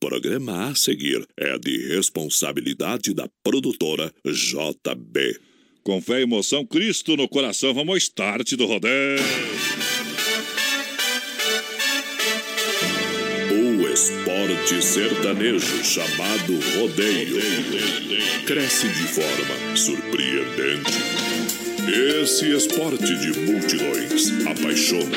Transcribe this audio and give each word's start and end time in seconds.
programa 0.00 0.70
a 0.70 0.74
seguir 0.74 1.24
é 1.36 1.58
de 1.58 1.94
responsabilidade 1.94 3.12
da 3.12 3.28
produtora 3.44 4.10
JB. 4.24 5.38
Com 5.82 6.00
fé 6.00 6.20
e 6.20 6.22
emoção, 6.22 6.64
Cristo 6.64 7.16
no 7.16 7.28
coração, 7.28 7.74
vamos 7.74 7.90
ao 7.90 7.96
start 7.98 8.54
do 8.54 8.66
rodeio. 8.66 9.20
O 13.52 13.88
esporte 13.88 14.82
sertanejo 14.82 15.84
chamado 15.84 16.58
rodeio 16.78 17.40
cresce 18.46 18.88
de 18.88 19.06
forma 19.06 19.76
surpreendente. 19.76 21.20
Esse 22.22 22.54
esporte 22.54 23.16
de 23.16 23.40
multidões 23.40 24.30
apaixona, 24.46 25.16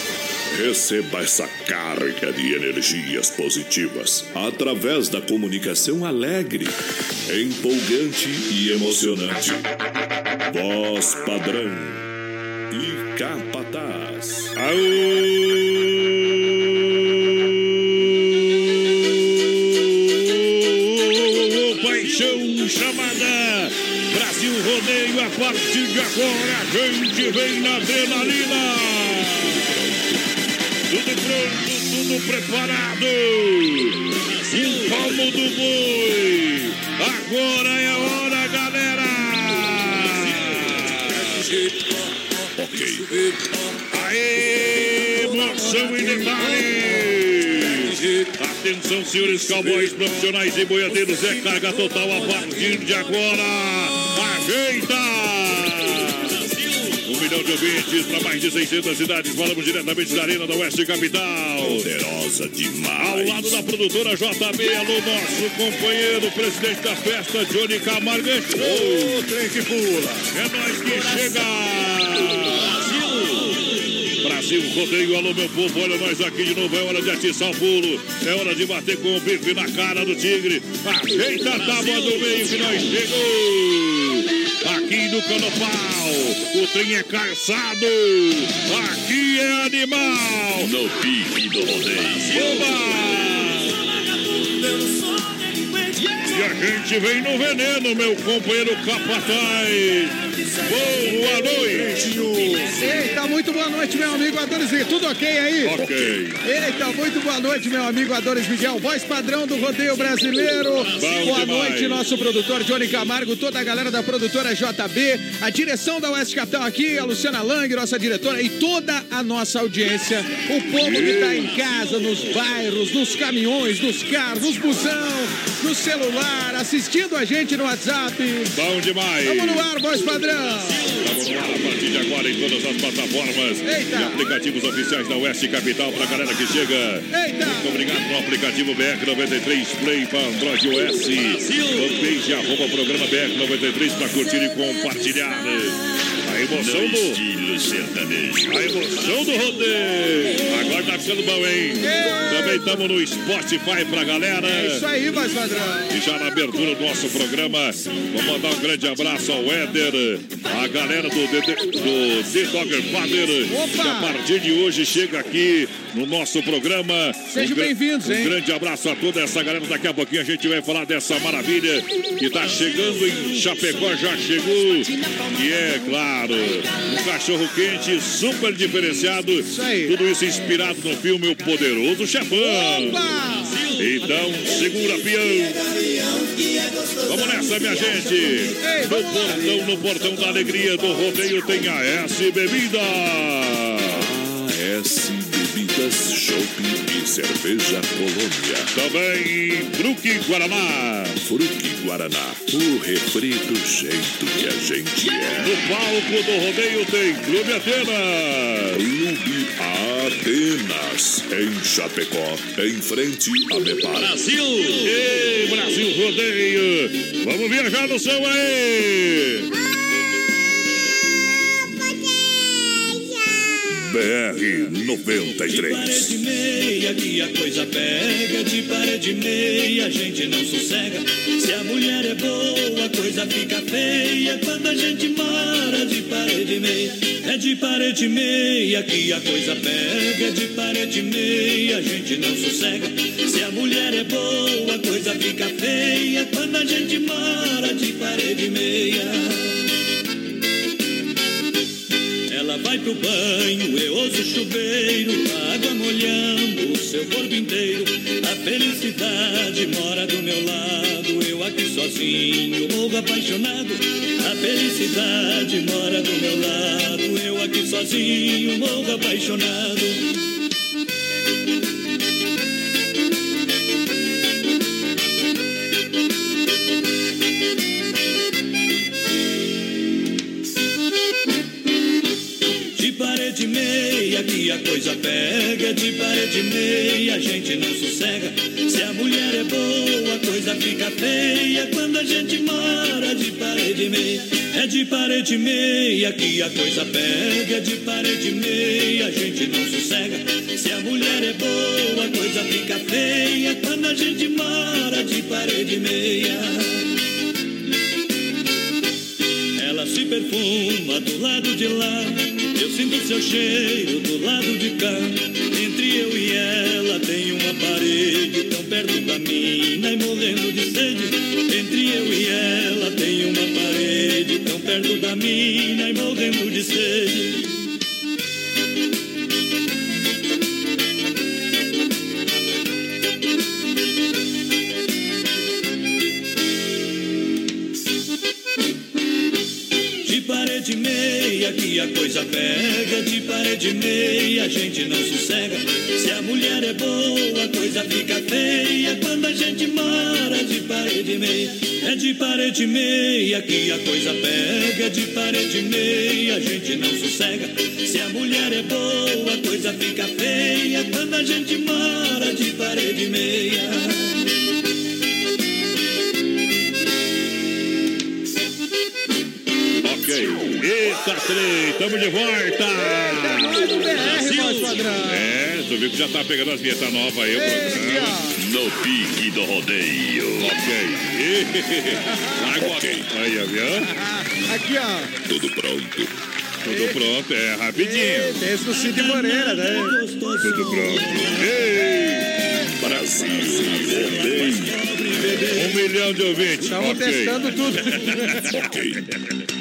Receba 0.63 1.21
essa 1.21 1.47
carga 1.65 2.31
de 2.31 2.53
energias 2.53 3.31
positivas 3.31 4.23
através 4.35 5.09
da 5.09 5.19
comunicação 5.19 6.05
alegre, 6.05 6.67
empolgante 7.33 8.29
e 8.29 8.71
emocionante. 8.71 9.49
Voz 10.53 11.15
padrão 11.25 11.71
e 12.71 13.17
capataz. 13.17 14.51
Aô, 14.55 15.01
paixão 21.81 22.69
chamada 22.69 23.71
Brasil 24.13 24.53
Rodeio. 24.61 25.21
A 25.25 25.29
partir 25.39 25.87
de 25.87 25.99
agora 25.99 26.59
a 26.59 26.65
gente 26.65 27.31
vem 27.31 27.61
na 27.61 27.77
adrenalina. 27.77 28.90
Tudo 30.91 31.03
pronto, 31.05 31.71
tudo 31.89 32.19
preparado. 32.27 33.05
Um 34.53 34.89
palmo 34.89 35.31
do 35.31 35.49
boi. 35.55 36.73
Agora 36.99 37.69
é 37.69 37.87
a 37.87 37.97
hora, 37.97 38.47
galera. 38.47 39.09
Ok. 42.57 42.77
Aê, 44.03 45.23
emoção 45.23 45.97
e 45.97 46.01
detalhe. 46.03 46.81
Atenção, 48.41 49.05
senhores 49.05 49.47
cowboys 49.47 49.93
profissionais 49.93 50.57
e 50.57 50.65
boiadeiros, 50.65 51.23
é 51.23 51.35
carga 51.35 51.71
total 51.71 52.11
a 52.11 52.27
partir 52.27 52.79
de 52.79 52.93
agora. 52.93 53.43
Ajeita! 54.35 55.20
Milhão 57.21 57.43
de 57.43 57.51
ouvintes 57.51 58.05
para 58.07 58.19
mais 58.21 58.41
de 58.41 58.51
600 58.51 58.97
cidades. 58.97 59.35
Falamos 59.35 59.63
diretamente 59.63 60.13
da 60.13 60.23
Arena 60.23 60.47
da 60.47 60.55
Oeste 60.55 60.85
Capital. 60.85 61.65
Poderosa 61.67 62.43
Ao 62.43 62.49
demais. 62.49 63.29
lado 63.29 63.49
da 63.51 63.63
produtora 63.63 64.15
JB, 64.15 64.75
alô, 64.75 65.01
nosso 65.01 65.49
companheiro, 65.55 66.31
presidente 66.31 66.81
da 66.81 66.95
festa, 66.95 67.45
Johnny 67.45 67.79
Camargo. 67.79 68.27
Ô, 68.29 69.23
trem 69.23 69.49
que 69.49 69.61
pula. 69.61 70.11
É 70.35 70.49
nós 70.49 70.77
que 70.81 71.19
chega. 71.19 72.50
Brasil, 74.51 74.69
rodeio, 74.75 75.17
alô, 75.17 75.33
meu 75.33 75.47
povo, 75.47 75.79
olha 75.79 75.97
nós 75.97 76.19
aqui 76.19 76.43
de 76.43 76.53
novo. 76.53 76.75
É 76.75 76.81
hora 76.81 77.01
de 77.01 77.09
atiçar 77.09 77.49
o 77.49 77.55
pulo. 77.55 78.01
É 78.25 78.33
hora 78.33 78.53
de 78.53 78.65
bater 78.65 78.97
com 78.97 79.15
o 79.15 79.21
bife 79.21 79.53
na 79.53 79.65
cara 79.71 80.03
do 80.03 80.13
tigre. 80.13 80.61
Ajeita 80.85 81.55
a 81.55 81.59
tábua 81.59 82.01
do 82.01 82.19
meio 82.19 82.45
que 82.45 82.57
nós 82.57 82.81
chegou. 82.81 84.25
Aqui 84.75 85.07
no 85.07 85.21
Canopal, 85.21 86.61
o 86.61 86.67
trem 86.67 86.95
é 86.95 87.03
calçado. 87.03 87.85
Aqui 88.91 89.39
é 89.39 89.51
animal. 89.67 90.67
No 90.67 90.89
pique 90.99 91.47
do 91.47 91.59
rodeio. 91.59 93.40
E 96.31 96.43
a 96.43 96.53
gente 96.53 96.99
vem 96.99 97.21
no 97.21 97.37
veneno, 97.37 97.93
meu 97.93 98.15
companheiro 98.15 98.73
Capataz. 98.85 100.31
Boa 100.69 101.41
noite. 101.41 102.19
Eita, 102.83 103.27
muito 103.27 103.53
boa 103.53 103.69
noite, 103.69 103.97
meu 103.97 104.13
amigo 104.13 104.39
Adonis. 104.39 104.69
Tudo 104.87 105.07
ok 105.07 105.27
aí? 105.27 105.67
Ok. 105.67 106.33
Eita, 106.45 106.87
muito 106.93 107.19
boa 107.21 107.39
noite, 107.39 107.69
meu 107.69 107.83
amigo 107.83 108.13
Adonis 108.13 108.47
Miguel, 108.47 108.79
voz 108.79 109.03
padrão 109.03 109.45
do 109.45 109.57
rodeio 109.57 109.95
brasileiro. 109.97 110.71
boa 110.71 110.85
demais. 110.95 111.47
noite, 111.47 111.87
nosso 111.87 112.17
produtor 112.17 112.63
Johnny 112.63 112.87
Camargo, 112.87 113.35
toda 113.35 113.59
a 113.59 113.63
galera 113.63 113.91
da 113.91 114.01
produtora 114.01 114.53
JB, 114.53 115.19
a 115.41 115.49
direção 115.49 115.99
da 115.99 116.11
Oeste 116.11 116.35
Capital 116.35 116.63
aqui, 116.63 116.97
a 116.97 117.03
Luciana 117.03 117.41
Lang, 117.41 117.73
nossa 117.75 117.99
diretora, 117.99 118.41
e 118.41 118.49
toda 118.49 119.03
a 119.11 119.21
nossa 119.21 119.59
audiência. 119.59 120.19
O 120.49 120.61
povo 120.71 120.91
que 120.91 121.13
tá 121.13 121.35
em 121.35 121.47
casa, 121.55 121.99
nos 121.99 122.23
bairros, 122.33 122.93
nos 122.93 123.15
caminhões, 123.15 123.79
nos 123.79 124.03
carros, 124.03 124.41
nos 124.41 124.57
busão, 124.57 125.27
no 125.63 125.75
celular, 125.75 126.20
assistindo 126.61 127.15
a 127.17 127.25
gente 127.25 127.57
no 127.57 127.63
WhatsApp. 127.63 128.15
Bom 128.55 128.79
demais. 128.81 129.25
Vamos 129.25 129.45
no 129.45 129.59
ar, 129.59 129.79
voz 129.81 130.01
padrão. 130.01 130.59
Estamos 130.59 131.27
no 131.27 131.39
ar 131.39 131.45
a 131.45 131.59
partir 131.59 131.89
de 131.89 131.97
agora 131.97 132.29
em 132.29 132.39
todas 132.39 132.65
as 132.65 132.77
plataformas 132.77 133.59
Eita. 133.59 133.99
e 133.99 134.03
aplicativos 134.03 134.63
oficiais 134.63 135.07
da 135.07 135.15
Oeste 135.17 135.47
Capital 135.47 135.91
para 135.91 136.03
a 136.03 136.07
galera 136.07 136.33
que 136.33 136.47
chega. 136.47 137.03
Eita. 137.25 137.45
Muito 137.45 137.67
obrigado 137.67 137.99
no 138.09 138.19
aplicativo 138.19 138.75
BR93 138.75 139.65
Play 139.83 140.05
para 140.05 140.19
Android 140.19 140.69
OS. 140.69 141.01
Fanpage 141.01 142.33
arroba 142.33 142.69
programa 142.69 143.05
BR93 143.07 143.97
para 143.97 144.09
curtir 144.09 144.43
e 144.43 144.49
compartilhar. 144.49 145.43
A 146.31 146.41
emoção 146.41 146.87
do. 146.87 146.95
Estilo 146.95 147.59
sertanejo. 147.59 148.51
A 148.51 148.63
emoção 148.63 149.23
do 149.25 149.35
rodeio. 149.35 150.59
Agora 150.61 150.83
tá 151.01 151.15
ficando 151.15 151.23
bom, 151.23 151.45
hein? 151.47 151.73
Também 152.31 152.55
estamos 152.57 152.87
no 152.87 153.07
Spotify 153.07 153.85
pra 153.89 154.03
galera. 154.03 154.47
É 154.47 154.67
isso 154.67 154.85
aí, 154.85 155.09
voz 155.09 155.31
padrão. 155.33 155.59
E 155.95 155.99
já 155.99 156.17
na 156.19 156.27
abertura 156.27 156.75
do 156.75 156.81
nosso 156.83 157.09
programa, 157.09 157.71
vou 158.13 158.23
mandar 158.23 158.49
um 158.51 158.59
grande 158.59 158.87
abraço 158.87 159.31
ao 159.31 159.43
Éder, 159.51 160.19
a 160.61 160.67
galera 160.67 161.09
do 161.09 161.27
The, 161.27 161.41
do 161.41 162.23
The 162.31 162.43
Dogger 162.51 162.83
Father, 162.91 163.29
Opa! 163.63 163.81
que 163.83 163.87
a 163.87 163.93
partir 163.95 164.39
de 164.39 164.51
hoje 164.51 164.85
chega 164.85 165.19
aqui 165.19 165.67
no 165.95 166.05
nosso 166.05 166.41
programa. 166.43 167.13
Sejam 167.31 167.57
Um 167.57 167.59
bem-vindos, 167.59 168.07
Um 168.07 168.13
hein? 168.13 168.23
grande 168.23 168.51
abraço 168.53 168.89
a 168.89 168.95
toda 168.95 169.21
essa 169.21 169.41
galera. 169.43 169.65
Daqui 169.65 169.87
a 169.87 169.93
pouquinho 169.93 170.21
a 170.21 170.25
gente 170.25 170.47
vai 170.47 170.61
falar 170.61 170.85
dessa 170.85 171.19
maravilha 171.19 171.81
que 172.17 172.25
está 172.25 172.47
chegando 172.47 173.05
em 173.07 173.35
Chapecó, 173.35 173.95
já 173.95 174.15
chegou. 174.17 174.51
E 175.39 175.51
é 175.51 175.81
claro, 175.89 176.33
um 176.35 177.03
cachorro 177.03 177.47
quente 177.55 177.99
super 178.01 178.53
diferenciado. 178.53 179.31
Isso 179.31 179.61
aí. 179.61 179.87
Tudo 179.87 180.07
isso 180.09 180.25
inspirado 180.25 180.77
no 180.83 180.90
filme 180.97 181.27
O 181.29 181.35
Poderoso 181.35 182.07
Chefão. 182.07 182.37
Então, 183.79 184.33
segura, 184.59 184.97
peão. 184.99 185.51
Vamos 187.09 187.27
nessa, 187.27 187.59
minha 187.59 187.75
gente. 187.75 188.55
No 188.89 189.03
portão, 189.03 189.65
no 189.67 189.77
portão 189.77 190.15
da 190.15 190.27
alegria 190.27 190.77
do 190.77 190.93
rodeio 190.93 191.41
tem 191.43 191.67
a 191.67 191.83
S 192.05 192.31
Bebida. 192.31 193.70
Shopping 195.89 197.01
e 197.01 197.07
Cerveja 197.07 197.81
Colônia. 197.97 198.59
Também 198.75 199.71
Fruque 199.73 200.19
Guaraná. 200.27 201.05
Fruque 201.27 201.69
Guaraná, 201.83 202.35
o 202.53 202.77
refri 202.79 203.31
do 203.31 203.55
jeito 203.55 204.25
que 204.37 204.47
a 204.47 204.51
gente 204.51 205.09
é. 205.09 205.41
No 205.41 205.55
palco 205.67 206.23
do 206.23 206.33
rodeio 206.45 206.85
tem 206.85 207.15
Clube 207.15 207.53
Atenas. 207.53 208.75
Clube 208.75 209.47
Atenas, 210.05 211.23
em 211.31 211.63
Chapecó, 211.65 212.37
em 212.59 212.81
frente 212.81 213.31
a 213.51 213.59
Bepar. 213.59 213.99
Brasil! 213.99 214.43
Ei, 214.43 215.47
Brasil 215.49 215.91
Rodeio! 215.97 217.25
Vamos 217.25 217.49
viajar 217.49 217.87
no 217.87 217.97
céu 217.97 218.21
aí! 218.27 219.80
BR 223.91 224.39
De 224.39 224.85
93. 224.85 225.75
parede 225.75 226.17
meia 226.19 226.93
que 226.93 227.21
a 227.21 227.27
coisa 227.27 227.65
pega, 227.65 228.43
de 228.45 228.61
parede 228.61 229.13
meia 229.15 229.85
a 229.85 229.89
gente 229.89 230.27
não 230.27 230.45
sossega. 230.45 231.01
Se 231.41 231.51
a 231.51 231.63
mulher 231.65 232.05
é 232.05 232.15
boa, 232.15 232.85
a 232.85 232.89
coisa 232.89 233.25
fica 233.27 233.61
feia 233.61 234.39
quando 234.45 234.67
a 234.67 234.75
gente 234.75 235.09
mora 235.09 235.85
de 235.85 236.03
parede 236.03 236.59
meia. 236.61 236.93
É 237.33 237.37
de 237.37 237.55
parede 237.57 238.07
meia 238.07 238.81
que 238.83 239.11
a 239.11 239.19
coisa 239.19 239.55
pega, 239.57 240.31
de 240.31 240.47
parede 240.55 241.01
meia 241.01 241.77
a 241.77 241.81
gente 241.81 242.17
não 242.17 242.33
sossega. 242.33 242.87
Se 243.27 243.43
a 243.43 243.51
mulher 243.51 243.93
é 243.93 244.03
boa, 244.05 244.75
a 244.75 244.79
coisa 244.87 245.13
fica 245.15 245.49
feia 245.49 246.25
quando 246.33 246.55
a 246.55 246.63
gente 246.63 246.97
mora 246.99 247.73
de 247.73 247.91
parede 247.91 248.49
meia. 248.49 249.60
Ela 252.51 252.63
vai 252.63 252.77
pro 252.79 252.93
banho, 252.95 253.77
eu 253.79 253.95
ouço 253.95 254.21
o 254.21 254.25
chuveiro, 254.25 255.13
a 255.33 255.53
água 255.53 255.73
molhando 255.73 256.73
o 256.73 256.77
seu 256.77 257.05
corpo 257.05 257.33
inteiro. 257.33 257.85
A 258.29 258.35
felicidade 258.43 259.67
mora 259.67 260.05
do 260.05 260.21
meu 260.21 260.43
lado, 260.43 261.29
eu 261.29 261.41
aqui 261.45 261.65
sozinho, 261.69 262.67
morro 262.73 262.97
apaixonado. 262.97 263.73
A 264.29 264.35
felicidade 264.35 265.61
mora 265.61 266.01
do 266.01 266.11
meu 266.11 266.41
lado, 266.41 267.19
eu 267.25 267.41
aqui 267.41 267.65
sozinho, 267.65 268.59
morro 268.59 268.95
apaixonado. 268.95 270.30
Meia 284.21 284.23
que 284.23 284.51
a 284.51 284.59
coisa 284.59 284.95
pega, 284.95 285.73
de 285.73 285.91
parede 285.93 286.43
meia 286.43 287.15
a 287.15 287.19
gente 287.19 287.55
não 287.55 287.73
sossega. 287.73 288.31
Se 288.69 288.83
a 288.83 288.93
mulher 288.93 289.33
é 289.33 289.43
boa, 289.43 290.15
a 290.15 290.25
coisa 290.25 290.55
fica 290.55 290.91
feia 290.91 291.67
quando 291.73 291.97
a 291.97 292.03
gente 292.03 292.39
mora 292.39 293.15
de 293.15 293.31
parede 293.31 293.89
meia. 293.89 294.21
É 294.55 294.67
de 294.67 294.85
parede 294.85 295.37
meia 295.37 296.13
que 296.13 296.41
a 296.41 296.49
coisa 296.49 296.85
pega, 296.85 297.61
de 297.61 297.75
parede 297.77 298.31
meia 298.31 299.07
a 299.07 299.11
gente 299.11 299.47
não 299.47 299.65
sossega. 299.67 300.17
Se 300.57 300.71
a 300.71 300.79
mulher 300.81 301.23
é 301.23 301.33
boa, 301.33 302.05
a 302.05 302.17
coisa 302.17 302.43
fica 302.43 302.79
feia 302.79 303.55
quando 303.55 303.85
a 303.85 303.93
gente 303.95 304.27
mora 304.29 305.03
de 305.03 305.21
parede 305.23 305.79
meia. 305.79 307.00
Se 309.93 310.05
perfuma 310.05 311.01
do 311.01 311.21
lado 311.21 311.53
de 311.53 311.67
lá. 311.67 312.03
Eu 312.61 312.69
sinto 312.69 313.05
seu 313.05 313.21
cheiro 313.21 313.99
do 313.99 314.23
lado 314.23 314.57
de 314.57 314.69
cá. 314.71 314.87
Entre 314.89 315.97
eu 315.97 316.17
e 316.17 316.31
ela 316.31 316.97
tem 317.01 317.33
uma 317.33 317.53
parede 317.55 318.43
tão 318.45 318.63
perto 318.63 319.01
da 319.01 319.19
mina 319.19 319.91
e 319.91 319.97
morrendo 319.97 320.53
de 320.53 320.71
sede. 320.71 321.03
Entre 321.57 321.89
eu 321.89 322.13
e 322.13 322.25
ela 322.25 322.91
tem 322.91 323.25
uma 323.25 323.59
parede 323.59 324.39
tão 324.39 324.59
perto 324.61 324.95
da 325.01 325.13
mina 325.17 325.89
e 325.89 325.93
morrendo 325.93 326.49
de 326.49 326.63
sede. 326.63 327.60
Meia 340.81 341.53
que 341.53 341.79
a 341.79 341.87
coisa 341.87 342.25
pega, 342.25 343.01
de 343.03 343.21
parede 343.21 343.73
meia 343.73 344.43
a 344.43 344.47
gente 344.47 344.85
não 344.85 344.97
sossega. 344.97 345.57
Se 345.99 346.11
a 346.11 346.21
mulher 346.21 346.63
é 346.63 346.73
boa, 346.73 347.43
a 347.43 347.47
coisa 347.57 347.83
fica 347.83 348.15
feia 348.15 348.95
quando 349.01 349.25
a 349.25 349.33
gente 349.33 349.67
mora 349.67 350.43
de 350.43 350.59
parede 350.61 351.17
meia. 351.17 351.51
É 351.87 351.95
de 351.95 352.13
parede 352.15 352.67
meia 352.67 353.41
que 353.41 353.71
a 353.71 353.79
coisa 353.79 354.13
pega, 354.13 354.89
de 354.89 355.01
parede 355.07 355.61
meia 355.63 356.35
a 356.35 356.39
gente 356.39 356.75
não 356.75 356.89
sossega. 356.89 357.47
Se 357.85 358.01
a 358.01 358.09
mulher 358.09 358.53
é 358.53 358.63
boa, 358.63 359.33
a 359.33 359.47
coisa 359.47 359.73
fica 359.73 360.05
feia 360.07 360.83
quando 360.91 361.13
a 361.13 361.23
gente 361.23 361.57
mora 361.57 362.33
de 362.33 362.51
parede 362.51 363.09
meia. 363.09 364.20
Eita, 370.13 371.15
trem, 371.25 371.73
tamo 371.79 371.97
de 371.97 372.09
volta! 372.09 372.67
Mais 373.43 373.71
um 373.71 373.79
BR, 373.79 374.35
voz 374.43 374.59
padrão. 374.59 374.93
É, 375.13 375.63
tu 375.69 375.77
viu 375.77 375.89
que 375.89 375.95
já 375.97 376.07
tá 376.09 376.21
pegando 376.25 376.51
as 376.51 376.59
vinhetas 376.59 376.91
novas 376.91 377.17
aí, 377.17 377.37
o 377.37 377.39
No 378.51 378.69
pique 378.83 379.31
do 379.31 379.43
rodeio. 379.45 380.45
Ok. 380.47 380.51
Agora. 382.55 383.23
Aí, 383.23 383.39
ó, 383.39 383.45
viu? 383.45 383.63
ó. 383.63 384.53
Aqui, 384.55 384.77
ó. 384.77 385.27
Tudo 385.29 385.49
pronto. 385.51 386.07
Tudo 386.65 386.93
pronto, 386.93 387.33
é 387.33 387.55
rapidinho. 387.55 388.33
Tem 388.37 388.53
esse 388.53 388.65
do 388.65 388.73
Cid 388.73 389.01
Moreira, 389.03 389.55
né? 389.55 389.75
Tudo 390.09 390.65
pronto. 390.69 391.01
Ei! 391.41 392.11
Brasil 392.81 393.29
rodeio. 393.29 394.81
Um 395.63 395.75
milhão 395.75 396.13
de 396.13 396.21
ouvintes. 396.23 396.65
Estamos 396.65 396.89
Ok. 396.91 397.07
testando 397.07 397.51
tudo. 397.53 397.77
Ok. 398.65 399.60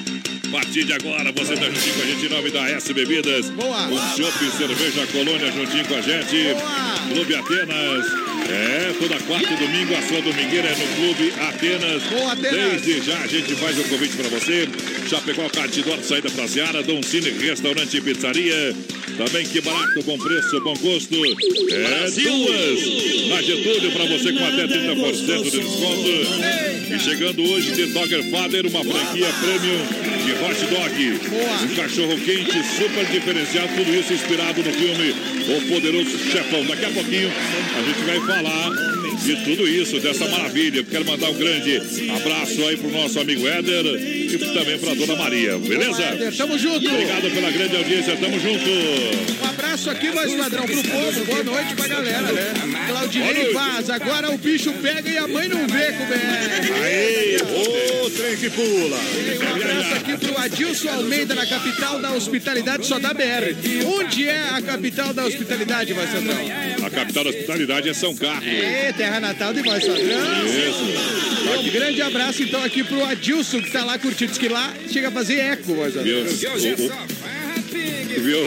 A 0.51 0.53
partir 0.53 0.85
de 0.85 0.93
agora, 0.93 1.31
você 1.31 1.55
tá 1.55 1.65
juntinho 1.67 1.95
com 1.95 2.03
a 2.03 2.07
gente 2.07 2.27
em 2.27 2.29
nome 2.29 2.51
da 2.51 2.69
S 2.71 2.93
Bebidas. 2.93 3.51
Boa. 3.51 3.87
O 3.87 4.17
Chopp 4.17 4.45
e 4.45 4.51
Cerveja 4.51 5.07
Colônia 5.07 5.53
juntinho 5.53 5.87
com 5.87 5.95
a 5.95 6.01
gente. 6.01 6.55
Boa. 6.55 7.00
Clube 7.09 7.35
Atenas. 7.35 8.07
É, 8.49 8.93
toda 8.99 9.17
quarta 9.21 9.53
e 9.53 9.57
domingo 9.57 9.95
a 9.95 10.03
sua 10.03 10.21
domingueira 10.21 10.69
é 10.69 10.77
no 10.77 10.97
Clube 10.97 11.33
Atenas. 11.41 12.03
Boa, 12.05 12.33
Atenas. 12.33 12.83
Desde 12.83 13.07
já 13.07 13.19
a 13.19 13.27
gente 13.27 13.55
faz 13.55 13.79
um 13.79 13.85
convite 13.85 14.17
para 14.17 14.29
você. 14.29 14.69
Chapecó, 15.09 15.49
Cartidor, 15.49 15.99
saída 16.03 16.31
pra 16.31 16.47
Seara, 16.47 16.83
Dom 16.83 17.03
Cine, 17.03 17.31
restaurante 17.31 17.97
e 17.97 18.01
pizzaria. 18.01 18.75
Também 19.17 19.47
que 19.47 19.61
barato, 19.61 20.03
bom 20.03 20.19
preço, 20.19 20.61
bom 20.61 20.75
gosto. 20.77 21.15
É 21.15 22.11
duas 22.11 23.29
na 23.29 23.43
Getúlio 23.43 23.93
para 23.93 24.05
você 24.07 24.33
com 24.33 24.45
até 24.45 24.67
30% 24.67 25.43
de 25.43 25.51
desconto. 25.51 26.71
E 26.91 26.99
chegando 26.99 27.43
hoje 27.51 27.71
de 27.73 27.87
Dogger 27.87 28.31
Father, 28.31 28.67
uma 28.67 28.83
franquia 28.83 29.29
premium 29.41 30.11
de 30.25 30.33
hot 30.33 30.67
dog. 30.67 31.21
Um 31.65 31.77
cachorro 31.77 32.19
quente 32.19 32.63
super 32.77 33.07
diferenciado, 33.07 33.69
tudo 33.77 33.95
isso 33.95 34.13
inspirado 34.13 34.63
no 34.63 34.73
filme 34.73 35.15
O 35.49 35.69
Poderoso 35.69 36.19
Chefão. 36.31 36.65
Daqui 36.65 36.85
a 36.85 36.90
pouquinho. 36.93 37.31
A 37.77 37.83
gente 37.83 38.03
vai 38.05 38.21
falar 38.21 39.00
de 39.23 39.37
tudo 39.45 39.69
isso, 39.69 39.99
dessa 40.01 40.27
maravilha. 40.29 40.83
Quero 40.83 41.05
mandar 41.05 41.31
um 41.31 41.35
grande 41.35 41.77
abraço 42.15 42.67
aí 42.67 42.77
pro 42.77 42.91
nosso 42.91 43.21
amigo 43.21 43.47
Éder 43.47 43.87
e 43.87 44.39
também 44.53 44.79
pra 44.79 44.95
dona 44.95 45.17
Maria, 45.17 45.59
beleza? 45.59 46.03
Éder, 46.03 46.37
Tamo 46.37 46.59
junto. 46.59 46.89
Obrigado 46.89 47.31
pela 47.31 47.51
grande 47.51 47.77
audiência, 47.77 48.17
tamo 48.17 48.41
junto. 48.41 48.71
Um 49.43 49.49
abraço 49.49 49.91
aqui, 49.91 50.11
voz 50.11 50.33
padrão, 50.35 50.65
pro 50.65 50.83
povo. 50.83 51.25
Boa 51.25 51.45
noite 51.45 51.75
pra 51.75 51.87
galera, 51.87 52.33
né? 52.33 52.53
Claudinei 52.89 53.53
Vaz, 53.53 53.91
agora 53.91 54.31
o 54.31 54.39
bicho 54.39 54.73
pega 54.75 55.09
e 55.09 55.19
a 55.19 55.29
mãe 55.29 55.49
não 55.49 55.67
vê 55.67 55.93
como 55.93 56.15
é. 56.15 56.51
Aí, 56.85 57.37
ô 57.37 58.11
trem 58.11 58.37
que 58.37 58.51
pula. 58.51 58.97
Um 58.97 59.55
abraço 59.57 59.95
aqui 59.95 60.17
pro 60.17 60.39
Adilson 60.39 60.89
Almeida, 60.89 61.35
na 61.35 61.47
capital 61.47 61.99
da 62.01 62.13
hospitalidade, 62.13 62.87
só 62.87 62.99
da 62.99 63.13
BR. 63.13 63.55
Onde 63.87 64.29
é 64.29 64.49
a 64.51 64.63
capital 64.63 65.13
da 65.13 65.25
hospitalidade, 65.25 65.93
voz 65.93 66.11
padrão? 66.11 66.37
A 66.85 66.91
capital 66.91 67.25
da 67.25 67.31
hospitalidade 67.31 67.89
é 67.89 67.95
São 67.95 68.15
Carlos. 68.15 68.47
É, 68.47 68.93
terra 69.11 69.21
natal 69.21 69.53
de 69.53 69.63
voz 69.63 69.85
padrão. 69.85 70.47
Isso. 70.47 70.85
Um 71.59 71.71
grande 71.73 72.01
abraço 72.03 72.43
então 72.45 72.63
aqui 72.63 72.85
pro 72.85 73.05
Adilson, 73.05 73.61
que 73.61 73.71
tá 73.73 73.85
lá 73.85 73.99
curtindo. 73.99 74.31
Diz 74.31 74.39
que 74.39 74.49
lá 74.49 74.73
chega 74.91 75.09
a 75.09 75.11
fazer 75.11 75.35
eco, 75.41 75.75
voz 75.75 75.93
padrão. 75.95 76.25
Viu? 78.23 78.41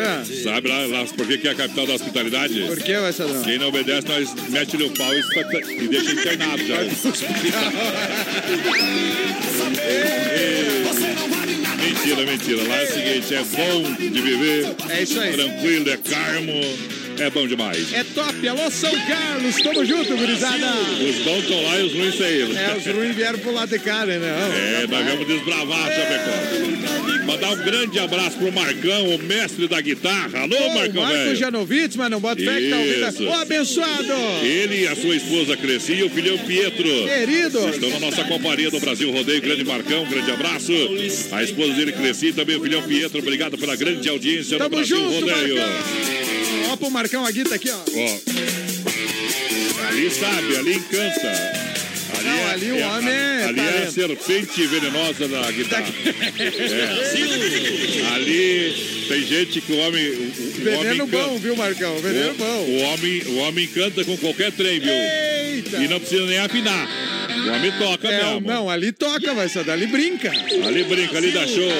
É. 0.00 0.24
Sabe 0.42 0.68
lá, 0.68 0.86
lá 0.86 1.04
por 1.04 1.26
que 1.26 1.38
que 1.38 1.48
é 1.48 1.50
a 1.50 1.54
capital 1.54 1.86
da 1.86 1.94
hospitalidade? 1.94 2.60
Por 2.62 2.78
que, 2.80 2.96
voz 2.96 3.16
padrão? 3.16 3.42
Quem 3.42 3.58
não 3.58 3.68
obedece, 3.68 4.08
nós 4.08 4.34
mete-lhe 4.50 4.84
o 4.84 4.90
pau 4.90 5.14
e, 5.14 5.20
espeta- 5.20 5.72
e 5.72 5.88
deixa 5.88 6.12
internado 6.12 6.62
já. 6.66 6.78
Mentira, 11.76 12.24
mentira. 12.24 12.62
Lá 12.68 12.76
é 12.76 12.84
o 12.84 12.86
seguinte, 12.92 13.34
é 13.34 13.42
bom 13.44 13.82
de 13.94 14.20
viver, 14.20 14.74
É 14.88 15.02
isso 15.02 15.20
aí. 15.20 15.32
tranquilo, 15.32 15.90
é 15.90 15.96
carmo, 15.96 16.52
é 17.20 17.30
bom 17.30 17.46
demais. 17.46 17.92
É 17.92 18.04
top. 18.04 18.48
Alô, 18.48 18.70
São 18.70 18.90
Carlos. 19.06 19.56
Tamo 19.62 19.84
junto, 19.84 20.16
gurizada. 20.16 20.66
Os 21.00 21.16
bons 21.24 21.38
estão 21.42 21.62
lá 21.64 21.78
e 21.80 21.82
os 21.84 21.92
ruins 21.92 22.16
saíram. 22.16 22.56
É, 22.58 22.76
os 22.76 22.86
ruins 22.86 23.14
vieram 23.16 23.38
pro 23.38 23.52
lado 23.52 23.68
de 23.70 23.78
cá, 23.78 24.06
né? 24.06 24.18
Não. 24.18 24.82
É, 24.82 24.86
nós 24.86 25.06
vamos 25.06 25.26
desbravar, 25.26 25.88
Chapecó. 25.92 27.26
Mandar 27.26 27.50
um 27.52 27.56
grande 27.56 27.98
abraço 27.98 28.38
pro 28.38 28.50
Marcão, 28.50 29.14
o 29.14 29.18
mestre 29.18 29.68
da 29.68 29.80
guitarra. 29.80 30.40
Alô, 30.40 30.56
Ô, 30.56 30.74
Marcão, 30.74 31.02
Marco 31.02 31.18
velho. 31.18 31.36
Janovitz, 31.36 31.96
mas 31.96 32.10
não 32.10 32.20
bota 32.20 32.42
fé 32.42 32.58
que 32.58 32.70
tá 32.70 32.76
ouvindo. 32.78 33.28
Ô, 33.28 33.34
abençoado. 33.34 34.12
Ele 34.42 34.82
e 34.82 34.88
a 34.88 34.96
sua 34.96 35.14
esposa 35.14 35.56
Cresci 35.56 35.92
e 35.92 36.02
o 36.04 36.10
filhão 36.10 36.38
Pietro. 36.38 36.88
Querido. 37.06 37.68
Estão 37.68 37.90
na 37.90 38.00
nossa 38.00 38.24
companhia 38.24 38.70
do 38.70 38.80
Brasil 38.80 39.10
Rodeio. 39.12 39.42
Grande 39.42 39.64
Marcão, 39.64 40.06
grande 40.06 40.30
abraço. 40.30 40.72
A 41.32 41.42
esposa 41.42 41.74
dele 41.74 41.92
Cresci 41.92 42.28
e 42.28 42.32
também 42.32 42.56
o 42.56 42.62
filhão 42.62 42.82
Pietro. 42.82 43.18
Obrigado 43.18 43.58
pela 43.58 43.76
grande 43.76 44.08
audiência 44.08 44.56
do 44.56 44.64
Tamo 44.64 44.76
Brasil 44.76 44.96
junto, 44.96 45.26
Rodeio. 45.26 45.56
Marcão. 45.56 46.27
Pro 46.78 46.90
Marcão, 46.90 47.24
a 47.24 47.30
guita 47.30 47.54
aqui, 47.54 47.70
ó. 47.70 47.76
Ó. 47.76 48.18
Ali 49.88 50.10
sabe, 50.10 50.56
ali 50.56 50.74
encanta. 50.74 51.28
Ali 52.18 52.24
Não, 52.28 52.48
ali 52.50 52.72
o 52.72 52.78
homem 52.88 53.14
é 53.14 53.44
Ali 53.44 53.60
é 53.60 53.84
a 53.86 53.90
serpente 53.90 54.66
venenosa 54.66 55.28
da 55.28 55.50
guitarra. 55.50 55.84
É. 56.38 58.14
Ali 58.14 59.04
tem 59.08 59.26
gente 59.26 59.60
que 59.60 59.72
o 59.72 59.78
homem. 59.78 60.08
O, 60.08 60.12
o 60.12 60.52
Veneno 60.64 61.04
homem 61.04 61.06
bom, 61.06 61.38
viu, 61.38 61.56
Marcão? 61.56 61.96
Veneno 61.98 62.30
O, 62.30 62.34
bom. 62.34 62.44
o 62.44 62.78
homem, 62.82 63.22
o 63.26 63.36
homem 63.38 63.66
canta 63.68 64.04
com 64.04 64.16
qualquer 64.16 64.52
trem, 64.52 64.80
viu? 64.80 64.92
Eita. 64.92 65.76
E 65.78 65.88
não 65.88 66.00
precisa 66.00 66.24
nem 66.26 66.38
afinar. 66.38 66.88
O 67.28 67.50
homem 67.52 67.72
toca 67.78 68.08
É, 68.08 68.24
mesmo. 68.24 68.40
não, 68.48 68.68
ali 68.70 68.90
toca, 68.92 69.34
vai 69.34 69.48
só 69.48 69.60
ali 69.60 69.86
brinca. 69.86 70.30
Ali 70.66 70.84
brinca, 70.84 71.18
ali 71.18 71.30
dá 71.30 71.46
show. 71.46 71.70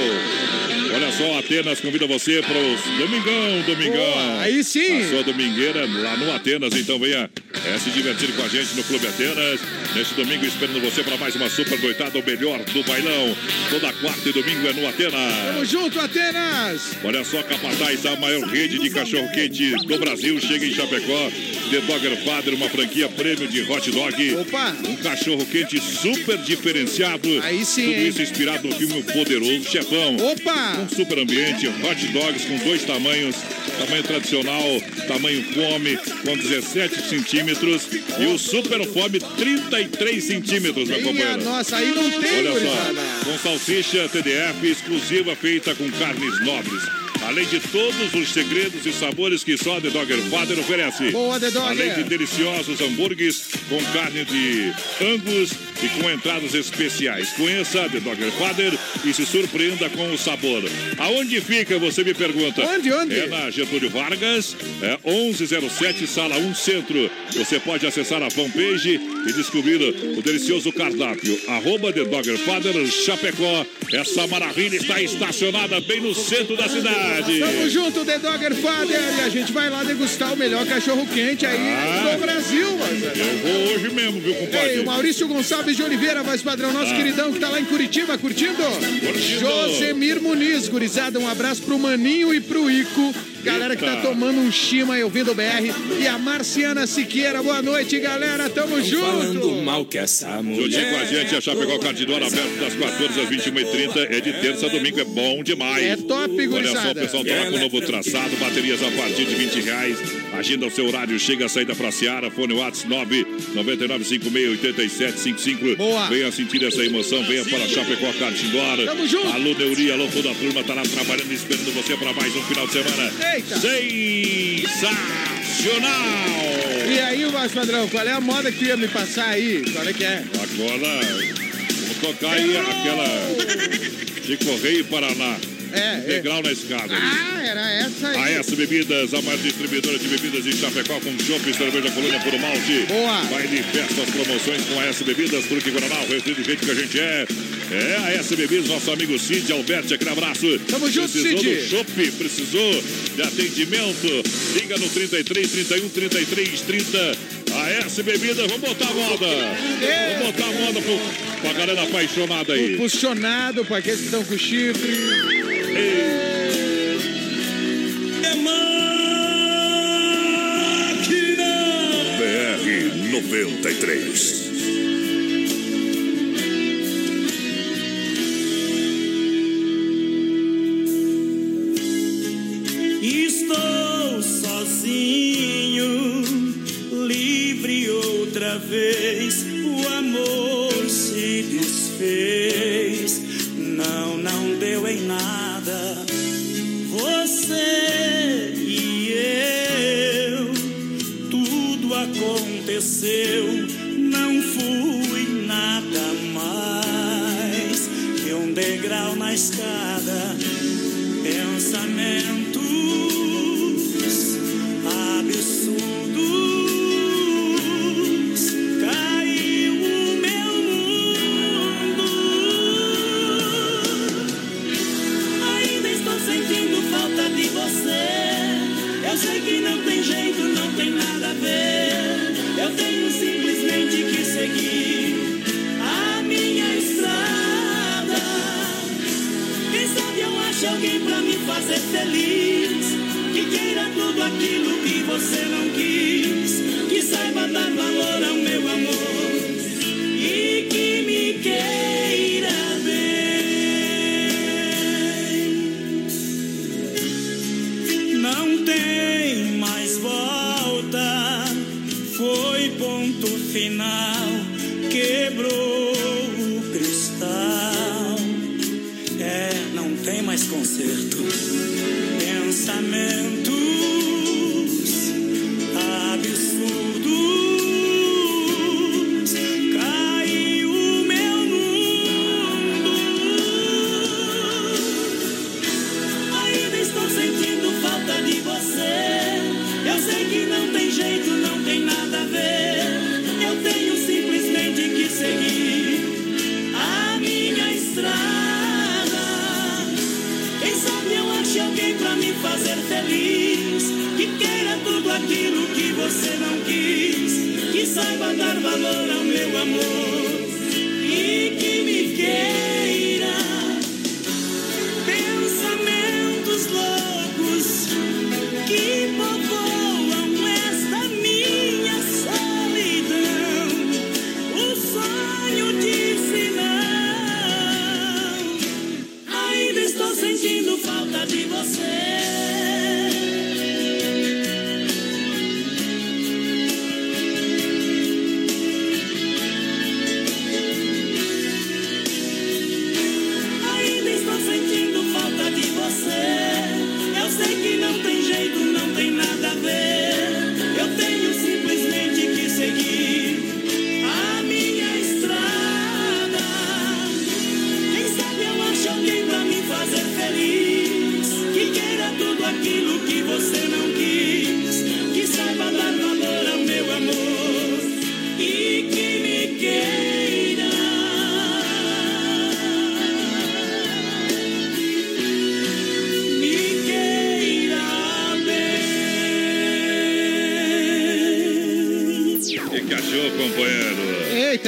Olha 0.93 1.13
só, 1.13 1.39
Atenas 1.39 1.81
convida 1.81 2.07
você 2.07 2.41
para 2.43 2.59
os 2.59 2.81
Domingão, 2.99 3.63
Domingão. 3.67 4.01
Boa, 4.01 4.41
aí 4.41 4.65
sim. 4.65 5.03
A 5.03 5.09
sua 5.09 5.23
domingueira 5.23 5.87
lá 5.87 6.17
no 6.17 6.33
Atenas, 6.33 6.75
então 6.75 6.99
venha 6.99 7.31
é, 7.67 7.79
se 7.79 7.91
divertir 7.91 8.33
com 8.35 8.43
a 8.43 8.49
gente 8.49 8.75
no 8.75 8.83
Clube 8.85 9.07
Atenas. 9.07 9.61
Neste 9.95 10.15
domingo, 10.15 10.45
esperando 10.45 10.81
você 10.81 11.03
para 11.03 11.17
mais 11.17 11.35
uma 11.35 11.49
super 11.49 11.81
noitada, 11.81 12.19
o 12.19 12.25
melhor 12.25 12.59
do 12.65 12.85
bailão. 12.85 13.37
Toda 13.71 13.93
quarta 13.95 14.29
e 14.29 14.33
domingo 14.33 14.69
é 14.69 14.73
no 14.73 14.87
Atenas. 14.87 15.35
Tamo 15.47 15.65
junto, 15.65 15.99
Atenas. 15.99 16.97
Olha 17.03 17.25
só, 17.25 17.43
Capataz, 17.43 18.05
a 18.07 18.17
maior 18.17 18.47
rede 18.47 18.79
de 18.79 18.91
cachorro-quente 18.91 19.71
do 19.87 19.99
Brasil, 19.99 20.39
chega 20.41 20.67
em 20.67 20.73
Chapecó. 20.73 21.31
The 21.71 21.81
Dogger 21.81 22.17
Father, 22.25 22.55
uma 22.55 22.69
franquia 22.69 23.09
prêmio 23.09 23.49
de 23.49 23.63
hot 23.63 23.91
dog. 23.91 24.37
Opa! 24.37 24.77
Um 24.89 24.97
cachorro-quente 24.97 25.81
super 25.81 26.39
diferenciado. 26.39 27.29
Aí 27.43 27.65
sim. 27.65 27.87
Tudo 27.87 28.01
isso 28.07 28.23
inspirado 28.23 28.69
no 28.69 28.75
filme 28.75 29.03
Poderoso 29.03 29.65
Chefão. 29.65 30.17
Opa! 30.17 30.79
Um 30.81 30.89
super 30.89 31.19
ambiente, 31.19 31.67
hot 31.67 32.07
dogs 32.09 32.45
com 32.47 32.57
dois 32.59 32.85
tamanhos. 32.85 33.37
Tamanho 33.79 34.03
tradicional, 34.03 34.65
tamanho 35.07 35.43
fome, 35.55 35.97
com 36.25 36.37
17 36.37 37.09
centímetros. 37.09 37.89
E 38.19 38.27
o 38.27 38.39
super 38.39 38.85
fome, 38.87 39.21
33 39.21 40.25
centímetros, 40.25 40.89
meu 40.89 41.03
companheiro. 41.03 41.45
Nossa, 41.45 41.77
aí 41.77 41.95
não 41.95 42.11
tem, 42.21 42.39
Olha 42.39 42.61
só, 42.61 43.25
com 43.25 43.39
salsicha 43.39 44.09
TDF 44.09 44.67
exclusiva 44.67 45.37
feita 45.37 45.75
com 45.75 45.91
carnes 45.93 46.41
nobres. 46.41 46.83
Além 47.27 47.47
de 47.47 47.61
todos 47.61 48.15
os 48.15 48.29
segredos 48.31 48.87
e 48.87 48.93
sabores 48.93 49.45
que 49.45 49.57
só 49.57 49.81
The 49.81 49.91
Dogger 49.91 50.19
Father 50.31 50.59
oferece. 50.59 51.11
Boa, 51.11 51.39
The 51.39 51.51
Dogger. 51.51 51.69
Além 51.69 51.95
de 51.95 52.05
deliciosos 52.05 52.81
hambúrgueres 52.81 53.49
com 53.69 53.83
carne 53.93 54.25
de 54.25 54.73
angus 55.05 55.51
e 55.83 55.89
com 55.89 56.11
entradas 56.11 56.55
especiais. 56.55 57.31
Conheça 57.31 57.89
The 57.89 58.01
Dogger 58.01 58.31
Father 58.33 58.73
e 59.05 59.13
se 59.13 59.25
surpreenda 59.25 59.89
com 59.91 60.13
o 60.13 60.19
sabor. 60.19 60.63
Aonde 60.99 61.41
fica, 61.41 61.79
você 61.79 62.03
me 62.03 62.15
pergunta? 62.15 62.63
Onde, 62.67 62.93
onde? 62.93 63.19
É 63.19 63.27
na 63.27 63.51
Getúlio 63.51 63.91
Vargas, 63.91 64.57
é 64.83 64.99
1107, 65.05 66.07
sala 66.07 66.37
1 66.37 66.55
Centro. 66.55 67.11
Você 67.35 67.61
pode 67.61 67.87
acessar 67.87 68.23
a 68.23 68.31
fanpage 68.31 69.01
e 69.27 69.33
descobrir 69.33 69.77
o 70.17 70.23
delicioso 70.23 70.73
cardápio. 70.73 71.39
Arroba 71.49 71.93
The 71.93 72.05
Dogger 72.05 72.39
Father 72.39 72.75
Chapecó. 72.87 73.67
Essa 73.93 74.27
maravilha 74.27 74.77
está 74.77 75.01
estacionada 75.01 75.81
bem 75.81 76.01
no 76.01 76.15
centro 76.15 76.57
da 76.57 76.69
cidade. 76.69 77.39
Tamo 77.39 77.71
junto, 77.71 78.05
The 78.05 78.19
Dogger 78.19 78.55
Father. 78.57 79.01
E 79.19 79.21
a 79.21 79.29
gente 79.29 79.53
vai 79.53 79.71
lá 79.71 79.85
degustar 79.85 80.33
o 80.33 80.37
melhor 80.37 80.67
cachorro 80.67 81.07
quente 81.07 81.47
aí 81.47 81.59
ah, 81.59 82.13
do 82.13 82.21
Brasil, 82.21 82.77
mas... 82.79 83.03
Eu 83.03 83.39
vou 83.39 83.75
hoje 83.75 83.91
mesmo, 83.91 84.21
viu, 84.21 84.35
compadre? 84.35 84.71
Ei, 84.71 84.81
o 84.81 84.87
Maurício 84.87 85.29
Gonçalves 85.29 85.68
de 85.77 85.83
Oliveira, 85.83 86.23
voz 86.23 86.43
padrão, 86.43 86.73
nosso 86.73 86.93
ah. 86.93 86.97
queridão 86.97 87.33
que 87.33 87.39
tá 87.39 87.49
lá 87.49 87.61
em 87.61 87.65
Curitiba, 87.65 88.17
curtindo? 88.19 88.63
Curtindo. 88.63 89.41
Josemir 89.41 90.21
Muniz, 90.21 90.69
gurizada, 90.69 91.19
um 91.19 91.29
abraço 91.29 91.63
pro 91.63 91.79
Maninho 91.79 92.33
e 92.33 92.41
pro 92.41 92.71
Ico. 92.71 93.15
Galera 93.43 93.77
que 93.77 93.85
tá 93.85 93.97
tomando 94.03 94.41
um 94.41 94.51
chima 94.51 94.95
aí 94.95 95.03
ouvindo 95.03 95.31
o 95.31 95.35
BR. 95.35 95.43
E 96.01 96.07
a 96.07 96.19
Marciana 96.19 96.87
Siqueira, 96.87 97.43
boa 97.43 97.63
noite, 97.63 97.99
galera. 97.99 98.51
Tamo 98.51 98.83
junto. 98.83 99.07
Falando 99.07 99.63
mal 99.63 99.85
que 99.85 99.97
essa 99.97 100.43
mulher. 100.43 100.63
Juntinho 100.63 100.91
com 100.91 100.97
a 100.97 101.05
gente, 101.05 101.37
a 101.37 101.41
Chapecó 101.41 101.79
Cardidor 101.79 102.17
aberto 102.17 102.59
das 102.61 102.75
14 102.75 103.21
às 103.21 103.29
21h30. 103.29 104.07
É 104.11 104.21
de 104.21 104.33
terça 104.35 104.67
a 104.67 104.69
domingo, 104.69 105.01
é 105.01 105.05
bom 105.05 105.43
demais. 105.43 105.85
É 105.85 105.97
top, 105.97 106.47
gurizada. 106.47 106.79
Olha 106.79 106.83
só, 106.83 106.91
o 106.91 106.95
pessoal 106.95 107.25
tá 107.25 107.35
lá 107.35 107.51
com 107.51 107.57
o 107.57 107.61
novo 107.61 107.81
traçado, 107.81 108.37
baterias 108.37 108.83
a 108.83 108.91
partir 108.91 109.25
de 109.25 109.35
20 109.35 109.61
reais. 109.61 109.99
Agenda 110.39 110.67
o 110.67 110.71
seu 110.71 110.87
horário, 110.87 111.19
chega 111.19 111.47
a 111.47 111.49
saída 111.49 111.75
pra 111.75 111.91
Seara. 111.91 112.31
Fone 112.31 112.55
WhatsApp 112.55 113.27
999568755. 113.57 115.77
Boa. 115.77 116.09
Venha 116.09 116.31
sentir 116.31 116.63
essa 116.63 116.85
emoção, 116.85 117.25
venha 117.25 117.45
para 117.45 117.65
a 117.65 117.69
Chapecó 117.69 118.13
Cardidor. 118.13 118.85
Tamo 118.85 119.05
junto. 119.05 119.27
Alô, 119.27 119.53
Neuri, 119.53 119.91
alô, 119.91 120.07
toda 120.07 120.31
a 120.31 120.35
turma 120.35 120.63
tá 120.63 120.75
lá 120.75 120.83
trabalhando, 120.83 121.33
esperando 121.33 121.75
você 121.75 121.97
para 121.97 122.13
mais 122.13 122.37
um 122.37 122.43
final 122.43 122.69
de 122.69 122.73
semana. 122.73 123.13
Eita. 123.35 123.59
Sensacional! 125.49 126.87
E 126.89 127.01
aí, 127.01 127.25
Vasco 127.25 127.59
Padrão, 127.59 127.89
qual 127.89 128.07
é 128.07 128.13
a 128.13 128.21
moda 128.21 128.53
que 128.53 128.67
ia 128.67 128.77
me 128.77 128.87
passar 128.87 129.31
aí? 129.31 129.65
Qual 129.73 129.89
é 129.89 129.93
que 129.93 130.05
é? 130.05 130.23
Agora, 130.23 131.01
vou 131.85 132.13
tocar 132.13 132.35
aí 132.35 132.57
aquela 132.57 133.09
de 134.25 134.37
Correio 134.37 134.85
Paraná. 134.85 135.37
É, 135.73 135.97
Degrau 136.07 136.39
é. 136.39 136.43
na 136.43 136.53
escada. 136.53 136.95
Ah, 136.95 137.43
era 137.45 137.73
essa 137.73 138.09
aí. 138.09 138.17
A 138.17 138.31
S 138.41 138.55
Bebidas, 138.57 139.15
a 139.15 139.23
mais 139.23 139.43
distribuidora 139.43 139.99
de 139.99 140.09
bebidas 140.09 140.47
em 140.47 140.53
Chapecó, 140.53 141.01
com 141.01 141.19
chopp, 141.25 141.55
cerveja 141.57 141.91
colônia 141.91 142.21
por 142.21 142.39
malte. 142.39 142.87
Boa. 142.89 143.25
Baile, 143.25 143.63
festas, 143.63 144.11
promoções 144.11 144.65
com 144.65 144.81
a 144.81 144.87
S 144.87 145.05
Bebidas, 145.05 145.45
Truque 145.47 145.71
Guaraná, 145.71 146.01
o 146.03 146.13
refri 146.13 146.35
do 146.35 146.45
jeito 146.45 146.65
que 146.65 146.71
a 146.71 146.75
gente 146.75 147.01
é. 147.01 147.27
É 147.71 147.97
a 148.07 148.13
S 148.15 148.35
Bebidas, 148.35 148.69
nosso 148.69 148.91
amigo 148.91 149.19
Cid 149.19 149.53
Alberti, 149.53 149.95
aquele 149.95 150.11
abraço. 150.11 150.59
Tamo 150.69 150.91
junto, 150.91 151.11
Precisou 151.13 151.39
Cid. 151.39 151.55
do 151.55 151.69
chopp, 151.69 152.11
precisou 152.13 152.85
de 153.15 153.23
atendimento. 153.23 154.23
Liga 154.55 154.79
no 154.79 154.89
33, 154.89 155.51
31, 155.51 155.89
33, 155.91 156.61
30. 156.63 157.19
A 157.55 157.71
S 157.87 158.03
Bebidas, 158.03 158.37
vamos 158.51 158.61
botar 158.61 158.89
a 158.89 158.95
moda. 158.95 159.27
É. 159.27 160.19
Vamos 160.19 160.33
botar 160.33 160.49
a 160.49 160.53
moda 160.53 160.81
pro, 160.81 160.99
pra 161.41 161.53
galera 161.53 161.83
apaixonada 161.83 162.53
aí. 162.55 162.77
Funcionado 162.77 163.65
pra 163.65 163.79
aqueles 163.79 164.01
que 164.01 164.05
estão 164.07 164.25
com 164.25 164.39
chifre. 164.39 165.58
É 168.25 168.35
máquina. 168.37 168.63
BR 172.19 172.67
93. 173.13 174.39
Estou 183.01 184.23
sozinho, 184.23 185.87
livre 187.07 187.91
outra 187.91 188.59
vez. 188.59 189.45
O 189.65 189.89
amor 189.89 190.89
se 190.89 191.43
desfez. 191.43 192.38
Aconteceu. 202.99 203.38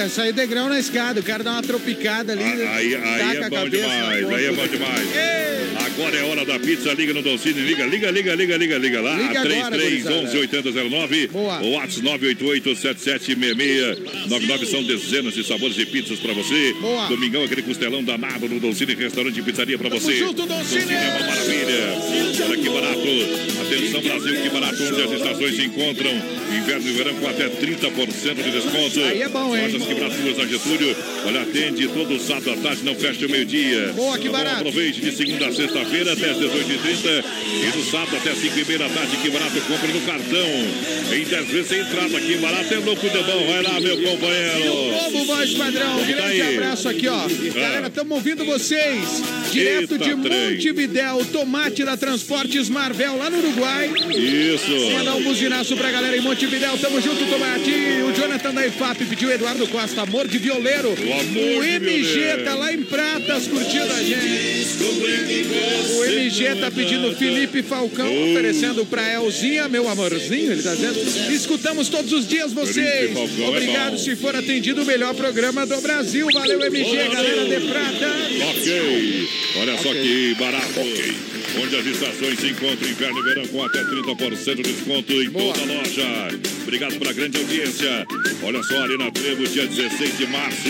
Eita, 0.01 0.09
saiu 0.09 0.33
degrau 0.33 0.67
na 0.69 0.79
escada. 0.79 1.21
O 1.21 1.23
cara 1.23 1.45
dá 1.45 1.53
uma 1.53 1.63
tropicada 1.63 2.33
ali. 2.33 2.43
Ah, 2.43 2.75
Aí, 2.77 2.95
aí 2.95 3.37
é 3.37 3.45
a 3.45 3.51
bom 3.51 3.57
cabeça 3.57 3.87
na 3.87 3.93
demais, 3.93 4.31
aí 4.31 4.47
é 4.47 4.53
bom 4.53 4.67
demais. 4.67 5.09
Ei! 5.15 5.60
Agora 6.01 6.17
é 6.17 6.23
hora 6.23 6.47
da 6.47 6.59
pizza, 6.59 6.95
liga 6.95 7.13
no 7.13 7.21
Dolcine, 7.21 7.61
liga, 7.61 7.85
liga, 7.85 8.11
liga, 8.11 8.35
liga, 8.35 8.57
liga, 8.57 8.79
liga 8.79 9.01
lá. 9.03 9.17
Liga 9.19 9.41
agora, 9.41 9.77
3311 9.77 10.39
8009, 10.39 11.27
Boa. 11.27 11.61
o 11.61 11.73
WhatsApp 11.73 12.03
988 12.03 12.75
7766 12.75 14.31
99 14.31 14.67
são 14.67 14.83
dezenas 14.83 15.35
de 15.35 15.45
sabores 15.45 15.77
de 15.77 15.85
pizzas 15.85 16.19
pra 16.19 16.33
você. 16.33 16.73
Boa. 16.81 17.07
Domingão, 17.09 17.45
aquele 17.45 17.61
costelão 17.61 18.03
danado 18.03 18.49
no 18.49 18.59
Dolcine, 18.59 18.95
restaurante 18.95 19.41
e 19.41 19.43
pizzaria 19.43 19.77
pra 19.77 19.91
você. 19.91 20.17
junto, 20.21 20.47
Dolcine. 20.47 20.91
é 20.95 21.19
uma 21.19 21.29
maravilha. 21.29 22.47
Olha 22.49 22.57
que 22.57 22.69
barato. 22.71 23.51
Atenção, 23.67 24.01
Brasil, 24.01 24.43
que 24.43 24.49
barato, 24.49 24.83
onde 24.83 25.03
as 25.03 25.13
estações 25.13 25.55
se 25.57 25.63
encontram. 25.67 26.11
Inverno 26.51 26.89
e 26.89 26.93
verão 26.93 27.15
com 27.17 27.29
até 27.29 27.49
30% 27.49 28.43
de 28.43 28.51
desconto. 28.51 29.01
Aí 29.05 29.21
é 29.23 29.29
bom, 29.29 29.55
hein? 29.55 29.65
Lojas 29.71 29.87
quebraturas 29.87 30.39
na 30.39 30.47
Getúlio. 30.47 30.97
Olha, 31.27 31.43
atende 31.43 31.89
todo 31.89 32.19
sábado 32.19 32.53
à 32.53 32.57
tarde, 32.57 32.85
não 32.85 32.95
fecha 32.95 33.27
o 33.27 33.31
meio-dia. 33.31 33.93
Boa, 33.95 34.19
que 34.19 34.31
Tá 34.31 34.33
barato. 34.33 34.57
Aproveite 34.61 35.01
de 35.03 35.13
segunda 35.13 35.47
a 35.47 35.53
sexta-feira 35.53 35.90
até 35.91 36.31
as 36.31 36.37
18h30 36.39 37.25
e 37.63 37.77
no 37.77 37.85
sábado 37.85 38.17
até 38.17 38.31
as 38.31 38.39
5h30 38.39 38.79
da 38.79 38.89
tarde. 38.89 39.17
Que 39.17 39.31
barato, 39.31 39.61
compra 39.63 39.89
no 39.89 40.01
cartão. 40.03 40.49
Em 41.13 41.25
10 41.25 41.47
vezes 41.49 41.67
sem 41.69 41.81
entrada 41.81 42.17
aqui, 42.17 42.37
barato 42.37 42.73
é 42.73 42.77
louco 42.79 43.09
de 43.09 43.19
bom. 43.19 43.47
Vai 43.47 43.63
lá, 43.63 43.81
meu 43.81 43.97
companheiro. 44.01 45.01
Povo 45.01 45.25
voz 45.25 45.55
padrão, 45.55 45.99
Como 45.99 46.07
tá 46.07 46.13
grande 46.13 46.43
abraço 46.43 46.89
aqui, 46.89 47.09
ó. 47.09 47.27
Galera, 47.55 47.89
estamos 47.89 48.17
ouvindo 48.17 48.45
vocês. 48.45 49.23
Direto 49.53 49.95
Eita, 49.95 49.99
de. 49.99 50.15
Montevidéu, 50.15 51.25
tomate 51.33 51.85
da 51.85 51.97
Transportes 51.97 52.69
Marvel, 52.69 53.17
lá 53.17 53.29
no 53.29 53.39
Uruguai. 53.39 53.91
Isso. 54.11 54.91
Mandar 54.93 55.17
um 55.17 55.23
buzinaço 55.23 55.77
pra 55.77 55.91
galera 55.91 56.17
em 56.17 56.21
Montevidéu. 56.21 56.79
Tamo 56.79 57.01
junto, 57.01 57.25
Tomate. 57.27 57.71
O 58.09 58.13
Jonathan 58.15 58.55
da 58.55 58.67
IFAP 58.67 59.05
pediu 59.07 59.31
Eduardo 59.31 59.67
Costa, 59.69 60.03
amor 60.03 60.29
de 60.29 60.39
violeiro. 60.39 60.91
amor 60.91 61.61
o 61.61 61.65
MG 61.65 62.03
violeiro. 62.03 62.45
tá 62.45 62.55
lá 62.55 62.73
em 62.73 62.83
Pratas 62.83 63.47
curtindo 63.49 63.93
a 63.93 64.03
gente. 64.03 65.80
O 65.81 66.05
MG 66.05 66.55
tá 66.57 66.71
pedindo 66.71 67.15
Felipe 67.17 67.63
Falcão, 67.63 68.07
oferecendo 68.07 68.85
pra 68.87 69.15
Elzinha, 69.15 69.69
meu 69.69 69.89
amorzinho, 69.89 70.53
ele 70.53 70.63
tá 70.63 70.75
dizendo. 70.75 71.01
Escutamos 71.33 71.89
todos 71.89 72.13
os 72.13 72.27
dias 72.27 72.53
vocês. 72.53 73.17
É 73.17 73.49
Obrigado 73.49 73.99
se 73.99 74.15
for 74.17 74.35
atendido 74.35 74.83
o 74.83 74.87
melhor 74.87 75.15
programa 75.15 75.67
do 75.67 75.81
Brasil. 75.81 76.29
Valeu, 76.33 76.63
MG, 76.65 77.09
galera 77.09 77.45
de 77.45 77.67
Prata. 77.67 78.07
Ok. 78.51 79.29
Olha 79.57 79.79
só 79.79 79.93
que 79.93 80.35
barato. 80.39 80.81
Onde 81.59 81.77
as 81.77 81.87
estações 81.87 82.39
se 82.39 82.49
encontram 82.49 82.89
inverno 82.89 83.19
e 83.19 83.23
verão 83.23 83.47
com 83.49 83.65
até 83.65 83.83
30% 83.83 84.57
de 84.57 84.63
desconto 84.63 85.13
em 85.13 85.31
Boa. 85.31 85.53
toda 85.53 85.73
a 85.73 85.77
loja. 85.77 86.39
Obrigado 86.63 86.99
pela 86.99 87.13
grande 87.13 87.39
audiência. 87.39 88.07
Olha 88.43 88.63
só, 88.63 88.83
Arena 88.83 89.11
Trevo, 89.11 89.47
dia 89.49 89.67
16 89.67 90.19
de 90.19 90.27
março. 90.29 90.69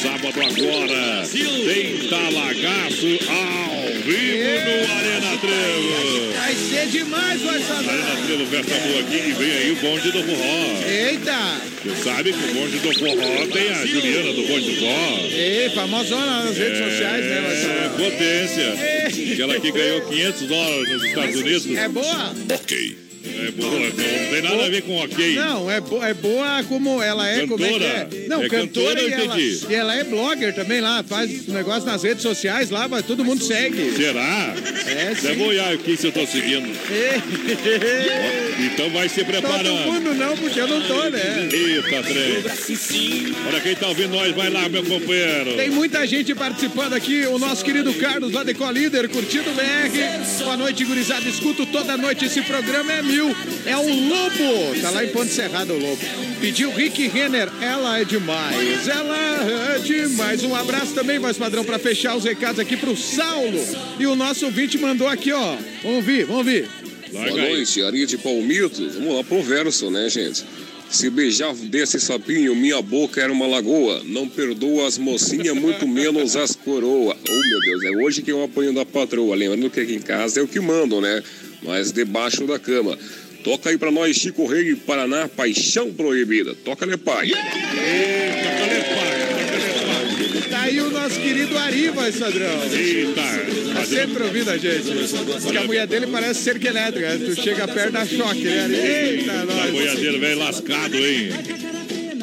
Sábado 0.00 0.40
agora. 0.40 1.26
Tem 1.26 2.08
talagaço 2.08 3.06
ao 3.28 4.02
vivo 4.02 4.86
no 4.86 4.92
Arena 4.94 5.38
Trevo. 5.40 6.32
Vai 6.36 6.54
ser 6.54 6.86
demais, 6.88 7.40
vai 7.42 7.60
saber. 7.60 7.90
Arena 7.90 8.26
Trevo, 8.26 8.46
festa 8.46 8.74
boa 8.74 9.00
aqui 9.00 9.16
e 9.16 9.32
vem 9.32 9.50
aí 9.50 9.70
o 9.72 9.76
bonde 9.76 10.12
do 10.12 10.22
forró. 10.22 10.82
Eita! 10.88 11.73
Você 11.84 12.02
sabe 12.02 12.32
que 12.32 12.38
o 12.38 12.54
bonde 12.54 12.78
do 12.78 12.94
forró 12.94 13.46
tem 13.52 13.68
a 13.68 13.86
Juliana 13.86 14.32
do 14.32 14.42
bonde 14.46 14.70
do 14.70 14.80
forró. 14.80 15.18
Ei, 15.30 15.68
famosona 15.70 16.44
nas 16.44 16.56
redes 16.56 16.78
sociais, 16.78 17.24
né, 17.26 17.84
É, 17.84 17.88
potência. 17.90 19.32
Aquela 19.34 19.60
que 19.60 19.70
ganhou 19.70 20.00
500 20.00 20.42
dólares 20.48 20.88
nos 20.88 21.04
Estados 21.04 21.36
Unidos. 21.36 21.76
É 21.76 21.88
boa? 21.88 22.34
Ok. 22.54 23.03
É 23.24 23.50
boa, 23.52 23.70
não 23.80 23.90
tem 23.90 24.42
nada 24.42 24.64
a 24.66 24.68
ver 24.68 24.82
com 24.82 24.96
ok. 24.96 25.34
Não, 25.34 25.70
é, 25.70 25.80
bo 25.80 26.04
é 26.04 26.12
boa 26.12 26.62
como 26.68 27.02
ela 27.02 27.26
é, 27.28 27.46
como 27.46 27.64
é 27.64 27.68
que 27.68 27.74
é. 27.74 27.78
Cantora. 27.78 28.08
Não, 28.28 28.42
É 28.42 28.48
cantora, 28.48 29.00
cantora, 29.00 29.02
e, 29.02 29.12
ela, 29.12 29.40
e 29.40 29.74
ela 29.74 29.96
é 29.96 30.04
blogger 30.04 30.54
também 30.54 30.80
lá, 30.80 31.02
faz 31.02 31.46
negócio 31.46 31.86
nas 31.88 32.02
redes 32.02 32.22
sociais 32.22 32.70
lá, 32.70 32.86
mas 32.86 33.04
todo 33.06 33.24
mundo 33.24 33.42
segue. 33.42 33.92
Será? 33.96 34.54
É, 34.86 35.14
Você 35.14 35.28
sim. 35.32 35.38
boiar 35.38 35.72
aqui 35.72 35.96
se 35.96 36.06
eu 36.06 36.12
tô 36.12 36.26
seguindo. 36.26 36.68
Então 38.56 38.88
vai 38.90 39.08
se 39.08 39.16
Todo 39.24 39.26
preparando. 39.32 39.92
mundo 39.92 40.14
não, 40.14 40.36
porque 40.36 40.60
eu 40.60 40.68
não 40.68 40.80
tô, 40.80 41.08
né? 41.10 41.48
Eita, 41.52 42.02
trem. 42.02 43.34
Olha 43.48 43.60
quem 43.60 43.74
tá 43.74 43.88
ouvindo 43.88 44.10
nós, 44.14 44.32
vai 44.34 44.48
lá, 44.50 44.68
meu 44.68 44.84
companheiro. 44.84 45.54
Tem 45.56 45.70
muita 45.70 46.06
gente 46.06 46.34
participando 46.34 46.92
aqui, 46.94 47.26
o 47.26 47.38
nosso 47.38 47.64
querido 47.64 47.92
Carlos 47.94 48.32
lá 48.32 48.44
de 48.44 48.54
Colíder, 48.54 49.08
curtindo 49.08 49.50
o 49.50 49.54
BR. 49.54 50.42
Boa 50.44 50.56
noite, 50.56 50.84
gurizada. 50.84 51.28
Escuto 51.28 51.66
toda 51.66 51.96
noite 51.96 52.24
esse 52.26 52.42
programa, 52.42 52.92
é 52.92 53.02
mil. 53.14 53.34
É 53.64 53.76
o 53.76 53.82
Lobo, 53.82 54.80
tá 54.80 54.90
lá 54.90 55.04
em 55.04 55.08
Ponte 55.08 55.32
Serrada 55.32 55.72
o 55.72 55.78
Lobo. 55.78 56.00
Pediu 56.40 56.70
Rick 56.70 57.06
Renner, 57.06 57.48
ela 57.60 58.00
é 58.00 58.04
demais. 58.04 58.88
Ela 58.88 59.76
é 59.76 59.78
demais. 59.78 60.42
Um 60.42 60.54
abraço 60.54 60.92
também, 60.94 61.18
voz 61.18 61.38
padrão, 61.38 61.64
pra 61.64 61.78
fechar 61.78 62.16
os 62.16 62.24
recados 62.24 62.58
aqui 62.58 62.76
pro 62.76 62.96
Saulo. 62.96 63.60
E 63.98 64.06
o 64.06 64.16
nosso 64.16 64.44
ouvinte 64.44 64.76
mandou 64.76 65.08
aqui, 65.08 65.32
ó. 65.32 65.56
Vamos 65.82 65.96
ouvir, 65.96 66.24
vamos 66.24 66.38
ouvir. 66.38 66.68
Boa 67.12 67.30
noite, 67.30 67.80
Ari 67.82 68.06
de 68.06 68.18
Palmito. 68.18 68.90
Vamos 68.94 69.16
lá 69.16 69.24
pro 69.24 69.42
verso, 69.42 69.90
né, 69.90 70.08
gente? 70.08 70.44
Se 70.90 71.10
beijar 71.10 71.54
desse 71.54 71.98
sapinho, 71.98 72.54
minha 72.54 72.80
boca 72.82 73.20
era 73.20 73.32
uma 73.32 73.46
lagoa. 73.46 74.02
Não 74.04 74.28
perdoa 74.28 74.86
as 74.86 74.98
mocinhas, 74.98 75.54
muito 75.56 75.88
menos 75.88 76.36
as 76.36 76.54
coroa. 76.54 77.16
Oh, 77.28 77.48
meu 77.48 77.60
Deus, 77.60 77.84
é 77.84 78.04
hoje 78.04 78.22
que 78.22 78.30
eu 78.30 78.42
apanho 78.44 78.72
da 78.72 78.84
patroa. 78.84 79.34
Lembrando 79.34 79.70
que 79.70 79.80
aqui 79.80 79.94
em 79.94 80.00
casa 80.00 80.40
é 80.40 80.42
o 80.42 80.48
que 80.48 80.60
mandam, 80.60 81.00
né? 81.00 81.22
Mas 81.64 81.92
debaixo 81.92 82.46
da 82.46 82.58
cama. 82.58 82.98
Toca 83.42 83.68
aí 83.70 83.76
pra 83.76 83.90
nós, 83.90 84.16
Chico 84.16 84.46
Rei, 84.46 84.74
Paraná, 84.74 85.28
Paixão 85.28 85.92
Proibida. 85.92 86.54
Toca, 86.64 86.86
né, 86.86 86.96
pai? 86.96 87.26
Eita, 87.26 88.50
cadê 88.58 88.80
pai? 88.94 90.48
Tá 90.50 90.60
aí 90.62 90.80
o 90.80 90.88
nosso 90.90 91.20
querido 91.20 91.56
Ari, 91.58 91.88
voz 91.90 92.16
padrão. 92.16 92.62
Eita. 92.72 93.74
Tá 93.74 93.84
sempre 93.84 94.22
ouvindo 94.22 94.50
a 94.50 94.56
gente. 94.56 94.82
Diz 94.84 95.44
que 95.50 95.56
a 95.58 95.64
mulher 95.64 95.86
dele 95.86 96.06
parece 96.06 96.40
cerca 96.42 96.68
elétrica. 96.68 97.18
Tu 97.18 97.34
chega 97.42 97.68
perto 97.68 97.92
da 97.92 98.06
choque, 98.06 98.44
né? 98.44 98.60
Ari? 98.64 98.74
Eita, 98.74 99.32
Tá 99.32 99.44
nós. 99.44 99.70
boiadeiro 99.72 100.20
velho 100.20 100.38
lascado, 100.38 100.96
hein? 100.96 101.28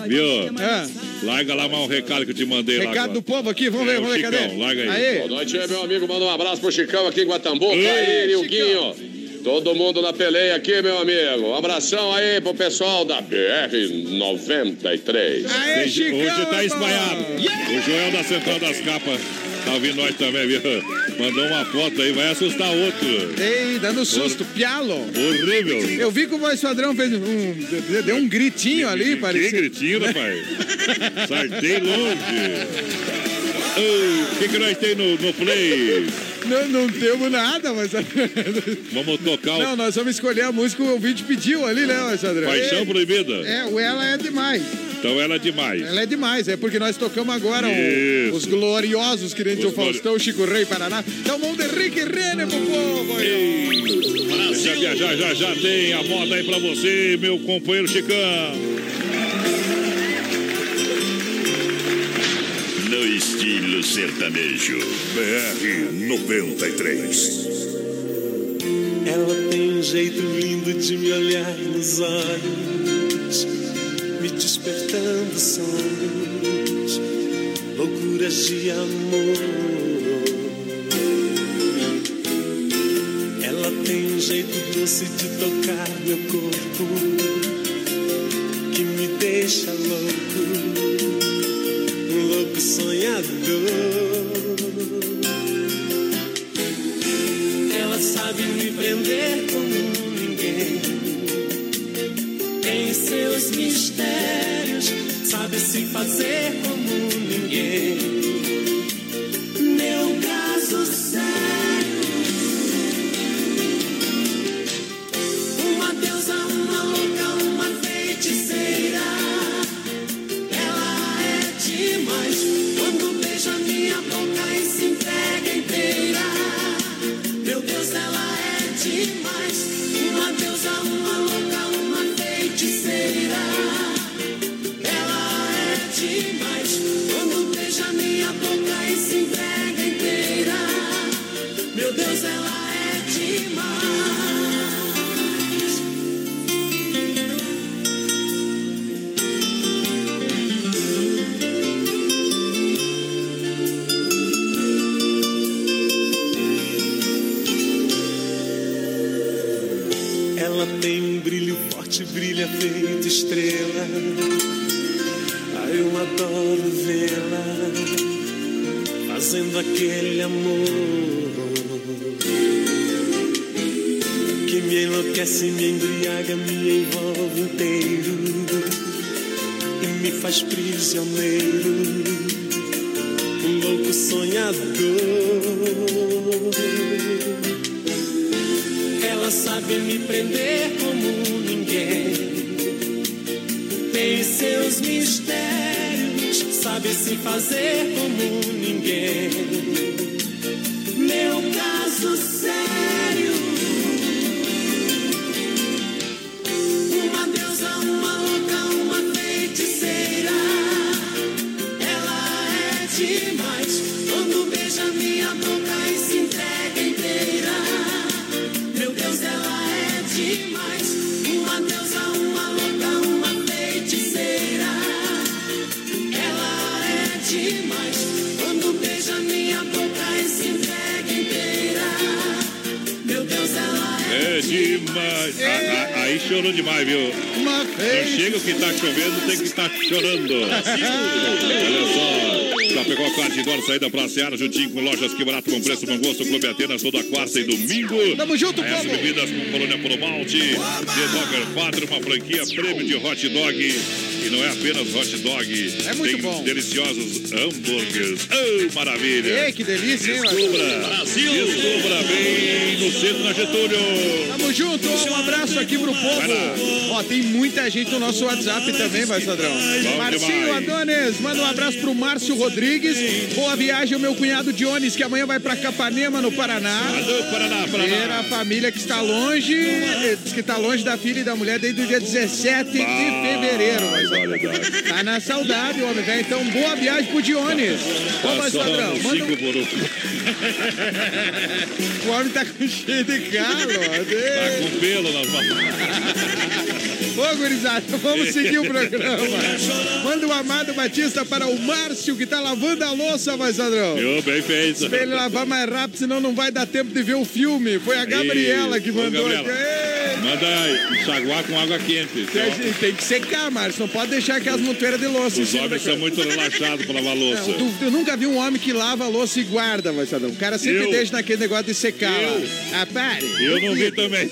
Viu? 0.08 0.26
Ah, 0.60 0.88
Larga 1.24 1.54
lá 1.54 1.70
mais 1.70 1.84
um 1.84 1.88
recado 1.88 2.26
que 2.26 2.32
eu 2.32 2.36
te 2.36 2.46
mandei 2.46 2.80
lá. 2.80 2.90
recado 2.90 3.14
do 3.14 3.22
povo 3.22 3.48
aqui, 3.48 3.70
vamos 3.70 3.88
É, 3.88 3.92
ver, 3.94 4.02
vamos 4.02 4.16
ver, 4.16 4.22
cadê? 4.24 4.58
larga 4.58 4.92
aí. 4.92 5.18
Boa 5.20 5.28
noite, 5.30 5.56
meu 5.70 5.84
amigo. 5.84 6.08
Manda 6.08 6.26
um 6.26 6.30
abraço 6.32 6.60
pro 6.60 6.72
Chicão 6.72 7.06
aqui 7.06 7.22
em 7.22 7.26
Guatambuca. 7.28 7.76
Ei, 7.76 7.88
Aí, 7.88 8.30
Chicão. 8.30 8.42
Nilguinho. 8.42 9.11
Todo 9.44 9.74
mundo 9.74 10.02
na 10.02 10.14
peleia 10.14 10.56
aqui, 10.56 10.82
meu 10.82 11.00
amigo. 11.00 11.48
Um 11.48 11.56
abração 11.56 12.14
aí 12.14 12.40
pro 12.42 12.54
pessoal 12.54 13.04
da 13.04 13.22
BR-93. 13.22 15.46
Aê, 15.50 15.88
Chicão, 15.90 16.20
Hoje 16.20 16.46
tá 16.46 16.64
espalhado. 16.64 17.24
bom. 17.24 17.78
O 17.78 17.82
Joel 17.82 18.12
da 18.12 18.24
Central 18.24 18.60
das 18.60 18.80
Capas 18.82 19.20
tá 19.66 19.74
ouvindo 19.74 19.96
nós 19.96 20.16
também, 20.16 20.48
viu? 20.48 20.62
Mandou 21.20 21.46
uma 21.48 21.66
foto 21.66 22.02
aí, 22.02 22.12
vai 22.12 22.30
assustar 22.32 22.70
outro. 22.70 23.34
Ei, 23.42 23.80
dando 23.80 24.06
susto, 24.06 24.46
pialo. 24.46 24.94
Horrível. 24.94 25.80
Eu 26.00 26.12
vi 26.12 26.28
que 26.28 26.36
o 26.36 26.38
voz 26.38 26.62
padrão 26.62 26.96
fez 26.96 27.12
um. 27.14 27.56
Deu 28.06 28.16
um 28.18 28.28
gritinho 28.28 28.88
ali, 28.90 29.16
Que 29.16 29.18
parecia. 29.18 29.52
gritinho, 29.60 30.00
rapaz. 30.06 30.40
Sartei 31.28 31.80
longe. 31.80 32.68
O 33.78 34.36
que, 34.38 34.48
que 34.50 34.58
nós 34.60 34.78
tem 34.78 34.94
no, 34.96 35.16
no 35.18 35.34
play? 35.34 36.06
Não, 36.52 36.68
não 36.68 36.90
temos 36.90 37.32
nada, 37.32 37.74
mas. 37.74 37.92
Vamos 38.92 39.20
tocar 39.22 39.56
o 39.56 39.60
Não, 39.60 39.76
nós 39.78 39.96
vamos 39.96 40.16
escolher 40.16 40.42
a 40.44 40.52
música 40.52 40.84
que 40.84 40.90
o 40.90 40.92
ouvinte 40.94 41.24
pediu 41.24 41.66
ali, 41.66 41.86
né, 41.86 41.96
padrão? 42.22 42.48
Paixão 42.50 42.86
Proibida. 42.86 43.34
É, 43.48 43.66
o 43.66 43.80
Ela 43.80 44.06
é 44.10 44.18
demais. 44.18 44.62
Então 45.00 45.20
ela 45.20 45.34
é 45.36 45.40
demais. 45.40 45.82
Ela 45.82 46.04
é 46.04 46.06
demais, 46.06 46.48
é 46.48 46.56
porque 46.56 46.78
nós 46.78 46.96
tocamos 46.96 47.34
agora 47.34 47.68
o- 47.68 48.36
os 48.36 48.46
gloriosos, 48.46 49.34
que 49.34 49.44
nem 49.44 49.56
Os 49.58 49.66
o 49.66 49.72
Faustão, 49.72 50.20
Chico 50.20 50.46
Rei, 50.46 50.64
Paraná. 50.64 51.04
Então 51.22 51.40
vamos 51.40 51.58
de 51.58 51.64
Rick 51.76 52.00
Renner 52.02 52.46
pro 52.48 52.60
povo. 52.60 53.16
Já, 54.54 54.76
já, 54.76 54.96
já, 54.96 55.16
já, 55.16 55.34
já 55.34 55.56
tem 55.56 55.94
a 55.94 56.04
moda 56.04 56.36
aí 56.36 56.44
pra 56.44 56.60
você, 56.60 57.18
meu 57.20 57.40
companheiro 57.40 57.88
Chicão. 57.88 58.16
Estilo 63.22 63.84
sertanejo. 63.84 64.80
BR 65.14 65.92
93. 66.08 67.48
Ela 69.06 69.36
tem 69.52 69.78
um 69.78 69.84
jeito 69.84 70.22
lindo 70.40 70.74
de 70.74 70.98
me 70.98 71.12
olhar 71.12 71.56
nos 71.58 72.00
olhos, 72.00 73.48
me 74.22 74.30
despertando 74.30 75.38
sonhos, 75.38 77.00
loucuras 77.78 78.48
de 78.48 78.72
amor. 78.72 79.38
Ela 83.44 83.72
tem 83.86 84.16
um 84.16 84.20
jeito 84.20 84.80
doce 84.80 85.06
de 85.06 85.28
tocar 85.38 85.90
meu 86.06 86.18
corpo, 86.28 86.88
que 88.74 88.84
me 88.84 89.08
deixa 89.20 89.72
louco, 89.72 91.01
sonhador. 92.62 93.26
Ela 97.82 98.00
sabe 98.00 98.44
me 98.44 98.72
prender 98.72 99.48
como 99.52 99.66
ninguém. 100.16 100.82
Tem 102.62 102.94
seus 102.94 103.52
mistérios, 103.52 104.94
sabe 105.26 105.60
se 105.60 105.86
fazer 105.88 106.62
como 106.64 107.10
ninguém. 107.28 108.11
Prisioneiro, 180.40 181.74
um 183.44 183.60
louco 183.60 183.94
sonhador. 183.94 184.56
Ela 189.04 189.30
sabe 189.30 189.74
me 189.80 190.00
prender 190.00 190.78
como 190.80 191.12
ninguém. 191.46 192.14
Tem 193.92 194.24
seus 194.24 194.80
mistérios, 194.80 196.46
sabe 196.62 196.88
se 196.94 197.18
fazer 197.18 197.94
como 197.94 198.54
ninguém. 198.54 199.32
Meu 200.96 201.42
caso 201.52 202.16
sério. 202.16 202.51
Demais. 234.92 235.42
A- 235.42 236.00
a- 236.00 236.04
aí 236.04 236.20
chorou 236.20 236.52
demais, 236.52 236.88
viu? 236.88 237.00
Não 237.00 238.18
chega 238.18 238.38
o 238.38 238.42
que 238.42 238.54
tá 238.54 238.74
chovendo, 238.74 239.22
tem 239.28 239.38
que 239.38 239.44
estar 239.44 239.70
chorando. 239.88 240.34
Olha 240.44 240.64
só. 241.94 242.52
Já 242.74 242.86
pegou 242.86 243.06
a 243.06 243.12
quarta 243.12 243.36
de 243.44 243.66
saída 243.66 243.90
pra 243.90 244.08
Seara, 244.08 244.38
juntinho 244.38 244.70
com 244.70 244.80
lojas 244.82 245.14
que 245.14 245.26
barato 245.26 245.50
com 245.52 245.60
preço 245.62 245.86
bom 245.86 245.98
gosto, 245.98 246.26
Clube 246.26 246.48
Atenas, 246.48 246.82
toda 246.82 247.04
quarta 247.04 247.40
e 247.40 247.44
domingo. 247.44 248.16
Tamo 248.16 248.38
junto, 248.38 248.62
As 248.62 248.86
bebidas 248.86 249.30
com 249.30 249.52
Colônia 249.52 249.78
Polo 249.78 249.98
Malte, 250.00 250.38
The 250.40 251.08
Dogger 251.12 251.46
Padre, 251.54 251.86
uma 251.86 252.00
franquia 252.02 252.46
prêmio 252.56 252.86
de 252.86 252.96
hot 252.96 253.30
dog. 253.30 253.76
E 254.24 254.30
não 254.30 254.44
é 254.44 254.50
apenas 254.50 254.94
hot 254.96 255.18
dog. 255.18 255.74
É 255.88 255.94
muito 255.96 256.14
Tem 256.14 256.22
bom. 256.22 256.44
deliciosos 256.44 257.32
hambúrgueres. 257.34 258.28
Oh, 258.32 258.74
maravilha. 258.76 259.46
Ei, 259.48 259.52
que 259.52 259.64
delícia, 259.64 260.14
hein, 260.14 260.22
Descubra. 260.22 260.80
Brasil? 260.80 261.32
Descubra 261.46 262.04
bem 262.04 262.78
no 262.80 262.92
centro 262.92 263.24
da 263.24 263.34
Getúlio. 263.34 263.78
Tamo 264.28 264.54
junto, 264.54 264.88
um 264.90 265.16
abraço 265.16 265.60
aqui 265.60 265.78
pro 265.78 265.92
Vai 265.92 266.04
povo. 266.28 266.92
Ó, 266.92 267.04
tem 267.04 267.24
muita 267.24 267.70
gente 267.70 267.90
no 267.92 268.00
nosso 268.00 268.24
WhatsApp 268.26 268.72
também, 268.74 269.06
vai, 269.06 269.22
Sadrão. 269.22 269.52
Marcinho. 269.98 270.54
Adonis, 270.54 271.20
manda 271.20 271.42
um 271.42 271.46
abraço 271.46 271.78
pro 271.80 271.96
Márcio 271.96 272.36
Rodrigues. 272.36 273.34
Boa 273.34 273.56
viagem, 273.56 273.98
meu 273.98 274.14
cunhado 274.16 274.54
Dionis, 274.54 274.96
que 274.96 275.04
amanhã 275.04 275.26
vai 275.26 275.40
pra 275.40 275.56
Capanema, 275.56 276.22
no 276.22 276.32
Paraná. 276.32 276.80
Alô, 276.90 277.24
Paraná, 277.32 277.66
Ver 277.66 278.04
a 278.04 278.08
Paraná. 278.08 278.24
família 278.26 278.72
que 278.72 278.78
está 278.80 279.02
longe, 279.02 279.54
eh, 279.56 280.18
diz 280.24 280.34
que 280.34 280.42
está 280.42 280.58
longe 280.58 280.84
da 280.84 280.98
filha 280.98 281.22
e 281.22 281.24
da 281.24 281.36
mulher 281.36 281.58
desde 281.60 281.82
o 281.82 281.88
dia 281.88 282.00
17 282.00 282.72
de 282.72 282.78
fevereiro. 282.78 283.90
Mas 283.92 284.11
Tá 284.88 285.04
na 285.04 285.20
saudade, 285.20 285.82
homem, 285.82 286.04
velho. 286.04 286.22
Então, 286.22 286.44
boa 286.46 286.76
viagem 286.76 287.12
pro 287.12 287.22
Dionis. 287.22 287.82
Mais 288.24 288.54
Passando 288.54 288.72
padrão, 288.72 288.98
manda 289.04 289.24
um... 289.24 289.28
por 289.28 289.58
um. 289.58 289.68
O 292.06 292.10
homem 292.12 292.32
tá 292.32 292.46
com 292.46 292.68
cheio 292.68 293.04
de 293.04 293.38
ó. 293.38 293.44
Tá 293.44 294.60
com 294.60 294.70
pelo 294.80 295.12
mãos. 295.14 295.28
Ô, 297.18 297.36
gurizada, 297.38 297.84
vamos 297.98 298.30
seguir 298.30 298.60
o 298.60 298.66
programa. 298.66 299.18
Manda 300.04 300.28
o 300.28 300.32
Amado 300.32 300.74
Batista 300.74 301.26
para 301.26 301.48
o 301.48 301.60
Márcio, 301.60 302.16
que 302.16 302.26
tá 302.26 302.40
lavando 302.40 302.84
a 302.84 302.92
louça, 302.92 303.38
vai, 303.38 303.54
Sadrão. 303.54 303.98
Eu, 303.98 304.22
bem 304.24 304.42
feito. 304.42 304.90
Pra 304.90 305.04
ele 305.04 305.14
lavar 305.14 305.46
mais 305.46 305.70
rápido, 305.70 305.98
senão 305.98 306.20
não 306.20 306.34
vai 306.34 306.52
dar 306.52 306.66
tempo 306.66 306.92
de 306.92 307.04
ver 307.04 307.16
o 307.16 307.26
filme. 307.26 307.80
Foi 307.80 307.98
a 307.98 308.06
Gabriela 308.06 308.80
que 308.80 308.92
mandou 308.92 309.28
aqui. 309.28 309.91
Manda 310.22 310.48
enxaguar 311.02 311.44
com 311.44 311.60
água 311.60 311.80
quente. 311.80 312.28
Tem, 312.32 312.74
tem 312.74 312.94
que 312.94 313.04
secar, 313.04 313.50
Márcio. 313.50 313.82
Não 313.82 313.88
pode 313.88 314.12
deixar 314.12 314.36
aquelas 314.38 314.62
montoeiras 314.62 315.00
de 315.00 315.08
louça. 315.08 315.42
Os 315.42 315.54
homens 315.56 315.82
são 315.82 315.98
muito 315.98 316.22
relaxados 316.22 316.86
para 316.86 316.96
lavar 316.96 317.16
louça. 317.16 317.48
Não, 317.58 317.74
eu 317.82 317.92
nunca 317.92 318.16
vi 318.16 318.28
um 318.28 318.38
homem 318.38 318.60
que 318.60 318.72
lava 318.72 319.06
a 319.06 319.08
louça 319.08 319.40
e 319.40 319.44
guarda, 319.44 319.92
Marcelão. 319.92 320.30
O 320.30 320.36
cara 320.36 320.58
sempre 320.58 320.84
Eu. 320.84 320.92
deixa 320.92 321.14
naquele 321.14 321.40
negócio 321.40 321.66
de 321.66 321.74
secar 321.74 322.12
Eu. 322.22 322.30
lá. 322.40 322.42
Ah, 322.82 322.88
pare. 322.94 323.26
Eu 323.44 323.62
não 323.62 323.74
vi 323.76 323.92
também. 323.92 324.30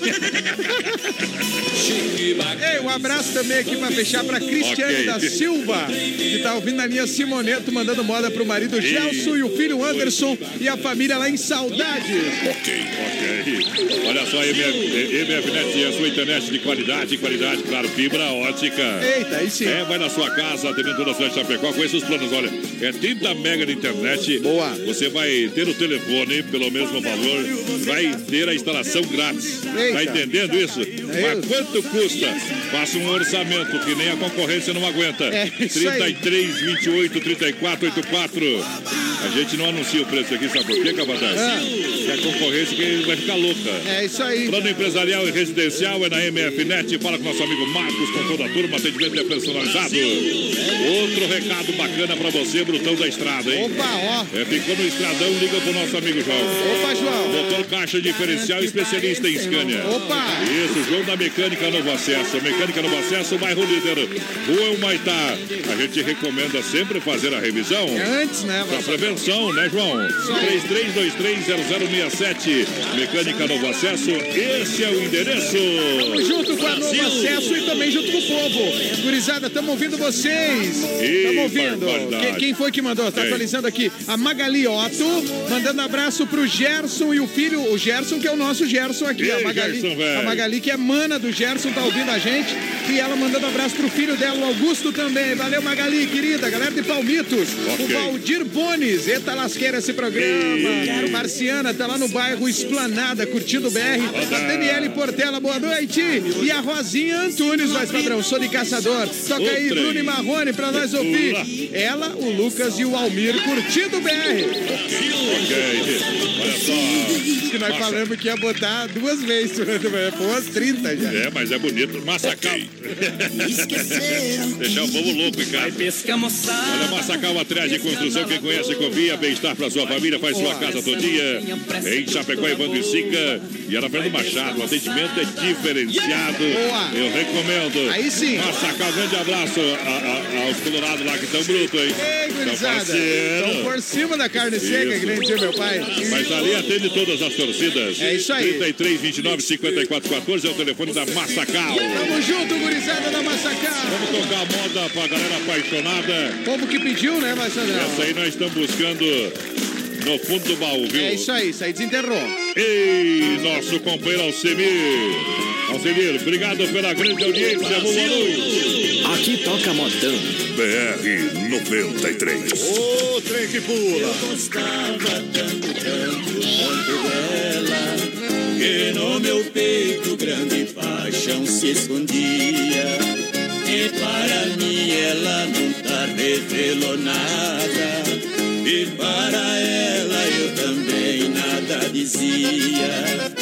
Ei, 2.72 2.80
um 2.80 2.88
abraço 2.88 3.32
também 3.32 3.58
aqui 3.58 3.76
pra 3.76 3.88
fechar 3.90 4.22
pra 4.24 4.38
Cristiane 4.38 4.94
Ok. 4.94 5.06
da 5.06 5.20
Silva, 5.20 5.86
que 5.88 6.40
tá 6.42 6.54
ouvindo 6.54 6.80
a 6.80 6.86
linha 6.86 7.06
Simoneto, 7.06 7.72
mandando 7.72 8.04
moda 8.04 8.30
pro 8.30 8.44
marido 8.46 8.80
Gelson 8.80 9.36
e 9.36 9.42
o 9.42 9.56
filho 9.56 9.84
Anderson 9.84 10.36
e 10.60 10.68
a 10.68 10.76
família 10.76 11.16
lá 11.16 11.28
em 11.28 11.36
Saudades. 11.36 12.04
Ok. 12.48 12.84
Ok. 13.06 14.06
Olha 14.08 14.26
só, 14.26 14.42
MF, 14.44 15.50
A 15.80 15.92
sua 15.92 16.08
internet 16.08 16.50
de 16.50 16.58
qualidade, 16.58 17.16
qualidade, 17.16 17.62
claro, 17.62 17.88
fibra 17.88 18.22
ótica. 18.24 18.82
Eita, 19.16 19.36
aí 19.38 19.50
sim. 19.50 19.66
É, 19.66 19.82
vai 19.84 19.98
na 19.98 20.10
sua 20.10 20.30
casa, 20.30 20.70
atendendo 20.70 20.96
toda 20.96 21.10
a 21.10 21.14
cidade 21.14 21.34
de 21.34 21.40
Chapecó, 21.40 21.72
conheça 21.72 21.96
os 21.96 22.04
planos, 22.04 22.32
olha, 22.32 22.50
é 22.82 22.92
30 22.92 23.34
mega 23.36 23.64
de 23.66 23.72
internet. 23.72 24.38
Boa. 24.40 24.68
Você 24.86 25.08
vai 25.08 25.50
ter 25.54 25.66
o 25.66 25.74
telefone 25.74 26.42
pelo 26.44 26.70
mesmo 26.70 27.00
valor, 27.00 27.44
vai 27.86 28.14
ter 28.28 28.48
a 28.48 28.54
instalação 28.54 29.02
grátis. 29.02 29.62
Eita. 29.64 29.94
Tá 29.94 30.04
entendendo 30.04 30.54
isso? 30.54 30.80
É 30.80 31.34
Mas 31.34 31.46
quanto 31.46 31.82
custa? 31.82 32.28
Faça 32.70 32.98
um 32.98 33.08
orçamento 33.08 33.78
que 33.80 33.94
nem 33.94 34.10
a 34.10 34.16
concorrência 34.16 34.74
não 34.74 34.86
aguenta. 34.86 35.24
É 35.24 35.50
isso 35.60 35.88
aí. 35.88 36.14
33, 36.14 36.60
28, 36.60 37.20
34, 37.20 37.86
84. 37.86 38.64
A 39.22 39.28
gente 39.28 39.56
não 39.56 39.66
anuncia 39.66 40.02
o 40.02 40.06
preço 40.06 40.34
aqui, 40.34 40.48
sabe 40.48 40.64
por 40.64 40.82
quê, 40.82 40.92
Capataz? 40.94 41.40
Que 41.60 42.10
a 42.12 42.18
concorrência 42.18 42.76
que 42.76 43.06
vai 43.06 43.16
ficar 43.16 43.34
louca. 43.34 43.70
É 43.86 44.04
isso 44.06 44.22
aí. 44.22 44.48
Plano 44.48 44.68
empresarial 44.68 45.28
e 45.28 45.30
residencial 45.30 45.69
é 45.70 46.08
na 46.08 46.16
MFNet. 46.32 46.98
Fala 46.98 47.16
com 47.16 47.22
nosso 47.24 47.42
amigo 47.42 47.66
Marcos, 47.68 48.10
com 48.10 48.24
toda 48.28 48.44
a 48.44 48.48
turma. 48.48 48.76
Atendimento 48.76 49.20
é 49.20 49.24
personalizado. 49.24 49.94
Outro 51.00 51.26
recado 51.28 51.72
bacana 51.74 52.16
pra 52.16 52.30
você, 52.30 52.64
Brutão 52.64 52.96
da 52.96 53.06
Estrada, 53.06 53.54
hein? 53.54 53.66
Opa, 53.66 53.84
ó. 53.84 54.26
É, 54.36 54.44
ficou 54.44 54.76
no 54.76 54.84
Estradão, 54.86 55.32
liga 55.38 55.60
pro 55.60 55.72
nosso 55.72 55.96
amigo 55.96 56.20
João. 56.22 56.38
Opa, 56.38 56.94
João. 56.94 57.28
Motor 57.28 57.64
caixa 57.66 58.00
diferencial 58.00 58.64
especialista 58.64 59.28
em 59.28 59.38
Scania. 59.38 59.84
Opa. 59.86 60.26
Isso, 60.42 60.82
João 60.88 61.04
da 61.04 61.16
Mecânica 61.16 61.70
Novo 61.70 61.90
Acesso. 61.92 62.40
Mecânica 62.42 62.82
Novo 62.82 62.98
Acesso, 62.98 63.38
bairro 63.38 63.64
líder. 63.64 64.08
Rua 64.48 64.70
Humaitá. 64.70 65.38
A 65.72 65.76
gente 65.76 66.02
recomenda 66.02 66.60
sempre 66.62 67.00
fazer 67.00 67.32
a 67.32 67.38
revisão. 67.40 67.86
É 67.88 68.22
antes, 68.22 68.42
né? 68.42 68.64
Pra 68.68 68.82
prevenção, 68.82 69.52
né, 69.52 69.68
João? 69.70 69.98
33230067. 69.98 72.66
Mecânica 72.96 73.46
Novo 73.46 73.68
Acesso, 73.68 74.10
esse 74.10 74.82
é 74.82 74.88
o 74.88 75.04
endereço. 75.04 75.59
Junto 76.26 76.56
com 76.56 76.66
a 76.66 76.76
Novo 76.76 77.00
Acesso 77.06 77.56
e 77.56 77.62
também 77.62 77.90
junto 77.90 78.10
com 78.10 78.18
o 78.18 78.22
povo. 78.22 79.02
Gurizada, 79.02 79.46
estamos 79.46 79.70
ouvindo 79.70 79.96
vocês. 79.98 80.76
Estamos 81.00 81.42
ouvindo. 81.42 81.86
Quem, 82.20 82.34
quem 82.36 82.54
foi 82.54 82.70
que 82.70 82.82
mandou? 82.82 83.08
Está 83.08 83.22
atualizando 83.22 83.66
aqui. 83.66 83.90
A 84.06 84.16
Magali 84.16 84.66
Otto, 84.66 85.04
mandando 85.48 85.80
abraço 85.82 86.26
pro 86.26 86.46
Gerson 86.46 87.14
e 87.14 87.20
o 87.20 87.26
filho, 87.26 87.72
o 87.72 87.78
Gerson, 87.78 88.18
que 88.18 88.26
é 88.26 88.32
o 88.32 88.36
nosso 88.36 88.66
Gerson 88.66 89.06
aqui. 89.06 89.24
Ei, 89.24 89.32
a, 89.32 89.40
Magali, 89.40 89.80
Gerson, 89.80 90.18
a 90.18 90.22
Magali, 90.22 90.60
que 90.60 90.70
é 90.70 90.76
mana 90.76 91.18
do 91.18 91.32
Gerson, 91.32 91.72
tá 91.72 91.82
ouvindo 91.84 92.10
a 92.10 92.18
gente. 92.18 92.54
E 92.88 92.98
ela 92.98 93.14
mandando 93.16 93.46
abraço 93.46 93.76
pro 93.76 93.88
filho 93.88 94.16
dela, 94.16 94.38
o 94.38 94.44
Augusto 94.44 94.92
também. 94.92 95.34
Valeu, 95.34 95.62
Magali, 95.62 96.06
querida. 96.06 96.50
Galera 96.50 96.72
de 96.72 96.82
Palmitos. 96.82 97.48
Ok. 97.72 97.84
O 97.84 97.88
Valdir 97.88 98.44
Bones. 98.44 99.06
Eita 99.06 99.34
lasqueira 99.34 99.78
esse 99.78 99.92
programa. 99.92 101.10
Marciana 101.10 101.72
tá 101.72 101.86
lá 101.86 101.98
no 101.98 102.08
bairro 102.08 102.48
Esplanada, 102.48 103.26
curtindo 103.26 103.68
o 103.68 103.70
BR. 103.70 103.80
A 104.34 104.38
Daniele 104.40 104.88
Portela, 104.90 105.38
boa 105.40 105.49
noite. 105.58 106.00
E 106.42 106.50
a 106.50 106.60
Rosinha 106.60 107.22
Antunes, 107.22 107.70
mais 107.70 107.90
padrão. 107.90 108.22
Sou 108.22 108.38
de 108.38 108.48
caçador. 108.48 109.08
Toca 109.28 109.42
aí. 109.50 109.68
Bruno 109.68 109.98
e 109.98 110.02
Marrone, 110.02 110.52
pra 110.52 110.70
nós 110.70 110.92
ouvir. 110.94 111.70
Ela, 111.72 112.14
o 112.16 112.30
Lucas 112.30 112.78
e 112.78 112.84
o 112.84 112.94
Almir 112.96 113.42
curtindo 113.42 113.98
o 113.98 114.00
BR. 114.00 114.10
Ok. 114.10 116.00
Olha 116.40 116.58
só. 116.58 117.50
Que 117.50 117.58
nós 117.58 117.70
Massa- 117.70 117.84
falamos 117.84 118.16
que 118.20 118.26
ia 118.28 118.36
botar 118.36 118.86
duas 118.88 119.20
vezes 119.22 119.56
durante 119.56 119.86
o. 119.86 119.90
Foi 119.90 120.26
umas 120.26 120.46
30 120.46 120.96
já. 120.96 121.12
É, 121.12 121.30
mas 121.32 121.50
é 121.50 121.58
bonito. 121.58 122.00
Massacal. 122.06 122.58
Deixar 124.58 124.84
o 124.84 124.88
povo 124.88 125.10
louco 125.12 125.40
em 125.42 125.46
casa. 125.46 125.72
Olha, 126.48 126.88
Massacal, 126.90 127.38
atrás 127.38 127.70
de 127.70 127.78
construção. 127.78 128.24
Quem 128.24 128.40
conhece, 128.40 128.74
confia. 128.76 129.16
Bem-estar 129.16 129.56
pra 129.56 129.70
sua 129.70 129.86
família. 129.86 130.18
Faz 130.18 130.36
sua 130.36 130.54
casa 130.54 130.82
todinha. 130.82 131.40
Em 131.86 132.06
Chapecó, 132.06 132.46
Evandro 132.48 132.76
e 132.78 132.82
Sica. 132.82 133.40
E 133.68 133.76
Ana 133.76 133.88
Fernando 133.90 134.12
Machado. 134.12 134.60
O 134.60 134.64
atendimento 134.64 135.20
é 135.20 135.24
diferenciado. 135.40 136.38
Boa. 136.38 136.90
Eu 136.94 137.12
recomendo. 137.12 137.90
Aí 137.90 138.10
sim. 138.10 138.36
Massacal, 138.38 138.92
grande 138.92 139.16
abraço 139.16 139.60
a- 139.60 139.90
a- 139.90 140.46
aos 140.46 140.56
colorados 140.58 141.06
lá 141.06 141.16
que 141.18 141.24
estão 141.24 141.42
brutos, 141.42 141.80
hein? 141.80 141.94
Ei, 141.98 142.32
gurizada. 142.32 142.96
Estão 142.98 143.62
por 143.64 143.80
cima 143.82 144.16
da 144.16 144.28
carne 144.28 144.58
seca, 144.58 144.84
Isso. 144.94 145.00
que 145.00 145.06
nem 145.06 145.40
meu 145.40 145.52
pai. 145.52 145.78
Mas 146.10 146.32
ali 146.32 146.54
atende 146.54 146.90
todas 146.90 147.22
as 147.22 147.34
torcidas. 147.34 148.00
É 148.00 148.14
isso 148.14 148.32
aí. 148.32 148.52
33, 148.54 149.00
29, 149.00 149.42
54, 149.42 150.08
14 150.10 150.46
é 150.46 150.50
o 150.50 150.54
telefone 150.54 150.92
da 150.92 151.06
Massacal. 151.06 151.76
Tamo 151.76 152.22
junto, 152.22 152.54
gurizada 152.58 153.10
da 153.10 153.22
Massacal. 153.22 153.74
Vamos 153.90 154.10
tocar 154.10 154.40
a 154.42 154.46
moda 154.46 154.90
pra 154.90 155.06
galera 155.06 155.36
apaixonada. 155.36 156.34
Povo 156.44 156.66
que 156.66 156.78
pediu, 156.78 157.20
né, 157.20 157.34
Marcelo? 157.34 157.70
Essa 157.72 158.02
aí 158.02 158.14
nós 158.14 158.28
estamos 158.28 158.54
buscando 158.54 159.04
no 160.04 160.18
fundo 160.18 160.44
do 160.44 160.56
baú, 160.56 160.86
viu? 160.88 161.00
É 161.00 161.14
isso 161.14 161.30
aí, 161.32 161.50
isso 161.50 161.64
aí 161.64 161.72
desenterrou. 161.72 162.16
Ei, 162.56 163.38
nosso 163.42 163.80
companheiro 163.80 164.24
Alcemir. 164.24 164.66
Alcemir, 165.70 166.20
obrigado 166.20 166.66
pela 166.72 166.92
grande 166.92 167.24
audiência. 167.24 167.80
Boa 167.80 167.94
noite. 167.94 169.02
Aqui 169.14 169.36
toca 169.38 169.72
modão. 169.74 170.18
BR 170.56 171.50
93. 171.50 172.52
Ô, 172.76 173.20
trem 173.22 173.48
que 173.48 173.60
pula. 173.60 174.14
gostava 174.20 175.22
tanto, 175.32 175.68
tanto, 175.74 176.40
tanto 176.40 176.92
dela 177.08 177.96
Que 178.58 178.92
no 178.92 179.20
meu 179.20 179.44
peito 179.46 180.16
grande 180.16 180.64
paixão 180.74 181.46
se 181.46 181.70
escondia 181.70 182.98
E 183.66 183.88
para 183.98 184.56
mim 184.56 184.90
ela 184.90 185.46
nunca 185.46 186.06
revelou 186.16 186.98
nada 186.98 188.39
E 188.64 188.86
para 188.96 189.58
ela 189.58 190.26
eu 190.26 190.54
também 190.54 191.28
nada 191.30 191.88
dizia 191.90 193.32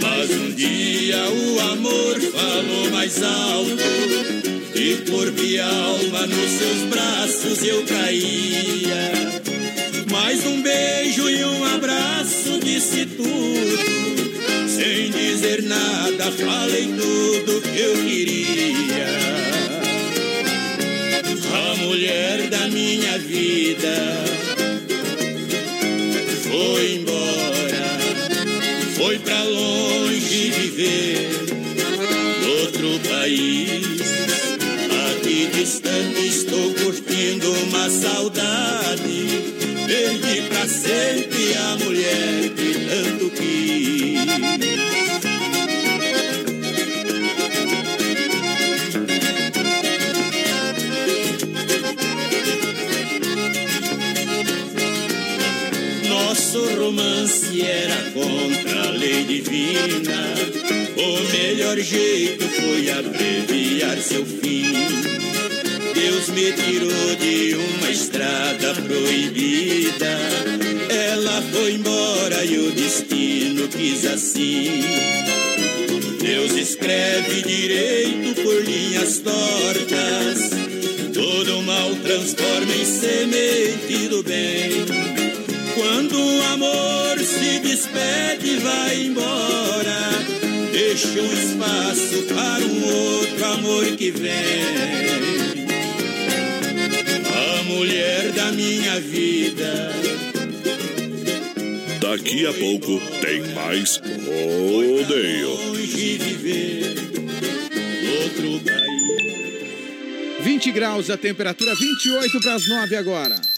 Mas 0.00 0.30
um 0.30 0.50
dia 0.52 1.28
o 1.30 1.60
amor 1.72 2.20
falou 2.20 2.90
mais 2.90 3.22
alto 3.22 3.82
E 4.74 5.10
corpo 5.10 5.42
e 5.42 5.58
alma 5.60 6.26
nos 6.26 6.50
seus 6.50 6.82
braços 6.90 7.62
eu 7.64 7.84
caía 7.84 9.38
mais 10.10 10.44
um 10.46 10.62
beijo 10.62 11.28
e 11.28 11.44
um 11.44 11.64
abraço 11.64 12.58
disse 12.62 13.06
tudo. 13.06 14.68
Sem 14.68 15.10
dizer 15.10 15.62
nada, 15.62 16.30
falei 16.32 16.86
tudo 16.86 17.60
que 17.60 17.80
eu 17.80 17.94
queria. 18.04 19.06
A 21.54 21.76
mulher 21.76 22.48
da 22.48 22.68
minha 22.68 23.18
vida 23.18 24.27
sempre 40.68 41.54
a 41.54 41.76
mulher 41.76 42.50
que 42.50 42.74
tanto 42.88 43.30
quis. 43.30 44.28
Nosso 56.08 56.64
romance 56.76 57.62
era 57.62 58.10
contra 58.12 58.88
a 58.88 58.90
lei 58.90 59.24
divina. 59.24 60.34
O 60.96 61.32
melhor 61.32 61.78
jeito 61.78 62.44
foi 62.48 62.90
abreviar 62.90 63.96
seu 63.98 64.24
fim. 64.26 65.17
Deus 66.08 66.30
me 66.30 66.52
tirou 66.52 67.16
de 67.16 67.54
uma 67.54 67.90
estrada 67.90 68.74
proibida. 68.76 70.18
Ela 70.88 71.42
foi 71.52 71.74
embora 71.74 72.46
e 72.46 72.56
o 72.56 72.70
destino 72.72 73.68
quis 73.68 74.06
assim. 74.06 74.84
Deus 76.18 76.52
escreve 76.52 77.42
direito 77.42 78.40
por 78.42 78.54
linha 78.64 79.00
linhas 79.00 79.18
tortas. 79.18 80.50
Todo 81.12 81.62
mal 81.64 81.94
transforma 81.96 82.74
em 82.74 82.86
semente 82.86 84.08
do 84.08 84.22
bem. 84.22 84.86
Quando 85.74 86.18
o 86.18 86.42
amor 86.54 87.18
se 87.18 87.58
despede 87.58 88.54
e 88.54 88.56
vai 88.56 89.02
embora, 89.04 90.10
deixa 90.72 91.20
um 91.20 91.32
espaço 91.34 92.22
para 92.28 92.64
um 92.64 92.94
outro 92.94 93.44
amor 93.44 93.84
que 93.98 94.10
vem. 94.10 95.47
Da 98.38 98.52
minha 98.52 99.00
vida. 99.00 99.90
Daqui 102.00 102.46
a 102.46 102.52
pouco 102.52 103.00
tem 103.20 103.42
mais 103.52 103.96
rodeio. 103.96 105.48
Longe 105.48 106.18
viver 106.18 106.94
outro 108.22 108.60
país. 108.60 110.44
20 110.44 110.70
graus 110.70 111.10
a 111.10 111.16
temperatura, 111.16 111.74
28 111.74 112.40
para 112.40 112.54
as 112.54 112.68
9 112.68 112.94
agora. 112.94 113.57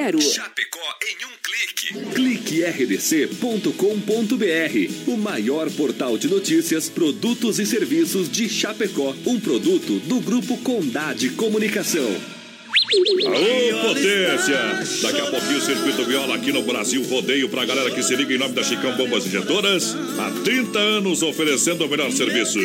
3328-3100. 0.00 0.20
Chapecó 0.20 0.78
em 1.02 1.26
um 1.26 1.30
clique. 1.42 1.92
Clique 2.14 2.64
rdc.com.br, 2.64 3.72
o 5.06 5.16
maior 5.16 5.70
portal 5.70 6.16
de 6.16 6.28
notícias, 6.28 6.88
produtos 6.88 7.58
e 7.58 7.66
serviços 7.66 8.30
de 8.30 8.48
Chapecó, 8.48 9.14
um 9.26 9.38
produto 9.38 9.98
do 10.00 10.20
grupo 10.20 10.56
Condade 10.58 11.30
Comunicação. 11.30 12.40
Aô, 13.26 13.88
potência! 13.88 14.58
Daqui 15.02 15.20
a 15.20 15.26
pouquinho 15.26 15.58
o 15.58 15.60
Circuito 15.60 16.04
Viola 16.04 16.34
aqui 16.34 16.52
no 16.52 16.62
Brasil 16.62 17.02
Rodeio 17.04 17.48
pra 17.48 17.64
galera 17.64 17.90
que 17.90 18.02
se 18.02 18.16
liga 18.16 18.34
em 18.34 18.38
nome 18.38 18.54
da 18.54 18.64
Chicão 18.64 18.96
Bombas 18.96 19.26
Injetoras. 19.26 19.94
Há 20.18 20.42
30 20.42 20.78
anos 20.78 21.22
oferecendo 21.22 21.84
o 21.84 21.88
melhor 21.88 22.10
serviço. 22.10 22.58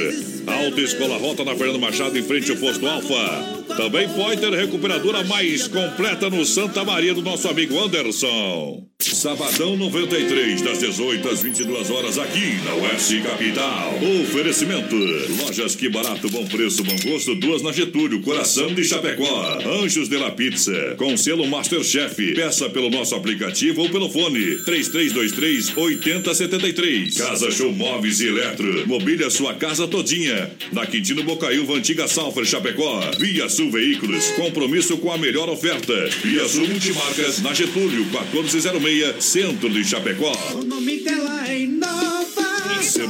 Autoescola 0.47 1.17
Rota 1.17 1.43
na 1.43 1.55
Fernando 1.55 1.79
Machado 1.79 2.17
em 2.17 2.23
frente 2.23 2.49
ao 2.49 2.57
posto 2.57 2.87
Alfa. 2.87 3.64
Também 3.67 4.07
Pointer 4.09 4.51
Recuperadora 4.51 5.23
mais 5.23 5.67
completa 5.67 6.29
no 6.29 6.45
Santa 6.45 6.83
Maria 6.83 7.13
do 7.13 7.21
nosso 7.21 7.47
amigo 7.47 7.77
Anderson. 7.79 8.85
Sabadão 8.99 9.75
93, 9.77 10.61
das 10.61 10.79
18 10.79 11.29
às 11.29 11.41
22 11.41 11.91
horas 11.91 12.17
aqui 12.17 12.55
na 12.63 12.73
Oeste 12.75 13.21
Capital. 13.21 13.99
Oferecimento: 14.23 14.95
Lojas 15.43 15.75
Que 15.75 15.89
Barato, 15.89 16.29
Bom 16.29 16.45
Preço, 16.45 16.83
Bom 16.83 16.95
Gosto, 17.03 17.35
duas 17.35 17.61
na 17.61 17.71
Getúlio, 17.71 18.21
Coração 18.21 18.73
de 18.73 18.83
Chapecó. 18.83 19.59
Anjos 19.83 20.09
de 20.09 20.17
la 20.17 20.31
Pizza, 20.31 20.95
com 20.97 21.15
selo 21.17 21.45
Masterchef. 21.47 22.33
Peça 22.33 22.69
pelo 22.69 22.89
nosso 22.89 23.13
aplicativo 23.15 23.81
ou 23.81 23.89
pelo 23.89 24.09
fone 24.09 24.57
3323 24.63 25.77
8073. 25.77 27.17
Casa 27.17 27.51
Show 27.51 27.71
Móveis 27.71 28.21
e 28.21 28.27
Eletro. 28.27 28.87
Mobília 28.87 29.29
sua 29.29 29.53
casa 29.53 29.87
todinha. 29.87 30.49
Na 30.71 30.85
Quintino 30.85 31.23
Bocaiúva, 31.23 31.75
Antiga 31.75 32.07
Salfer, 32.07 32.45
Chapecó. 32.45 33.01
Via 33.19 33.49
Sul 33.55 33.71
Veículos, 33.71 34.31
compromisso 34.31 34.97
com 34.97 35.13
a 35.13 35.17
melhor 35.17 35.47
oferta. 35.47 35.93
Via 36.21 36.45
Sul 36.45 36.67
Multimarcas, 36.67 37.41
na 37.41 37.53
Getúlio, 37.53 38.03
1406, 38.03 39.23
Centro 39.23 39.69
de 39.69 39.81
Chapecó. 39.81 40.33
O 40.55 40.65
nome 40.65 40.97
dela 40.97 41.44
é. 41.44 41.44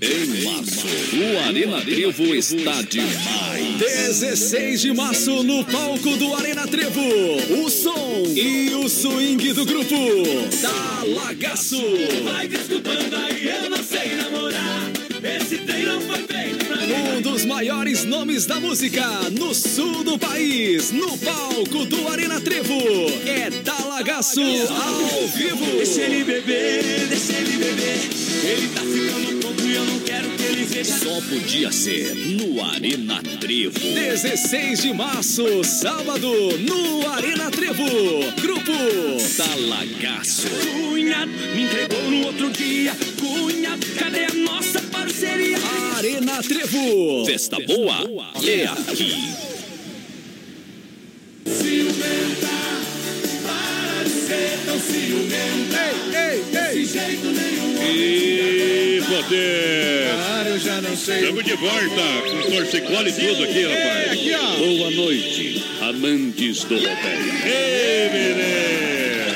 Em 0.00 0.44
março, 0.44 0.86
o 0.86 1.48
Arena 1.48 1.80
Trevo 1.80 2.34
está 2.34 2.82
demais. 2.82 3.76
16 3.78 4.80
de 4.82 4.92
março 4.92 5.42
no 5.42 5.64
palco 5.64 6.16
do 6.18 6.34
Arena 6.34 6.66
Trevo. 6.66 7.00
O 7.64 7.70
som 7.70 8.24
e 8.34 8.74
o 8.74 8.88
swing 8.90 9.54
do 9.54 9.64
grupo 9.64 9.96
Talagaço. 10.60 11.80
Vai 12.24 12.46
desculpando 12.46 13.16
aí, 13.16 13.48
eu 13.48 13.70
não 13.70 13.82
sei 13.82 14.16
namorar. 14.16 14.90
Esse 15.22 15.56
trem 15.58 15.86
não 15.86 16.00
foi 16.02 16.18
feito 16.18 16.64
pra 16.66 16.76
mim. 16.76 17.16
Um 17.16 17.22
dos 17.22 17.46
maiores 17.46 18.04
nomes 18.04 18.44
da 18.44 18.60
música 18.60 19.02
no 19.30 19.54
sul 19.54 20.04
do 20.04 20.18
país, 20.18 20.92
no 20.92 21.16
palco 21.16 21.86
do 21.86 22.06
Arena 22.08 22.38
Trevo. 22.38 22.74
É 23.24 23.50
Talagaço 23.64 24.40
ao 24.40 25.26
vivo. 25.28 25.64
Deixa 25.78 26.02
ele 26.02 26.22
beber, 26.22 27.06
deixa 27.08 27.32
ele 27.32 27.56
beber. 27.56 28.26
Ele 28.44 28.68
tá 28.68 28.82
Só 30.84 31.20
podia 31.22 31.72
ser 31.72 32.14
no 32.14 32.62
Arena 32.62 33.22
Trevo. 33.40 33.78
16 33.78 34.82
de 34.82 34.92
março, 34.92 35.64
sábado, 35.64 36.28
no 36.58 37.08
Arena 37.08 37.50
Trevo. 37.50 37.84
Grupo 38.40 38.72
Talagaço. 39.36 40.48
Cunha 40.48 41.24
me 41.26 41.62
entregou 41.62 42.02
no 42.10 42.26
outro 42.26 42.50
dia. 42.50 42.92
Cunha, 43.18 43.78
cadê 43.98 44.24
a 44.24 44.34
nossa 44.34 44.80
parceria? 44.82 45.56
Arena 45.96 46.42
Trevo. 46.42 47.24
Festa 47.24 47.56
boa 47.66 48.32
é 48.44 48.64
aqui. 48.66 49.32
Ciumenta, 51.46 52.48
para 53.42 54.04
de 54.04 54.10
ser 54.10 54.58
tão 54.66 54.78
ciumenta. 54.78 55.78
Ei, 56.12 56.44
ei, 56.54 56.82
De 56.82 56.86
jeito 56.86 57.26
nenhum. 57.28 57.82
E 57.82 59.02
poder. 59.08 59.95
Eu 60.56 60.60
já 60.60 60.80
não 60.80 60.96
sei. 60.96 61.20
Estamos 61.20 61.44
de 61.44 61.54
volta 61.54 62.02
com 62.30 62.50
torcicolo 62.50 63.06
e 63.06 63.12
tudo 63.12 63.44
aqui, 63.44 63.62
rapaz. 63.66 64.12
Aqui, 64.12 64.34
ó. 64.34 64.56
Boa 64.56 64.90
noite, 64.90 65.62
amantes 65.82 66.64
do 66.64 66.76
rodeio. 66.76 66.96
Ei, 67.44 68.08
menino! 68.10 69.26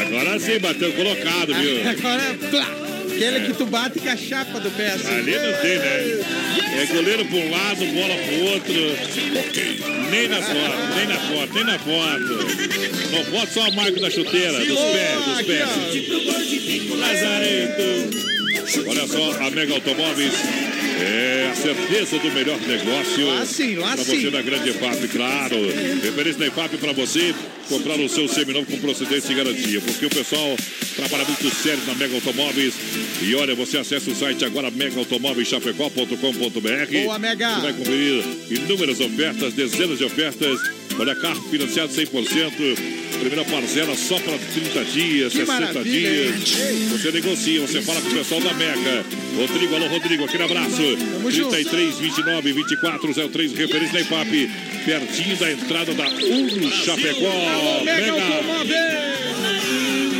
Agora 0.00 0.38
sim, 0.38 0.58
bateu 0.58 0.92
colocado, 0.92 1.54
viu? 1.54 1.88
Agora 1.88 2.22
é 2.22 2.34
plá. 2.50 2.68
Aquele 3.10 3.40
que 3.46 3.54
tu 3.54 3.64
bate 3.64 3.98
com 4.00 4.08
a 4.10 4.16
chapa 4.18 4.60
do 4.60 4.70
pé 4.72 4.88
assim. 4.88 5.14
Ali 5.14 5.32
não 5.32 5.52
tem, 5.62 5.78
né? 5.78 6.20
É 6.82 6.86
goleiro 6.92 7.24
pra 7.24 7.36
um 7.38 7.50
lado, 7.50 7.86
bola 7.86 8.14
pro 8.14 8.44
outro. 8.50 8.74
Nem 10.10 10.28
na 10.28 10.42
foto, 10.42 10.94
nem 10.94 11.06
na 11.06 11.20
foto, 11.20 11.54
nem 11.54 11.64
na 11.64 11.78
foto. 11.78 13.12
Não 13.12 13.24
pode 13.30 13.50
só 13.50 13.66
a 13.66 13.70
marca 13.70 13.98
da 13.98 14.10
chuteira, 14.10 14.58
dos 14.58 14.78
pés, 14.78 15.24
dos 15.24 15.38
Aqui, 15.38 15.46
pés. 15.46 15.68
ó. 18.30 18.33
Olha 18.86 19.06
só, 19.08 19.46
a 19.46 19.50
Mega 19.50 19.74
Automóveis 19.74 20.32
é 21.00 21.48
a 21.50 21.54
certeza 21.54 22.18
do 22.18 22.30
melhor 22.32 22.58
negócio. 22.60 23.26
Lá 23.26 23.46
sim, 23.46 23.74
lá 23.76 23.94
Pra 23.94 24.04
sim. 24.04 24.20
você 24.20 24.30
da 24.30 24.42
grande 24.42 24.70
EFAP, 24.70 25.08
claro. 25.08 25.56
Referência 26.02 26.38
da 26.40 26.46
EFAP 26.46 26.76
pra 26.78 26.92
você 26.92 27.34
comprar 27.68 27.98
o 27.98 28.08
seu 28.08 28.28
seminovo 28.28 28.66
com 28.66 28.78
procedência 28.78 29.32
e 29.32 29.34
garantia. 29.34 29.80
Porque 29.80 30.06
o 30.06 30.10
pessoal 30.10 30.56
trabalha 30.96 31.24
muito 31.24 31.50
sério 31.56 31.80
na 31.86 31.94
Mega 31.94 32.14
Automóveis. 32.14 32.74
E 33.22 33.34
olha, 33.34 33.54
você 33.54 33.78
acessa 33.78 34.10
o 34.10 34.14
site 34.14 34.44
agora 34.44 34.70
megaautomóveischapecó.com.br. 34.70 37.02
Boa, 37.04 37.18
Mega. 37.18 37.54
Você 37.56 37.60
vai 37.62 37.72
conferir 37.72 38.22
inúmeras 38.50 39.00
ofertas, 39.00 39.52
dezenas 39.54 39.98
de 39.98 40.04
ofertas. 40.04 40.58
Olha, 40.98 41.14
carro 41.16 41.42
financiado 41.50 41.92
100%. 41.92 42.76
Primeira 43.18 43.44
parcela 43.44 43.96
só 43.96 44.18
para 44.18 44.36
30 44.36 44.84
dias, 44.84 45.32
Que 45.32 45.38
60 45.46 45.60
maravilha, 45.60 46.32
dias. 46.32 46.60
hein? 46.60 46.88
Você 46.90 47.12
negocia, 47.12 47.60
você 47.60 47.80
fala 47.80 48.00
com 48.00 48.08
o 48.08 48.14
pessoal 48.14 48.40
da 48.40 48.52
Mega. 48.54 49.04
Rodrigo, 49.36 49.74
alô 49.76 49.86
Rodrigo, 49.86 50.24
aquele 50.24 50.42
abraço. 50.42 50.82
Tamo 50.92 51.30
junto. 51.30 51.50
33, 51.50 51.98
29, 51.98 52.52
24, 52.52 53.28
03, 53.30 53.52
referência 53.54 53.92
da 53.92 54.00
IPAP. 54.00 54.50
Pertinho 54.84 55.36
da 55.36 55.50
entrada 55.50 55.94
da 55.94 56.04
Uno 56.06 56.70
Chapecó. 56.70 57.84
Mega 57.84 58.12
Mega. 58.12 59.53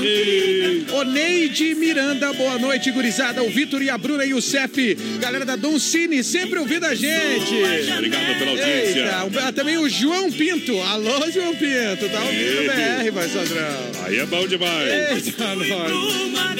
Ei. 0.06 0.84
Oneide 0.92 1.74
Miranda, 1.74 2.32
boa 2.34 2.58
noite, 2.58 2.90
gurizada. 2.90 3.42
O 3.42 3.50
Vitor 3.50 3.82
e 3.82 3.90
a 3.90 3.96
Bruna 3.96 4.24
e 4.24 4.34
o 4.34 4.40
Cef. 4.40 4.94
Galera 5.18 5.44
da 5.44 5.56
Don 5.56 5.78
Cine, 5.78 6.22
sempre 6.22 6.58
ouvindo 6.58 6.84
a 6.84 6.94
gente. 6.94 7.54
Obrigado 7.92 8.38
pela 8.38 8.50
audiência. 8.50 9.04
Eita, 9.24 9.52
também 9.52 9.78
o 9.78 9.88
João 9.88 10.30
Pinto. 10.30 10.78
Alô, 10.82 11.30
João 11.32 11.54
Pinto. 11.54 12.08
Tá 12.10 12.22
ouvindo 12.22 12.60
o 12.60 12.64
BR, 12.64 13.10
vai, 13.12 13.28
Sandrão. 13.28 14.04
Aí 14.04 14.18
é 14.18 14.26
bom 14.26 14.46
demais. 14.46 15.24
Eita, 15.26 15.54
nós. 15.54 15.68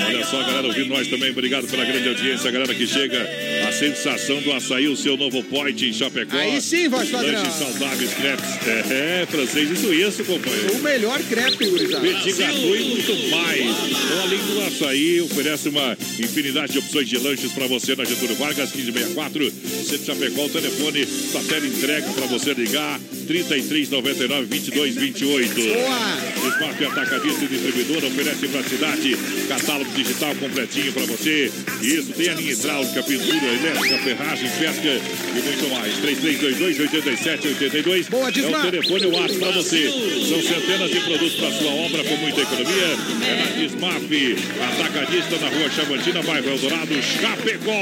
Olha 0.06 0.24
só, 0.26 0.42
galera, 0.42 0.66
ouvindo 0.66 0.88
nós 0.88 1.06
também. 1.08 1.30
Obrigado 1.30 1.66
pela 1.66 1.84
grande 1.84 2.08
audiência. 2.08 2.48
A 2.48 2.52
galera 2.52 2.74
que 2.74 2.86
chega, 2.86 3.28
a 3.68 3.72
sensação 3.72 4.40
do 4.40 4.52
açaí, 4.52 4.88
o 4.88 4.96
seu 4.96 5.16
novo 5.16 5.42
point 5.44 5.88
em 5.88 5.92
Chapecó. 5.92 6.36
Aí 6.36 6.60
sim, 6.60 6.88
voz 6.88 7.08
padrão. 7.10 7.32
Lanches 7.32 7.54
saudáveis, 7.54 8.14
crepes. 8.14 8.66
É, 8.66 9.22
é, 9.22 9.26
francês, 9.26 9.70
isso, 9.70 9.92
isso, 9.92 10.24
companheiro. 10.24 10.74
O 10.74 10.82
melhor 10.82 11.20
crepe, 11.22 11.66
gurizada. 11.66 12.00
Petit 12.00 12.32
gâteau 12.32 12.76
e 12.76 12.84
muito 12.84 13.30
mais. 13.34 13.60
Então, 13.90 14.22
além 14.22 14.38
do 14.38 14.60
açaí, 14.66 15.20
oferece 15.20 15.68
uma 15.68 15.96
infinidade 16.18 16.72
de 16.72 16.78
opções 16.78 17.08
de 17.08 17.18
lanches 17.18 17.52
para 17.52 17.66
você 17.66 17.94
na 17.96 18.04
Getúlio 18.04 18.36
Vargas, 18.36 18.72
1564. 18.72 19.52
Centro 19.84 20.06
Chapecó, 20.06 20.44
o 20.46 20.48
telefone 20.50 21.04
da 21.32 21.40
tela 21.40 21.66
entrega 21.66 22.06
para 22.12 22.26
você 22.26 22.54
ligar. 22.54 23.00
3399 23.26 24.46
2228. 24.46 25.54
Boa! 25.54 26.34
Smart 26.54 26.84
Atacadista 26.84 27.44
e 27.44 27.48
Distribuidora 27.48 28.06
oferece 28.06 28.48
para 28.48 28.60
a 28.60 28.64
cidade 28.64 29.16
catálogo 29.48 29.90
digital 29.92 30.34
completinho 30.36 30.92
para 30.92 31.06
você. 31.06 31.50
Isso, 31.80 32.12
tem 32.12 32.28
a 32.28 32.34
linha 32.34 32.52
hidráulica, 32.52 33.02
pintura, 33.02 33.46
elétrica, 33.46 33.98
ferragem, 33.98 34.50
pesca 34.50 34.88
e 34.88 35.42
muito 35.42 35.68
mais. 35.70 35.94
3322 35.98 36.80
8782. 36.80 38.08
Boa, 38.08 38.26
É 38.26 38.28
o 38.28 38.32
Dismar. 38.32 38.70
telefone 38.70 39.06
o 39.06 39.38
para 39.38 39.50
você. 39.52 39.88
São 40.28 40.42
centenas 40.42 40.90
de 40.90 41.00
produtos 41.00 41.34
para 41.34 41.50
sua 41.52 41.70
obra 41.72 42.04
com 42.04 42.16
muita 42.16 42.40
economia. 42.42 42.88
É 43.26 43.36
na 43.36 43.50
Dismaf, 43.56 44.36
Atacadista 44.62 45.38
na 45.38 45.48
rua 45.48 45.70
Chavantina, 45.70 46.22
bairro 46.22 46.50
Eldorado, 46.50 46.94
Chapecó. 47.02 47.72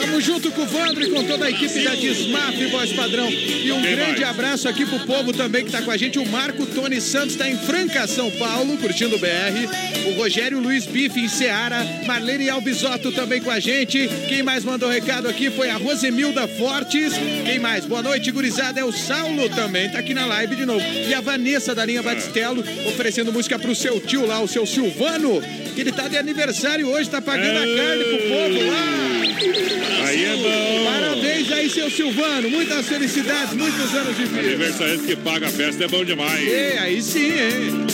Tamo 0.00 0.20
junto 0.20 0.50
com 0.50 0.62
o 0.62 0.66
Vandro 0.66 1.04
e 1.04 1.10
com 1.10 1.22
toda 1.24 1.44
a 1.44 1.50
equipe 1.50 1.84
da 1.84 1.94
Dismaf, 1.94 2.64
voz 2.66 2.92
padrão. 2.92 3.28
E 3.30 3.70
um 3.72 3.82
Quem 3.82 3.94
grande 3.94 4.24
abraço 4.24 4.68
aqui 4.68 4.86
pro 4.86 5.00
povo 5.00 5.32
também 5.32 5.64
que 5.64 5.70
tá 5.70 5.82
com 5.82 5.90
a 5.90 5.96
gente. 5.96 6.18
O 6.18 6.26
Marco 6.26 6.64
Tony 6.66 7.00
Santos 7.00 7.36
tá 7.36 7.48
em 7.48 7.58
Franca, 7.58 8.06
São 8.06 8.30
Paulo, 8.32 8.78
curtindo 8.78 9.16
o 9.16 9.18
BR. 9.18 10.06
O 10.06 10.12
Rogério 10.12 10.60
Luiz 10.60 10.86
Bife 10.86 11.20
em 11.20 11.28
Seara. 11.28 11.84
Marlene 12.06 12.48
Albisotto 12.48 13.12
também 13.12 13.40
com 13.40 13.50
a 13.50 13.60
gente. 13.60 14.08
Quem 14.28 14.42
mais 14.42 14.64
mandou 14.64 14.88
recado 14.88 15.28
aqui 15.28 15.50
foi 15.50 15.68
a 15.68 15.76
Rosemilda 15.76 16.48
Fortes. 16.48 17.12
Quem 17.44 17.58
mais? 17.58 17.84
Boa 17.84 18.02
noite, 18.02 18.30
gurizada. 18.30 18.80
É 18.80 18.84
o 18.84 18.92
Saulo 18.92 19.48
também, 19.50 19.90
tá 19.90 19.98
aqui 19.98 20.14
na 20.14 20.24
live 20.26 20.56
de 20.56 20.64
novo. 20.64 20.84
E 21.08 21.12
a 21.12 21.20
Vanessa 21.20 21.74
da 21.74 21.84
linha 21.84 22.02
Batistello 22.02 22.64
oferecendo 22.88 23.32
música 23.32 23.58
pro 23.58 23.74
seu 23.74 24.00
tio 24.00 24.26
lá, 24.26 24.40
o 24.40 24.48
seu 24.48 24.64
Silvano, 24.76 25.42
que 25.74 25.80
ele 25.80 25.90
tá 25.90 26.06
de 26.06 26.18
aniversário 26.18 26.86
hoje, 26.90 27.08
tá 27.08 27.22
pagando 27.22 27.56
a 27.56 27.76
carne 27.76 28.04
pro 28.04 28.18
povo 28.28 28.70
lá. 28.70 30.06
Aí 30.06 30.22
é 30.22 30.36
bom. 30.36 30.84
Parabéns 30.92 31.50
aí, 31.50 31.70
seu 31.70 31.90
Silvano. 31.90 32.50
Muitas 32.50 32.86
felicidades, 32.86 33.54
muitos 33.54 33.94
anos 33.94 34.14
de 34.14 34.24
vida. 34.26 34.40
Aniversariante 34.40 35.04
que 35.04 35.16
paga 35.16 35.46
a 35.46 35.48
festa 35.48 35.84
é 35.84 35.88
bom 35.88 36.04
demais. 36.04 36.46
É, 36.46 36.78
aí 36.78 37.00
sim, 37.00 37.32
hein? 37.32 37.86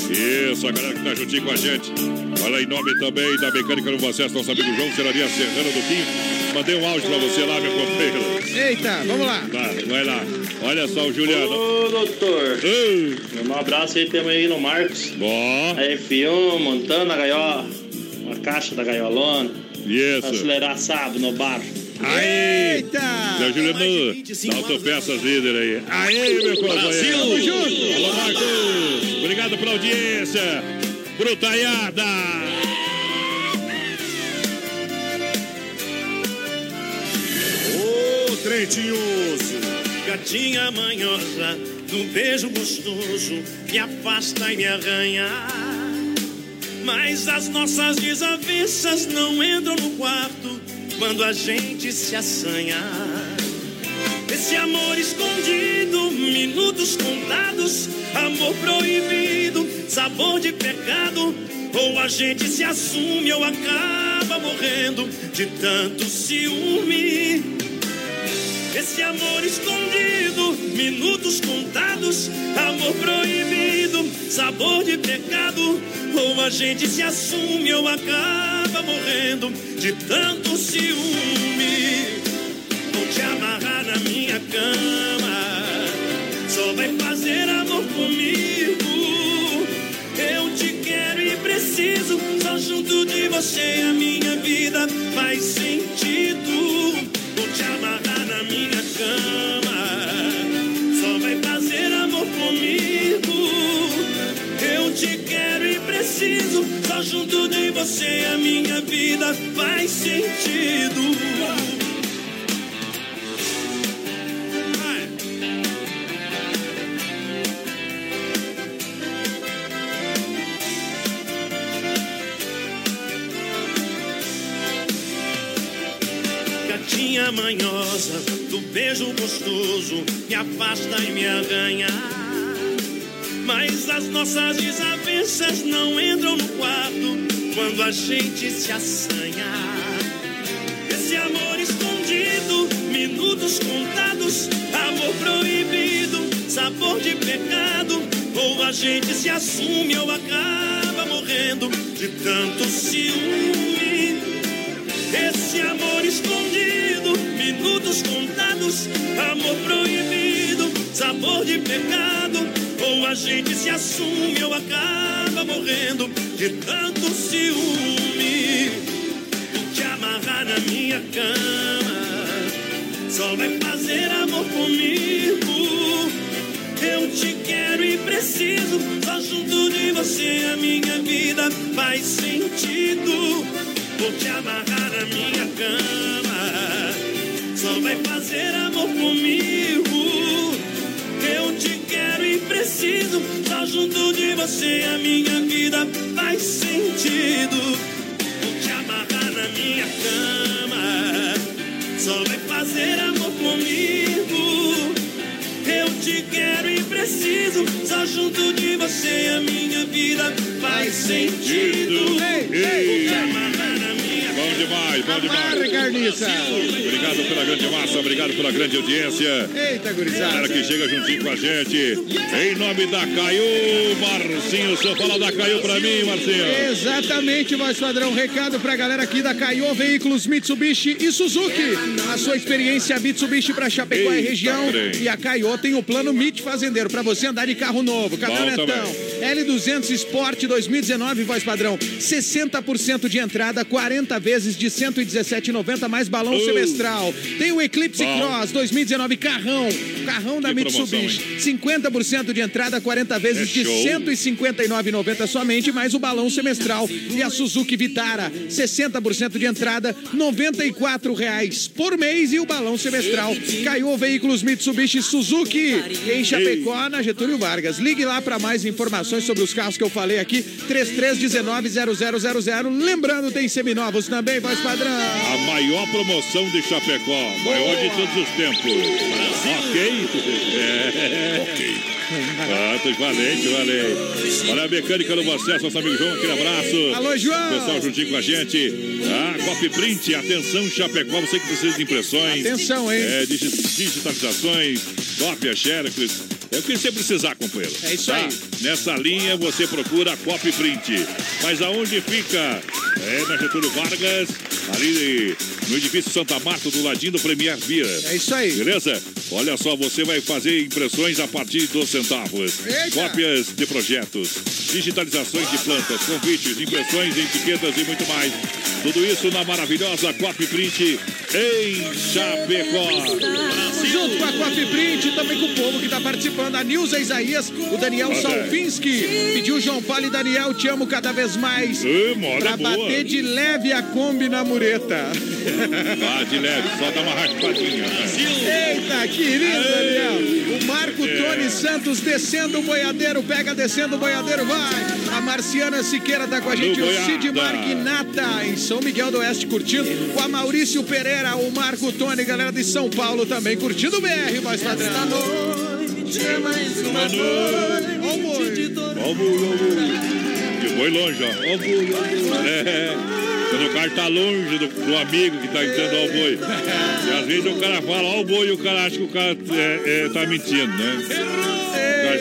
Isso, 0.52 0.66
a 0.66 0.72
galera 0.72 0.94
que 0.94 1.04
tá 1.04 1.14
juntinho 1.14 1.42
com 1.44 1.52
a 1.52 1.56
gente. 1.56 1.92
Olha, 2.44 2.60
em 2.60 2.66
nome 2.66 2.98
também 2.98 3.36
da 3.36 3.52
Mecânica 3.52 3.90
no 3.92 4.08
Acesso, 4.08 4.34
nosso 4.34 4.50
amigo 4.50 4.74
João 4.74 4.92
Serraria 4.96 5.28
Serrano 5.28 5.70
do 5.70 5.86
Quinho. 5.86 6.06
Mandei 6.54 6.74
um 6.74 6.88
áudio 6.88 7.08
pra 7.08 7.18
você 7.18 7.44
lá, 7.44 7.60
meu 7.60 7.72
companheiro. 7.72 8.68
Eita, 8.68 9.04
vamos 9.06 9.24
lá. 9.24 9.40
Tá, 9.52 9.70
vai 9.86 10.04
lá. 10.04 10.20
Olha 10.64 10.88
só 10.88 11.06
o 11.06 11.12
Juliano. 11.12 11.52
Ô, 11.52 11.88
doutor. 11.88 12.60
Um 13.46 13.54
abraço 13.54 13.98
aí 13.98 14.08
temos 14.08 14.28
aí 14.28 14.46
no 14.46 14.60
Marcos. 14.60 15.10
Bom. 15.16 15.74
A 15.76 15.82
F1, 15.82 16.58
montando 16.60 17.12
a 17.12 17.16
gaiola. 17.16 17.66
A 18.30 18.36
caixa 18.40 18.74
da 18.74 18.84
gaiolona. 18.84 19.50
Isso. 19.84 20.26
Acelerar 20.26 20.78
sábado 20.78 21.18
no 21.18 21.32
bar. 21.32 21.60
Aí! 22.00 22.76
Eita! 22.76 23.00
Seu 23.38 23.52
Juliano, 23.52 23.78
da 23.78 24.56
Autopeças 24.56 25.22
Líder 25.22 25.56
aí. 25.56 25.82
Aí, 25.88 26.42
meu 26.42 26.56
companheiro. 26.56 27.18
Tamo 27.18 27.40
junto. 27.40 27.94
Alô, 27.94 28.12
Marcos. 28.14 29.18
Obrigado 29.20 29.58
pela 29.58 29.72
audiência. 29.72 30.62
Brutaiada. 31.18 32.02
Ô, 37.76 38.36
trem 38.36 38.66
tinhoso, 38.66 39.60
gatinha 40.12 40.70
manhosa, 40.70 41.58
num 41.90 42.06
beijo 42.08 42.50
gostoso, 42.50 43.42
me 43.70 43.78
afasta 43.78 44.52
e 44.52 44.56
me 44.58 44.66
arranha. 44.66 45.26
Mas 46.84 47.28
as 47.28 47.48
nossas 47.48 47.96
desavenças 47.96 49.06
não 49.06 49.42
entram 49.42 49.74
no 49.74 49.90
quarto 49.92 50.60
quando 50.98 51.24
a 51.24 51.32
gente 51.32 51.90
se 51.92 52.14
assanha. 52.14 52.76
Esse 54.30 54.54
amor 54.56 54.98
escondido, 54.98 56.10
minutos 56.10 56.94
contados, 56.96 57.88
amor 58.14 58.54
proibido, 58.56 59.66
sabor 59.88 60.40
de 60.40 60.52
pecado. 60.52 61.34
Ou 61.72 61.98
a 61.98 62.06
gente 62.06 62.46
se 62.48 62.62
assume 62.62 63.32
ou 63.32 63.42
acaba 63.42 64.38
morrendo 64.40 65.08
de 65.32 65.46
tanto 65.46 66.04
ciúme. 66.04 67.71
Esse 68.74 69.02
amor 69.02 69.44
escondido, 69.44 70.52
minutos 70.74 71.42
contados, 71.42 72.30
amor 72.56 72.94
proibido, 72.94 74.02
sabor 74.30 74.82
de 74.82 74.96
pecado. 74.96 75.80
Ou 76.14 76.40
a 76.40 76.48
gente 76.48 76.88
se 76.88 77.02
assume 77.02 77.72
ou 77.74 77.86
acaba 77.86 78.82
morrendo 78.82 79.50
de 79.78 79.92
tanto 79.92 80.56
ciúme. 80.56 82.22
Vou 82.94 83.06
te 83.08 83.20
amarrar 83.20 83.84
na 83.84 83.98
minha 83.98 84.40
cama, 84.40 85.54
só 86.48 86.72
vai 86.72 86.94
fazer 86.96 87.48
amor 87.50 87.84
comigo. 87.88 89.66
Eu 90.16 90.54
te 90.56 90.80
quero 90.82 91.20
e 91.20 91.36
preciso, 91.36 92.18
só 92.42 92.58
junto 92.58 93.04
de 93.04 93.28
você 93.28 93.84
a 93.88 93.92
minha 93.92 94.36
vida 94.36 94.88
faz 95.14 95.42
sentido. 95.42 96.50
Vou 97.36 97.48
te 97.48 97.62
amarrar 97.64 98.11
minha 98.44 98.82
cama, 98.98 99.78
só 101.00 101.18
vai 101.18 101.36
fazer 101.42 101.92
amor 101.92 102.26
comigo. 102.26 103.32
Eu 104.74 104.92
te 104.94 105.18
quero 105.18 105.66
e 105.66 105.78
preciso, 105.80 106.64
só 106.86 107.02
junto 107.02 107.48
de 107.48 107.70
você 107.70 108.26
a 108.32 108.38
minha 108.38 108.80
vida 108.80 109.34
faz 109.54 109.90
sentido. 109.90 111.81
Manhosa, 127.32 128.20
do 128.50 128.60
beijo 128.72 129.06
gostoso, 129.18 130.04
me 130.28 130.34
afasta 130.34 131.02
e 131.02 131.12
me 131.12 131.26
arranha. 131.26 131.88
Mas 133.44 133.88
as 133.88 134.04
nossas 134.08 134.56
desavenças 134.56 135.64
não 135.64 136.00
entram 136.00 136.36
no 136.36 136.48
quarto 136.50 137.18
quando 137.54 137.82
a 137.82 137.90
gente 137.90 138.50
se 138.50 138.70
assanha. 138.70 139.46
Esse 140.90 141.16
amor 141.16 141.58
escondido, 141.58 142.68
minutos 142.90 143.58
contados, 143.58 144.48
amor 144.88 145.14
proibido, 145.16 146.18
sabor 146.48 147.00
de 147.00 147.16
pecado. 147.16 148.02
Ou 148.34 148.62
a 148.62 148.72
gente 148.72 149.12
se 149.14 149.28
assume 149.28 149.96
ou 149.98 150.10
acaba 150.10 151.06
morrendo 151.06 151.68
de 151.68 152.08
tanto 152.08 152.64
ciúme. 152.64 154.22
Esse 155.12 155.60
amor 155.60 156.04
escondido, 156.04 156.61
minutos 157.62 158.02
contados, 158.02 158.88
amor 159.30 159.56
proibido, 159.64 160.70
sabor 160.92 161.44
de 161.44 161.58
pecado. 161.58 162.40
Ou 162.84 163.06
a 163.06 163.14
gente 163.14 163.54
se 163.54 163.70
assume 163.70 164.42
ou 164.42 164.52
acaba 164.52 165.44
morrendo 165.44 166.08
de 166.36 166.48
tanto 166.50 167.08
ciúme. 167.10 168.70
Vou 169.54 169.64
te 169.72 169.82
amarrar 169.82 170.44
na 170.44 170.58
minha 170.60 171.00
cama, 171.12 171.90
só 173.08 173.36
vai 173.36 173.58
fazer 173.58 174.10
amor 174.10 174.44
comigo. 174.46 176.10
Eu 176.82 177.08
te 177.12 177.36
quero 177.46 177.84
e 177.84 177.96
preciso, 177.98 178.80
só 179.04 179.20
junto 179.20 179.70
de 179.70 179.92
você 179.92 180.50
a 180.52 180.56
minha 180.56 180.98
vida 180.98 181.48
faz 181.76 182.02
sentido. 182.02 183.46
Vou 183.98 184.12
te 184.18 184.26
amarrar 184.26 184.90
na 184.90 185.04
minha 185.06 185.46
cama, 185.56 186.31
só 187.62 187.78
vai 187.78 187.96
fazer 188.04 188.52
amor 188.56 188.88
comigo. 188.88 190.52
Eu 191.22 191.56
te 191.56 191.78
quero 191.88 192.24
e 192.24 192.38
preciso, 192.38 193.22
só 193.46 193.64
junto 193.64 194.12
de 194.14 194.34
você 194.34 194.84
a 194.92 194.98
minha 194.98 195.40
vida 195.42 195.86
faz 196.16 196.42
sentido. 196.42 197.78
minha 199.54 199.86
cama. 200.02 201.34
Só 202.00 202.24
vai 202.24 202.38
fazer 202.48 202.98
amor 202.98 203.30
comigo. 203.30 204.94
Eu 205.64 205.88
te 206.00 206.22
quero 206.32 206.68
e 206.68 206.82
preciso. 206.82 207.64
Só 207.86 208.04
junto 208.06 208.52
de 208.54 208.76
você 208.76 209.30
a 209.36 209.40
minha 209.40 209.84
vida 209.84 210.34
faz 210.60 210.92
sentido. 210.94 212.20
Ei. 212.52 213.06
Te 213.06 213.14
amarrar 213.14 213.52
na 213.52 213.54
minha 213.54 213.61
Bom 214.52 214.58
demais, 214.58 215.04
bom 215.06 215.20
demais. 215.20 215.72
Carniça. 215.72 216.26
Obrigado 216.26 217.28
pela 217.28 217.44
grande 217.44 217.66
massa, 217.68 217.98
obrigado 217.98 218.34
pela 218.34 218.50
grande 218.52 218.76
audiência. 218.76 219.48
Eita, 219.54 219.92
gurizada. 219.94 220.32
Galera 220.34 220.48
que 220.48 220.64
chega 220.64 220.88
juntinho 220.88 221.22
com 221.24 221.30
a 221.30 221.36
gente. 221.36 221.76
Em 221.76 222.54
nome 222.56 222.86
da 222.86 223.06
Caiu, 223.06 223.96
Marcinho, 223.98 224.76
só 224.76 224.94
fala 224.94 225.18
da 225.18 225.32
Caiu 225.32 225.60
pra 225.60 225.80
mim, 225.80 226.04
Marcinho. 226.04 226.44
Exatamente, 226.70 227.54
voz 227.54 227.78
padrão. 227.78 228.12
Recado 228.12 228.60
pra 228.60 228.76
galera 228.76 229.02
aqui 229.02 229.22
da 229.22 229.34
Caio 229.34 229.72
Veículos 229.74 230.26
Mitsubishi 230.26 230.96
e 231.00 231.10
Suzuki. 231.10 231.78
A 232.12 232.18
sua 232.18 232.36
experiência 232.36 232.98
Mitsubishi 233.00 233.54
pra 233.54 233.70
Chapecó 233.70 234.12
e 234.12 234.20
região. 234.20 234.70
trem. 234.70 235.02
E 235.02 235.08
a 235.08 235.16
Caio 235.16 235.56
tem 235.58 235.74
o 235.74 235.82
plano 235.82 236.12
MIT 236.12 236.42
Fazendeiro 236.42 236.90
pra 236.90 237.00
você 237.00 237.26
andar 237.26 237.46
de 237.46 237.54
carro 237.54 237.82
novo. 237.82 238.18
Caminhonetão. 238.18 238.66
L200 239.22 239.90
Sport 239.90 240.42
2019, 240.44 241.24
voz 241.24 241.42
padrão. 241.42 241.78
60% 241.78 243.08
de 243.08 243.18
entrada, 243.18 243.64
40 243.64 244.18
vezes 244.20 244.41
de 244.56 244.66
117,90 244.70 245.88
mais 245.88 246.08
balão 246.08 246.34
Uh. 246.36 246.44
semestral. 246.44 247.12
Tem 247.38 247.52
o 247.52 247.60
Eclipse 247.60 248.04
Bom. 248.04 248.18
Cross 248.20 248.52
2019 248.52 249.16
carrão. 249.16 249.68
Carrão 250.04 250.40
da 250.40 250.48
Que 250.50 250.54
Mitsubishi. 250.56 251.18
promoção, 251.18 251.38
50% 251.38 252.32
de 252.32 252.40
entrada, 252.40 252.80
40 252.80 253.18
vezes 253.18 253.48
É 253.48 253.52
de 253.52 253.64
show. 253.64 253.82
159,90 253.82 255.26
somente, 255.26 255.72
mais 255.72 255.94
o 255.94 255.98
balão 255.98 256.28
semestral. 256.28 256.88
E 257.14 257.22
a 257.22 257.30
Suzuki 257.30 257.76
Vitara, 257.76 258.30
60% 258.48 259.38
de 259.38 259.46
entrada, 259.46 259.94
94 260.12 261.14
reais 261.14 261.68
por 261.68 261.96
mês 261.96 262.32
e 262.32 262.40
o 262.40 262.46
balão 262.46 262.76
semestral. 262.76 263.34
Caiu 263.64 263.96
Veículos 263.96 264.42
Mitsubishi 264.42 265.02
Suzuki 265.02 265.74
em 266.12 266.24
Chapecó, 266.24 266.88
na 266.88 267.02
Getúlio 267.02 267.38
Vargas. 267.38 267.78
Ligue 267.78 268.04
lá 268.04 268.20
para 268.20 268.38
mais 268.38 268.64
informações 268.64 269.24
sobre 269.24 269.42
os 269.42 269.54
carros 269.54 269.76
que 269.76 269.82
eu 269.84 269.90
falei 269.90 270.18
aqui, 270.18 270.42
3319-0000. 270.68 272.82
Lembrando, 272.84 273.30
tem 273.30 273.48
seminovos 273.48 274.08
também, 274.08 274.31
voz 274.40 274.58
padrão. 274.60 274.90
A 274.92 275.36
maior 275.46 275.86
promoção 275.90 276.48
de 276.50 276.62
Chapecó, 276.62 277.30
maior 277.44 277.76
de 277.76 277.90
todos 277.90 278.16
os 278.16 278.28
tempos. 278.36 278.72
Ok? 279.58 280.08
É. 280.58 281.40
Ok. 281.42 281.74
Ah, 282.14 282.78
valente, 282.98 283.48
valente. 283.48 284.50
Olha 284.50 284.64
a 284.64 284.68
mecânica 284.68 285.16
no 285.16 285.32
acesso, 285.32 285.64
nosso 285.64 285.78
amigo 285.78 285.96
João, 285.96 286.14
aquele 286.14 286.32
abraço. 286.32 286.94
Alô, 286.94 287.16
João. 287.16 287.58
Pessoal 287.58 287.80
juntinho 287.82 288.10
com 288.10 288.16
a 288.16 288.20
gente. 288.20 288.74
Ah, 289.06 289.34
Copy 289.44 289.68
Print, 289.70 290.14
atenção 290.14 290.68
Chapecó, 290.68 291.20
você 291.22 291.38
que 291.40 291.46
precisa 291.46 291.76
de 291.76 291.82
impressões. 291.84 292.44
Atenção, 292.44 292.92
hein? 292.92 293.00
É, 293.02 293.24
digi- 293.26 293.48
digitalizações, 293.50 294.82
cópia, 295.18 295.56
xerox. 295.56 296.22
É 296.52 296.58
o 296.58 296.62
que 296.62 296.76
você 296.76 296.92
precisar, 296.92 297.34
companheiro. 297.34 297.74
É 297.84 297.94
isso 297.94 298.06
Tá? 298.06 298.16
aí. 298.16 298.28
Nessa 298.60 298.94
linha 298.96 299.36
você 299.36 299.66
procura 299.66 300.12
a 300.12 300.16
Copy 300.18 300.52
Print. 300.52 301.06
Mas 301.42 301.62
aonde 301.62 302.00
fica? 302.00 302.60
É 303.04 303.24
na 303.26 303.36
Getúlio 303.38 303.70
Vargas, 303.70 304.28
ali 304.74 305.34
no 305.68 305.76
edifício 305.76 306.12
Santa 306.12 306.38
Marta, 306.40 306.70
do 306.70 306.82
ladinho 306.82 307.12
do 307.12 307.18
Premier 307.20 307.56
Beer. 307.66 307.86
É 308.04 308.14
isso 308.16 308.34
aí. 308.34 308.52
Beleza? 308.52 309.02
Olha 309.32 309.56
só, 309.56 309.74
você 309.74 310.04
vai 310.04 310.20
fazer 310.20 310.60
impressões 310.60 311.18
a 311.18 311.26
partir 311.26 311.66
dos 311.68 311.88
centavos. 311.88 312.52
Eita! 312.66 312.90
Cópias 312.90 313.46
de 313.56 313.66
projetos, 313.66 314.28
digitalizações 314.70 315.50
de 315.50 315.58
plantas, 315.58 316.02
convites, 316.02 316.60
impressões, 316.60 317.16
etiquetas 317.16 317.74
e 317.78 317.84
muito 317.84 318.06
mais. 318.06 318.32
Tudo 318.82 319.04
isso 319.06 319.30
na 319.30 319.42
maravilhosa 319.44 320.12
Copy 320.12 320.46
Print 320.46 321.00
em 321.34 321.94
Chapecó. 322.12 322.88
Junto 323.84 324.16
com 324.16 324.24
a 324.24 324.32
Coffee 324.32 324.66
Print, 324.66 325.12
também 325.14 325.38
com 325.40 325.46
o 325.46 325.54
povo 325.54 325.78
que 325.78 325.84
está 325.86 326.00
participando, 326.00 326.41
a 326.46 326.64
Nilza 326.64 326.98
Isaías, 326.98 327.50
o 327.72 327.76
Daniel. 327.76 328.14
Salvinski, 328.14 329.32
pediu 329.34 329.60
João 329.60 329.82
Paulo 329.82 330.06
e 330.06 330.10
Daniel, 330.10 330.52
te 330.54 330.68
amo 330.68 330.86
cada 330.86 331.12
vez 331.12 331.36
mais. 331.36 331.82
Moda 332.16 332.40
Pra 332.40 332.56
boa. 332.56 332.70
bater 332.76 333.04
de 333.04 333.22
leve 333.22 333.72
a 333.72 333.82
Kombi 333.82 334.28
na 334.28 334.44
mureta. 334.44 334.96
Ah, 335.42 336.24
de 336.24 336.38
leve, 336.38 336.68
só 336.78 336.90
dá 336.92 337.00
uma 337.00 337.14
raspadinha. 337.14 337.84
Eita, 337.84 339.08
querido 339.08 339.62
Daniel. 339.62 340.58
O 340.60 340.64
Marco 340.66 341.04
É. 341.04 341.16
Tony 341.16 341.50
Santos 341.50 342.00
descendo 342.00 342.58
o 342.60 342.62
boiadeiro, 342.62 343.22
pega 343.22 343.54
descendo 343.54 343.96
o 343.96 343.98
boiadeiro, 343.98 344.44
vai. 344.44 345.16
A 345.16 345.20
Marciana 345.20 345.82
Siqueira 345.82 346.26
tá 346.28 346.40
com 346.40 346.50
a 346.50 346.54
gente, 346.56 346.80
o. 346.80 347.04
Cid 347.04 347.30
Marquinata, 347.32 348.44
em 348.46 348.56
São 348.56 348.80
Miguel 348.80 349.10
do 349.10 349.18
Oeste, 349.18 349.46
curtindo. 349.46 349.88
O 350.16 350.20
Amaurício 350.20 350.82
Pereira, 350.84 351.34
o 351.36 351.50
Marco 351.50 351.90
Tony, 351.92 352.24
galera 352.24 352.52
de 352.52 352.62
São 352.62 352.88
Paulo 352.90 353.26
também, 353.26 353.56
curtindo 353.56 353.98
o 353.98 354.00
BR, 354.00 354.40
voz 354.42 354.62
padrão. 354.62 355.61
É 356.20 356.38
mais 356.38 356.78
uma 356.80 357.08
noite 357.08 357.92
Ó 358.02 358.14
o 358.14 358.18
boi. 358.18 358.50
de 358.50 358.68
dor. 358.68 358.96
Ó 358.98 359.10
o 359.10 359.14
boi, 359.14 359.28
ó 359.28 359.52
o 359.52 360.76
boi. 360.76 360.90
Longe, 360.90 361.24
ó. 361.24 361.26
Ó 361.26 361.54
o 361.54 361.58
boi, 361.58 361.92
ó 361.92 361.98
o 361.98 362.28
boi. 362.28 362.48
É. 362.48 362.96
Quando 363.50 363.66
o 363.66 363.72
cara 363.74 363.90
tá 363.90 364.08
longe 364.08 364.58
do, 364.58 364.66
do 364.68 364.96
amigo 364.96 365.36
que 365.38 365.48
tá 365.48 365.64
entrando 365.64 365.94
ó 365.94 366.04
o 366.04 366.12
boi. 366.12 366.38
E 367.06 367.10
às 367.18 367.26
vezes 367.26 367.46
o 367.46 367.60
cara 367.60 367.82
fala, 367.82 368.02
ó 368.02 368.20
o 368.20 368.24
boi, 368.24 368.48
e 368.48 368.52
o 368.52 368.58
cara 368.58 368.84
acha 368.84 368.96
que 368.96 369.02
o 369.02 369.08
cara 369.08 369.36
é, 369.50 370.04
é, 370.04 370.08
tá 370.08 370.26
mentindo, 370.26 370.66
né? 370.66 371.61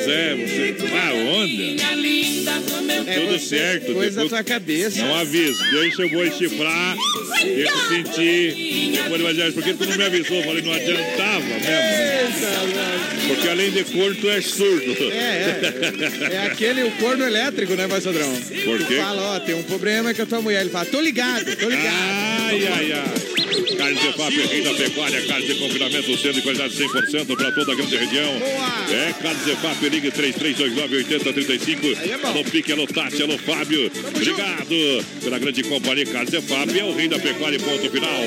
Mas 0.01 0.07
é, 0.07 0.35
você. 0.35 0.75
Ah, 0.97 1.13
onda. 1.13 3.11
É 3.11 3.19
Tudo 3.19 3.31
você, 3.39 3.45
certo. 3.57 3.93
Coisa 3.93 4.15
da 4.15 4.23
depois- 4.23 4.29
tua 4.29 4.43
cabeça. 4.43 5.01
Não 5.03 5.15
aviso, 5.15 5.63
deixa 5.71 6.05
o 6.05 6.09
boi 6.09 6.31
chifrar, 6.31 6.95
deixa 7.43 7.71
eu 7.71 7.87
sentir. 7.89 8.91
Depois 8.93 9.13
ele 9.13 9.23
vai 9.23 9.33
dizer, 9.33 9.53
por 9.53 9.63
que 9.63 9.73
tu 9.73 9.85
não 9.87 9.97
me 9.97 10.03
avisou? 10.03 10.37
Eu 10.37 10.43
falei, 10.43 10.61
não 10.63 10.73
adiantava 10.73 11.39
mesmo. 11.45 13.27
Porque 13.27 13.47
além 13.47 13.71
de 13.71 13.83
corno, 13.85 14.15
tu 14.15 14.29
és 14.29 14.45
surdo. 14.45 15.11
É, 15.11 15.15
é. 16.31 16.33
É 16.33 16.37
aquele, 16.47 16.83
o 16.83 16.91
corno 16.91 17.23
elétrico, 17.23 17.73
né, 17.75 17.87
voz 17.87 18.03
padrão? 18.03 18.31
Por 18.65 18.79
Tu 18.79 18.85
quê? 18.85 18.95
fala, 18.95 19.35
ó, 19.35 19.39
tem 19.39 19.55
um 19.55 19.63
problema 19.63 20.13
com 20.13 20.21
a 20.21 20.25
tua 20.25 20.41
mulher. 20.41 20.61
Ele 20.61 20.69
fala, 20.69 20.85
tô 20.85 20.99
ligado, 21.01 21.55
tô 21.55 21.69
ligado. 21.69 21.93
Ai, 22.49 22.67
ai, 22.67 22.91
ai. 22.93 23.30
Carne 23.81 23.95
de 23.95 24.13
FAP, 24.13 24.33
rei 24.47 24.61
da 24.61 24.73
pecuária, 24.75 25.21
carne 25.25 25.47
de 25.47 25.55
confinamento, 25.55 26.17
sendo 26.17 26.33
de 26.33 26.41
qualidade 26.43 26.75
100% 26.75 27.35
para 27.35 27.51
toda 27.51 27.71
a 27.71 27.75
grande 27.75 27.97
região. 27.97 28.31
Boa. 28.37 28.95
É, 28.95 29.13
carne 29.13 29.43
de 29.43 29.55
FAP, 29.55 29.89
ligue 29.89 30.11
3329-8035. 30.11 31.97
Aí 31.97 32.11
é. 32.11 32.19
Alô, 32.27 32.43
Pique, 32.43 32.71
alô, 32.71 32.85
Tati, 32.85 33.23
alô, 33.23 33.37
Fábio. 33.39 33.91
Obrigado 34.15 35.05
pela 35.23 35.39
grande 35.39 35.63
companhia. 35.63 36.05
Carne 36.05 36.29
de 36.29 36.41
FAP 36.41 36.77
é 36.77 36.83
o 36.83 36.93
rei 36.93 37.07
da 37.07 37.17
pecuária, 37.17 37.59
ponto 37.59 37.89
final. 37.89 38.21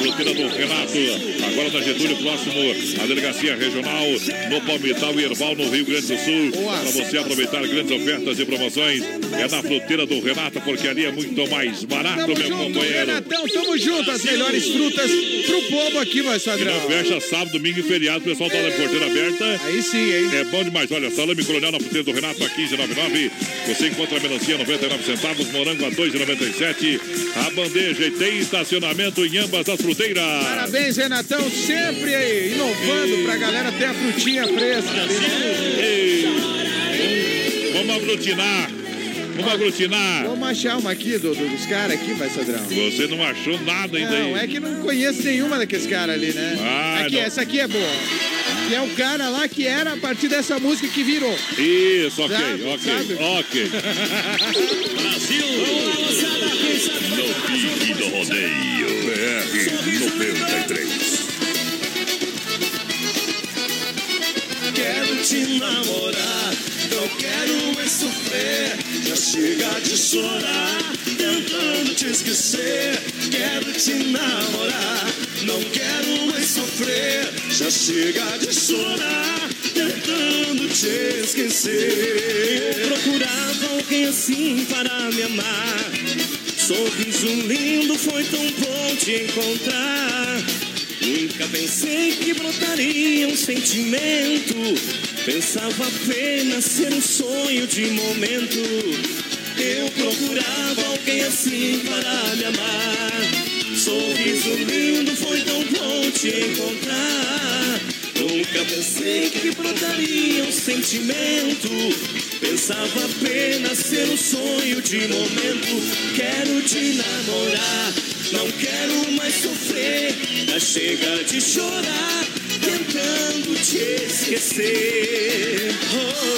Fruteira 0.00 0.34
do 0.34 0.48
Renato, 0.48 1.44
agora 1.46 1.70
na 1.70 1.80
Getúlio, 1.80 2.16
próximo 2.18 3.02
à 3.02 3.06
delegacia 3.06 3.56
regional, 3.56 4.06
no 4.50 4.60
Palmital 4.60 5.18
e 5.18 5.24
Herbal, 5.24 5.56
no 5.56 5.68
Rio 5.68 5.84
Grande 5.84 6.06
do 6.06 6.16
Sul. 6.16 6.52
Para 6.52 6.90
você 6.90 7.18
aproveitar 7.18 7.66
grandes 7.66 7.90
ofertas 7.90 8.38
e 8.38 8.44
promoções, 8.44 9.02
é 9.02 9.48
na 9.48 9.62
fruteira 9.62 10.06
do 10.06 10.20
Renato, 10.20 10.60
porque 10.60 10.86
ali 10.86 11.06
é 11.06 11.10
muito 11.12 11.48
mais 11.50 11.82
barato, 11.84 12.20
Tamo 12.20 12.34
meu 12.34 12.48
junto, 12.48 12.64
companheiro. 12.64 13.06
Renatão, 13.06 13.48
tamo 13.48 13.78
junto. 13.78 14.10
As 14.10 14.24
melhores 14.24 14.59
frutas 14.68 15.10
pro 15.46 15.62
povo 15.70 15.98
aqui, 15.98 16.22
voz 16.22 16.42
E 16.42 16.44
padrão. 16.44 16.74
não 16.80 16.88
fecha 16.88 17.20
sábado, 17.20 17.52
domingo 17.52 17.80
e 17.80 17.82
feriado, 17.82 18.20
o 18.20 18.22
pessoal 18.28 18.50
tá 18.50 18.60
na 18.62 18.70
porteira 18.70 19.06
aberta. 19.06 19.60
Aí 19.64 19.82
sim, 19.82 20.12
hein? 20.12 20.30
É 20.34 20.44
bom 20.44 20.62
demais. 20.64 20.90
Olha, 20.90 21.10
salame 21.10 21.44
coronel 21.44 21.72
na 21.72 21.78
fruteira 21.80 22.04
do 22.04 22.12
Renato 22.12 22.44
a 22.44 22.48
15,99. 22.48 23.30
Você 23.66 23.86
encontra 23.88 24.18
a 24.18 24.20
melancia 24.20 24.54
a 24.54 24.58
99 24.58 25.04
centavos, 25.04 25.46
morango 25.52 25.84
a 25.86 25.90
2,97. 25.90 27.00
A 27.46 27.50
bandeja 27.50 28.06
e 28.06 28.10
tem 28.12 28.38
estacionamento 28.38 29.24
em 29.24 29.38
ambas 29.38 29.68
as 29.68 29.80
fruteiras. 29.80 30.44
Parabéns, 30.44 30.96
Renatão, 30.96 31.50
sempre 31.50 32.14
aí, 32.14 32.52
inovando 32.54 33.24
pra 33.24 33.36
galera 33.36 33.72
ter 33.72 33.84
a 33.86 33.94
frutinha 33.94 34.46
fresca? 34.46 34.90
Ei, 35.78 36.20
Vamos 37.72 37.96
aglutinar. 37.96 38.70
Vamos 39.36 39.52
aglutinar. 39.54 40.24
Vamos 40.24 40.48
achar 40.48 40.76
uma 40.78 40.90
aqui 40.90 41.18
do, 41.18 41.34
do- 41.34 41.48
dos 41.48 41.66
caras 41.66 41.92
aqui, 41.92 42.12
vai, 42.14 42.28
Sadrão. 42.30 42.62
Você 42.64 43.06
não 43.06 43.22
achou 43.24 43.58
nada 43.62 43.96
ainda 43.96 44.10
Não, 44.18 44.34
aí. 44.34 44.44
é 44.44 44.46
que 44.46 44.60
não 44.60 44.80
conheço 44.82 45.22
nenhuma 45.22 45.56
daqueles 45.58 45.86
caras 45.86 46.14
ali, 46.14 46.32
né? 46.32 46.56
Ah, 46.60 47.00
aqui, 47.04 47.14
não. 47.16 47.22
essa 47.22 47.40
aqui 47.42 47.60
é 47.60 47.66
boa. 47.68 47.90
Que 48.68 48.74
é 48.74 48.80
o 48.82 48.88
cara 48.90 49.28
lá 49.28 49.48
que 49.48 49.66
era 49.66 49.94
a 49.94 49.96
partir 49.96 50.28
dessa 50.28 50.58
música 50.58 50.88
que 50.88 51.02
virou. 51.02 51.34
Isso, 51.58 52.22
ok, 52.22 52.36
Sabe, 52.36 52.62
ok, 52.64 52.78
sabe? 52.78 53.14
ok. 53.40 53.70
No 57.16 57.34
pique 57.46 57.94
do 57.94 58.08
rodeio. 58.08 58.60
BR 59.04 59.70
93. 60.14 61.20
Quero 64.74 65.16
te 65.22 65.58
namorar, 65.58 66.54
não 66.94 67.08
quero 67.16 67.74
mais 67.74 67.90
sofrer. 67.90 68.76
Já 69.06 69.16
chega 69.16 69.80
de 69.80 69.96
chorar, 69.96 70.92
tentando 71.04 71.94
te 71.94 72.06
esquecer. 72.06 73.00
Quero 73.30 73.72
te 73.72 73.94
namorar, 74.10 75.06
não 75.42 75.60
quero 75.70 76.26
mais 76.32 76.46
sofrer. 76.46 77.28
Já 77.50 77.70
chega 77.70 78.38
de 78.38 78.54
chorar, 78.54 79.48
tentando 79.74 80.68
te 80.68 81.24
esquecer. 81.24 82.78
Eu 82.78 82.88
procurava 82.88 83.66
alguém 83.74 84.06
assim 84.06 84.66
para 84.68 85.10
me 85.10 85.22
amar. 85.22 85.90
Sorriso 86.56 87.26
lindo, 87.46 87.98
foi 87.98 88.24
tão 88.24 88.46
bom 88.46 88.96
te 88.96 89.24
encontrar. 89.24 90.40
Nunca 91.00 91.48
pensei 91.48 92.12
que 92.12 92.34
brotaria 92.34 93.26
um 93.26 93.36
sentimento. 93.36 95.09
Pensava 95.24 95.86
apenas 95.86 96.64
ser 96.64 96.92
um 96.94 97.00
sonho 97.00 97.66
de 97.66 97.86
momento. 97.90 98.58
Eu 99.58 99.90
procurava 99.90 100.86
alguém 100.88 101.22
assim 101.22 101.82
para 101.84 102.36
me 102.36 102.44
amar. 102.44 103.10
Sorriso 103.76 104.54
lindo, 104.64 105.14
foi 105.16 105.40
tão 105.42 105.62
bom 105.64 106.10
te 106.10 106.28
encontrar. 106.28 107.80
Nunca 108.18 108.64
pensei 108.64 109.30
que 109.30 109.50
brotaria 109.54 110.44
um 110.44 110.52
sentimento. 110.52 111.68
Pensava 112.40 113.04
apenas 113.04 113.78
ser 113.78 114.08
um 114.08 114.16
sonho 114.16 114.80
de 114.80 115.06
momento. 115.08 116.14
Quero 116.14 116.62
te 116.62 116.94
namorar, 116.94 117.94
não 118.32 118.50
quero 118.52 119.12
mais 119.12 119.34
sofrer. 119.34 120.14
Já 120.48 120.58
chega 120.58 121.24
de 121.24 121.40
chorar, 121.40 122.24
tentando 122.60 123.54
te 123.54 124.04
esquecer. 124.06 125.74
Oh, 125.94 126.29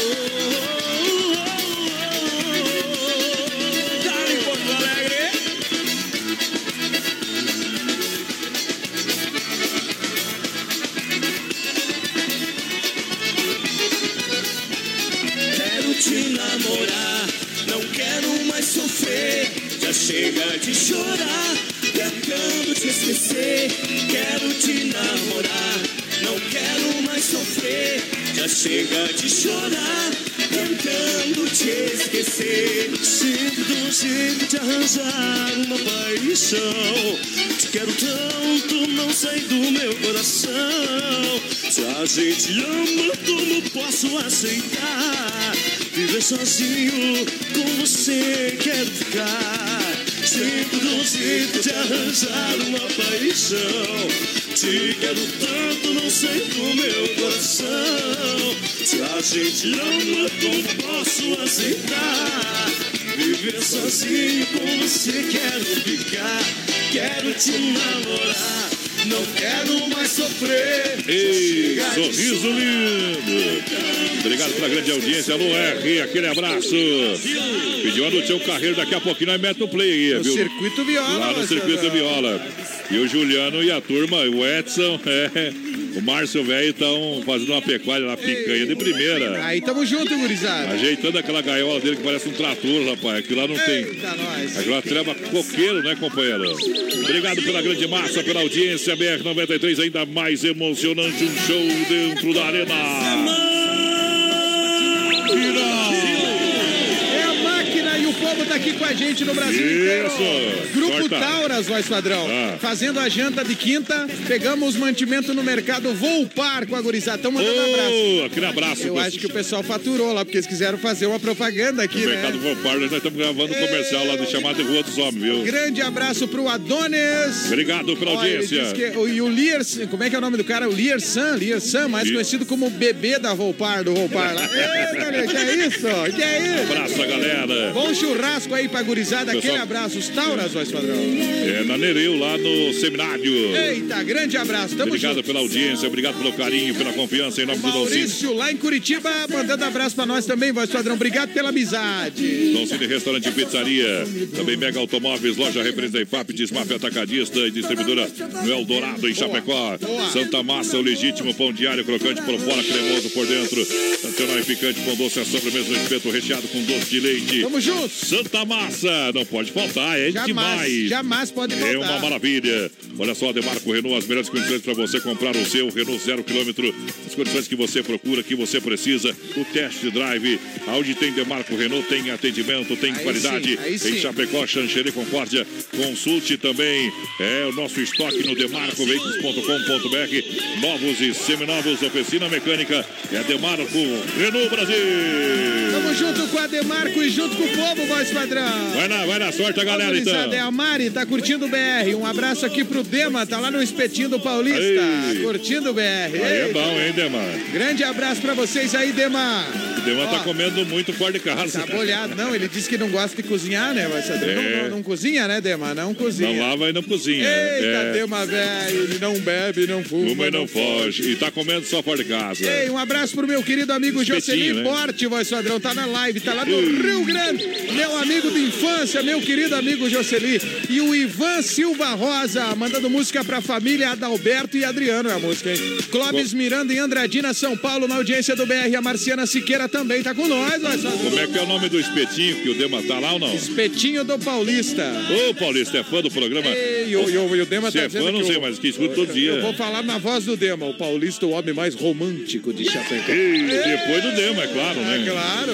chega 28.63 29.13
de 29.13 29.29
chorar, 29.29 30.11
tentando 30.49 31.51
te 31.51 31.69
esquecer. 31.69 32.93
Sempre 33.03 33.65
dou 33.65 33.77
um 33.77 33.91
jeito 33.91 34.47
de 34.47 34.57
arranjar 34.57 35.53
uma 35.67 35.77
paixão. 35.79 37.19
Te 37.59 37.67
quero 37.73 37.93
tanto, 37.93 38.87
não 38.93 39.11
sai 39.11 39.41
do 39.41 39.57
meu 39.57 39.97
coração. 39.97 41.41
Se 41.73 41.85
a 41.87 42.07
gente 42.07 42.53
ama, 42.63 43.13
como 43.27 43.63
posso 43.71 44.17
aceitar? 44.19 45.53
Viver 45.93 46.23
sozinho, 46.23 47.27
com 47.53 47.81
você 47.81 48.57
quero 48.63 48.91
ficar. 48.93 49.82
Sempre 50.33 50.81
dou 50.81 50.95
um 50.95 51.05
jeito 51.05 51.61
de 51.61 51.71
arranjar 51.75 52.55
uma 52.67 52.79
paixão. 52.79 54.09
Te 54.55 54.97
quero 54.99 55.27
tanto, 55.27 55.93
não 55.93 56.09
sei 56.09 56.41
do 56.47 56.75
meu 56.75 57.09
coração. 57.17 58.57
Se 58.83 59.03
a 59.03 59.21
gente 59.21 59.79
ama, 59.79 60.31
como 60.41 60.65
posso 60.89 61.39
aceitar? 61.39 62.67
Viver 63.15 63.63
sozinho, 63.63 64.47
com 64.47 64.79
você 64.81 65.23
quero 65.31 65.67
ficar. 65.83 66.43
Quero 66.91 67.35
te 67.35 67.53
namorar, 67.53 68.62
não 69.07 69.25
quero 69.37 69.89
mais 69.89 70.11
sofrer. 70.11 70.97
Ei, 71.09 71.79
sorriso 71.95 72.49
lindo. 72.49 73.63
Obrigado 74.21 74.53
pela 74.55 74.69
grande 74.69 74.91
audiência. 74.93 75.35
Alô, 75.35 75.45
R, 75.45 76.01
aquele 76.03 76.27
abraço. 76.29 76.75
Pediu 77.83 78.07
a 78.07 78.11
do 78.11 78.27
seu 78.27 78.39
carreiro, 78.41 78.77
daqui 78.77 78.95
a 78.95 79.01
pouquinho 79.01 79.33
nós 79.33 79.41
metemos 79.41 79.69
o 79.69 79.69
play 79.69 79.91
aí, 79.91 80.15
No 80.15 80.23
viu? 80.23 80.35
Circuito 80.35 80.85
Viola, 80.85 81.19
Lá 81.19 81.29
no 81.29 81.35
vai 81.35 81.47
Circuito. 81.47 81.91
Viola. 81.91 82.47
E 82.91 82.99
o 82.99 83.09
Juliano 83.09 83.63
e 83.63 83.71
a 83.71 83.81
turma, 83.81 84.19
o 84.19 84.47
Edson, 84.47 85.01
é, 85.07 85.53
o 85.95 86.03
Márcio 86.03 86.43
velho 86.45 86.71
estão 86.71 87.23
fazendo 87.25 87.53
uma 87.53 87.63
pecuária 87.63 88.07
na 88.07 88.17
picanha 88.17 88.67
de 88.67 88.77
primeira. 88.77 89.45
Aí 89.45 89.61
tamo 89.61 89.85
junto, 89.85 90.17
gurizada. 90.17 90.73
Ajeitando 90.73 91.19
aquela 91.19 91.43
gaiola 91.43 91.81
dele 91.81 91.97
que 91.97 92.03
parece 92.03 92.29
um 92.29 92.33
trator, 92.33 92.89
rapaz. 92.89 93.19
Aquilo 93.19 93.41
lá 93.41 93.49
não 93.49 93.59
tem. 93.59 93.85
Aquilo 94.59 94.75
lá 94.75 94.83
treva 94.83 95.15
coqueiro, 95.15 95.83
né, 95.83 95.97
companheiro? 95.97 96.53
Obrigado 97.05 97.43
pela 97.43 97.63
grande 97.63 97.87
massa, 97.89 98.23
pela 98.23 98.41
audiência. 98.41 98.97
BR-93, 98.97 99.83
ainda 99.83 100.07
mais 100.07 100.45
emocionante. 100.45 101.25
Um 101.25 101.47
show 101.47 101.87
dentro 101.89 102.35
da 102.35 102.45
arena. 102.47 103.72
O 108.53 108.57
aqui 108.57 108.73
com 108.75 108.85
a 108.85 108.93
gente 108.93 109.25
no 109.25 109.35
Brasil 109.35 109.61
inteiro. 109.61 110.09
Isso. 110.09 110.73
Grupo 110.75 110.93
Corta. 111.09 111.19
Tauras, 111.21 111.67
voz 111.67 111.87
padrão. 111.89 112.27
Ah. 112.31 112.57
Fazendo 112.61 112.99
a 113.01 113.09
janta 113.09 113.45
de 113.45 113.55
quinta, 113.55 114.07
pegamos 114.27 114.77
mantimento 114.77 115.33
no 115.35 115.43
mercado 115.43 115.93
Volpar 115.95 116.67
com 116.67 116.77
a 116.77 116.81
gurizada. 116.81 117.17
Estão 117.19 117.31
mandando 117.33 117.59
Ô, 117.61 117.65
abraço. 117.75 118.25
aquele 118.27 118.47
abraço. 118.47 118.83
Eu 118.87 118.99
acho 118.99 119.19
que 119.19 119.27
o 119.27 119.31
pessoal 119.31 119.63
faturou 119.63 120.13
lá, 120.13 120.25
porque 120.25 120.39
eles 120.39 120.47
quiseram 120.47 120.79
fazer 120.79 121.07
uma 121.07 121.19
propaganda 121.21 121.83
aqui, 121.83 122.01
No 122.01 122.09
né? 122.09 122.15
Mercado 122.17 122.39
Vopar, 122.39 122.79
nós 122.79 122.93
estamos 122.93 123.19
gravando 123.19 123.53
um 123.53 123.67
comercial 123.67 124.07
lá 124.07 124.17
de 124.17 124.31
chamada 124.31 124.63
Rua 124.63 124.83
dos 124.83 124.99
Homens, 124.99 125.23
viu? 125.23 125.43
Grande 125.43 125.81
abraço 125.83 126.27
pro 126.29 126.49
Adonis. 126.49 127.47
Obrigado 127.47 127.97
pela 127.97 128.13
audiência. 128.13 128.63
disse 128.63 128.75
que- 128.75 128.99
o- 128.99 129.09
e 129.09 129.21
o 129.21 129.29
Lier, 129.29 129.61
como 129.91 130.03
é 130.05 130.11
que 130.11 130.15
é 130.17 130.19
o 130.19 130.23
nome 130.23 130.37
do 130.37 130.45
cara? 130.45 130.69
O 130.69 130.73
Lier 130.73 131.01
San, 131.01 131.37
Lier 131.37 131.61
San, 131.61 131.89
mais 131.89 132.11
conhecido 132.11 132.45
como 132.47 132.69
bebê 132.71 133.19
da 133.19 133.35
Volpar, 133.35 133.85
do 133.85 133.95
Volpar 133.95 134.35
lá. 134.35 134.43
Eita, 134.53 135.11
né? 135.11 135.27
que 135.27 135.37
é 135.37 135.67
isso? 135.67 135.81
Que 136.15 136.23
é 136.23 136.39
isso? 136.41 136.73
Abraço 136.73 136.97
galera. 136.99 137.71
Bom 137.73 137.95
churrasco 137.95 138.42
aí 138.55 138.69
pra 138.69 138.83
gurizada, 138.83 139.31
aquele 139.33 139.43
Pessoal- 139.43 139.63
abraço. 139.63 139.99
Os 139.99 140.09
Tauras, 140.09 140.53
voz 140.53 140.71
padrão. 140.71 140.95
É 140.97 141.65
na 141.65 141.77
Nereu, 141.79 142.19
lá 142.19 142.37
no 142.39 142.73
seminário. 142.75 143.57
Eita, 143.57 144.03
grande 144.03 144.37
abraço. 144.37 144.75
Tamo 144.77 144.91
Obrigado 144.91 145.17
junto. 145.17 145.27
pela 145.27 145.41
audiência, 145.41 145.87
obrigado 145.89 146.17
pelo 146.19 146.33
carinho, 146.33 146.75
pela 146.75 146.93
confiança 146.93 147.43
em 147.43 147.47
nome 147.47 147.59
do 147.59 147.71
Dolcine. 147.71 147.99
Maurício, 148.01 148.35
lá 148.35 148.53
em 148.53 148.57
Curitiba, 148.57 149.11
mandando 149.31 149.65
abraço 149.65 149.95
pra 149.95 150.07
nós 150.07 150.27
também, 150.27 150.53
voz 150.53 150.71
padrão. 150.71 150.95
Obrigado 150.95 151.33
pela 151.33 151.51
amizade. 151.51 152.53
Dolcine 152.53 152.87
Restaurante 152.87 153.29
e 153.29 153.33
Pizzaria. 153.33 154.07
Também 154.35 154.57
Mega 154.57 154.79
Automóveis, 154.79 155.37
loja 155.37 155.63
referência 155.63 155.93
da 155.99 156.03
IFAP, 156.03 156.33
Desmaf 156.33 156.73
Atacadista 156.73 157.39
e 157.41 157.51
distribuidora 157.51 158.09
no 158.45 158.51
Eldorado, 158.53 159.09
em 159.09 159.15
Chapecó. 159.15 159.79
Santa 160.13 160.43
Massa, 160.43 160.77
o 160.79 160.81
legítimo 160.83 161.35
pão 161.35 161.53
diário, 161.53 161.85
crocante 161.85 162.23
por 162.23 162.39
fora, 162.39 162.63
cremoso 162.63 163.11
por 163.11 163.27
dentro. 163.27 163.67
Nacional 164.03 164.39
e 164.39 164.43
picante 164.43 164.81
com 164.81 164.95
doce 164.97 165.21
a 165.21 165.25
sobremesa 165.25 165.69
no 165.69 165.77
espeto 165.77 166.11
recheado 166.11 166.49
com 166.49 166.63
doce 166.63 166.87
de 166.91 167.01
leite. 167.01 167.41
Tamo 167.43 167.61
junto. 167.61 167.89
Santa 167.89 168.32
Massa, 168.45 169.13
não 169.15 169.25
pode 169.25 169.53
faltar, 169.53 169.97
é 169.99 170.11
Jamais, 170.11 170.27
demais. 170.27 170.89
jamais 170.89 171.31
pode 171.31 171.55
faltar. 171.55 171.75
É 171.75 171.79
uma 171.79 171.99
maravilha. 172.01 172.71
Olha 172.99 173.15
só, 173.15 173.33
Demarco 173.33 173.73
Renault, 173.73 173.97
as 173.99 174.07
melhores 174.07 174.29
condições 174.29 174.63
para 174.63 174.75
você 174.75 175.01
comprar 175.01 175.37
o 175.37 175.45
seu 175.47 175.69
Renault 175.71 176.03
zero 176.05 176.25
quilômetro. 176.25 176.75
As 177.07 177.15
condições 177.15 177.47
que 177.47 177.55
você 177.55 177.83
procura, 177.83 178.23
que 178.23 178.35
você 178.35 178.61
precisa. 178.61 179.15
O 179.37 179.45
test 179.45 179.85
drive, 179.91 180.41
aonde 180.67 180.95
tem 180.95 181.13
Demarco 181.13 181.55
Renault, 181.55 181.87
tem 181.89 182.11
atendimento, 182.11 182.75
tem 182.77 182.93
Aí 182.93 182.99
qualidade. 183.03 183.57
sim, 183.57 183.75
em 183.75 183.79
sim. 183.79 183.99
Chapecó, 184.01 184.47
Xanxerê, 184.47 184.91
Concórdia. 184.93 185.47
Consulte 185.77 186.37
também 186.37 186.93
é, 187.21 187.47
o 187.49 187.53
nosso 187.53 187.81
estoque 187.81 188.27
no 188.27 188.35
demarcoveículos.com.br. 188.35 190.61
Novos 190.61 191.01
e 191.01 191.15
seminovos, 191.15 191.81
oficina 191.83 192.29
mecânica. 192.29 192.85
É 193.13 193.23
Demarco 193.25 193.79
Renault 194.19 194.49
Brasil. 194.51 194.77
Tamo 195.73 195.95
junto 195.95 196.27
com 196.29 196.39
a 196.39 196.47
Demarco 196.47 197.03
e 197.03 197.11
junto 197.11 197.37
com 197.37 197.45
o 197.45 197.49
povo, 197.49 197.87
voz 197.87 198.11
padrão. 198.23 198.71
Vai 198.75 198.89
na, 198.89 199.07
vai 199.07 199.19
na 199.19 199.33
sorte 199.33 199.61
a 199.61 199.65
galera, 199.65 199.97
então. 199.97 200.33
É 200.33 200.39
a 200.39 200.51
Mari, 200.51 200.91
tá 200.91 201.05
curtindo 201.05 201.47
o 201.47 201.49
BR. 201.49 201.95
Um 201.97 202.07
abraço 202.07 202.47
aqui 202.47 202.65
pro 202.65 202.83
Dema, 202.83 203.27
tá 203.27 203.39
lá 203.39 203.51
no 203.51 203.63
espetinho 203.63 204.09
do 204.09 204.21
Paulista. 204.21 204.61
Ei. 204.61 205.23
Curtindo 205.23 205.71
o 205.71 205.75
BR. 205.75 205.81
Aí 205.83 206.39
é 206.39 206.51
bom, 206.53 206.81
hein, 206.81 206.93
Demar? 206.93 207.27
Grande 207.53 207.85
abraço 207.85 208.21
pra 208.21 208.35
vocês 208.35 208.75
aí, 208.75 208.93
Dema. 208.93 209.47
O 209.79 209.81
Demar 209.81 210.09
tá 210.09 210.21
Ó, 210.21 210.25
comendo 210.25 210.65
muito 210.67 210.93
fora 210.93 211.13
de 211.13 211.21
casa. 211.21 211.61
Tá 211.61 211.67
bolhado. 211.67 212.15
Não, 212.15 212.35
ele 212.35 212.49
disse 212.49 212.69
que 212.69 212.79
não 212.79 212.89
gosta 212.89 213.21
de 213.21 213.29
cozinhar, 213.29 213.75
né, 213.75 213.89
padrão? 213.89 214.31
É. 214.31 214.35
Não, 214.35 214.63
não, 214.63 214.77
não 214.77 214.83
cozinha, 214.83 215.27
né, 215.27 215.41
Dema? 215.41 215.75
Não 215.75 215.95
cozinha. 215.95 216.33
Não 216.33 216.49
lava 216.49 216.71
e 216.71 216.73
não 216.73 216.83
cozinha. 216.83 217.25
Eita, 217.25 217.67
é. 217.67 217.93
Dema, 217.93 218.25
velho. 218.25 218.83
Ele 218.83 218.99
não 219.01 219.19
bebe, 219.19 219.67
não 219.67 219.83
fuma. 219.83 220.13
Uma 220.13 220.27
e 220.27 220.31
não 220.31 220.47
foge. 220.47 221.11
E 221.11 221.17
tá 221.17 221.31
comendo 221.31 221.67
só 221.67 221.83
fora 221.83 221.99
de 221.99 222.05
casa. 222.05 222.45
Ei, 222.45 222.71
um 222.71 222.79
abraço 222.79 223.15
pro 223.15 223.27
meu 223.27 223.43
querido 223.43 223.73
amigo 223.73 224.03
Espetinho, 224.03 224.37
Jocely 224.37 224.53
né? 224.53 224.63
Porte, 224.63 225.07
voz 225.07 225.29
padrão, 225.29 225.59
tá 225.59 225.75
na 225.75 225.87
live, 225.87 226.21
tá 226.21 226.33
lá 226.33 226.45
no 226.45 226.61
Rio 226.61 227.05
Grande. 227.05 227.49
Meu 227.73 227.97
amigo 227.97 228.12
de 228.21 228.41
infância, 228.41 229.03
meu 229.03 229.21
querido 229.21 229.55
amigo 229.55 229.89
Jocely. 229.89 230.41
E 230.69 230.81
o 230.81 230.95
Ivan 230.95 231.41
Silva 231.43 231.95
Rosa, 231.95 232.55
mandando 232.55 232.91
música 232.91 233.25
pra 233.25 233.41
família 233.41 233.91
Adalberto 233.91 234.57
e 234.57 234.65
Adriano, 234.65 235.09
é 235.09 235.15
a 235.15 235.19
música, 235.19 235.51
hein? 235.51 235.59
Clóvis 235.91 236.33
Miranda 236.35 236.73
em 236.75 236.79
Andradina, 236.79 237.33
São 237.33 237.57
Paulo, 237.57 237.89
na 237.89 237.97
audiência 237.97 238.37
do 238.37 238.45
BR. 238.47 238.75
A 238.77 238.83
Marciana 238.83 239.25
Siqueira 239.27 239.69
também 239.69 240.03
tá 240.03 240.15
com 240.15 240.27
nós. 240.29 240.61
Como 241.03 241.19
é 241.19 241.27
que 241.27 241.39
é 241.39 241.43
o 241.43 241.47
nome 241.47 241.69
do 241.69 241.81
espetinho 241.81 242.37
que 242.43 242.51
o 242.51 242.55
Dema 242.55 242.83
tá 242.83 242.99
lá 242.99 243.15
ou 243.15 243.19
não? 243.19 243.35
Espetinho 243.35 244.05
do 244.05 244.19
Paulista. 244.19 244.85
Ô, 245.31 245.35
Paulista, 245.35 245.79
é 245.79 245.85
fã 245.85 246.03
do 246.03 246.11
programa? 246.11 246.49
Ei, 246.49 246.91
e 246.91 246.97
o, 246.97 247.09
e 247.11 247.17
o- 247.19 247.37
e 247.37 247.41
o 247.41 247.47
Dema 247.47 247.71
Se 247.71 247.79
tá 247.79 247.85
é 247.85 247.89
fã, 247.89 248.13
não 248.13 248.25
sei, 248.25 248.37
o- 248.37 248.43
mas 248.43 248.59
que 248.59 248.69
escuta 248.69 248.95
todo 248.95 249.09
Eu 249.11 249.15
dia. 249.15 249.41
vou 249.41 249.55
falar 249.55 249.83
na 249.83 249.99
voz 249.99 250.25
do 250.25 250.37
Dema, 250.37 250.67
o 250.67 250.75
Paulista, 250.75 251.25
o 251.27 251.31
homem 251.31 251.55
mais 251.55 251.75
romântico 251.75 252.53
de 252.53 252.65
Chapecó. 252.65 253.13
E 253.13 253.43
depois 253.43 254.03
do 254.03 254.13
Dema, 254.13 254.43
é 254.45 254.47
claro, 254.49 254.81
É 254.81 254.99
né? 254.99 255.11
claro. 255.11 255.53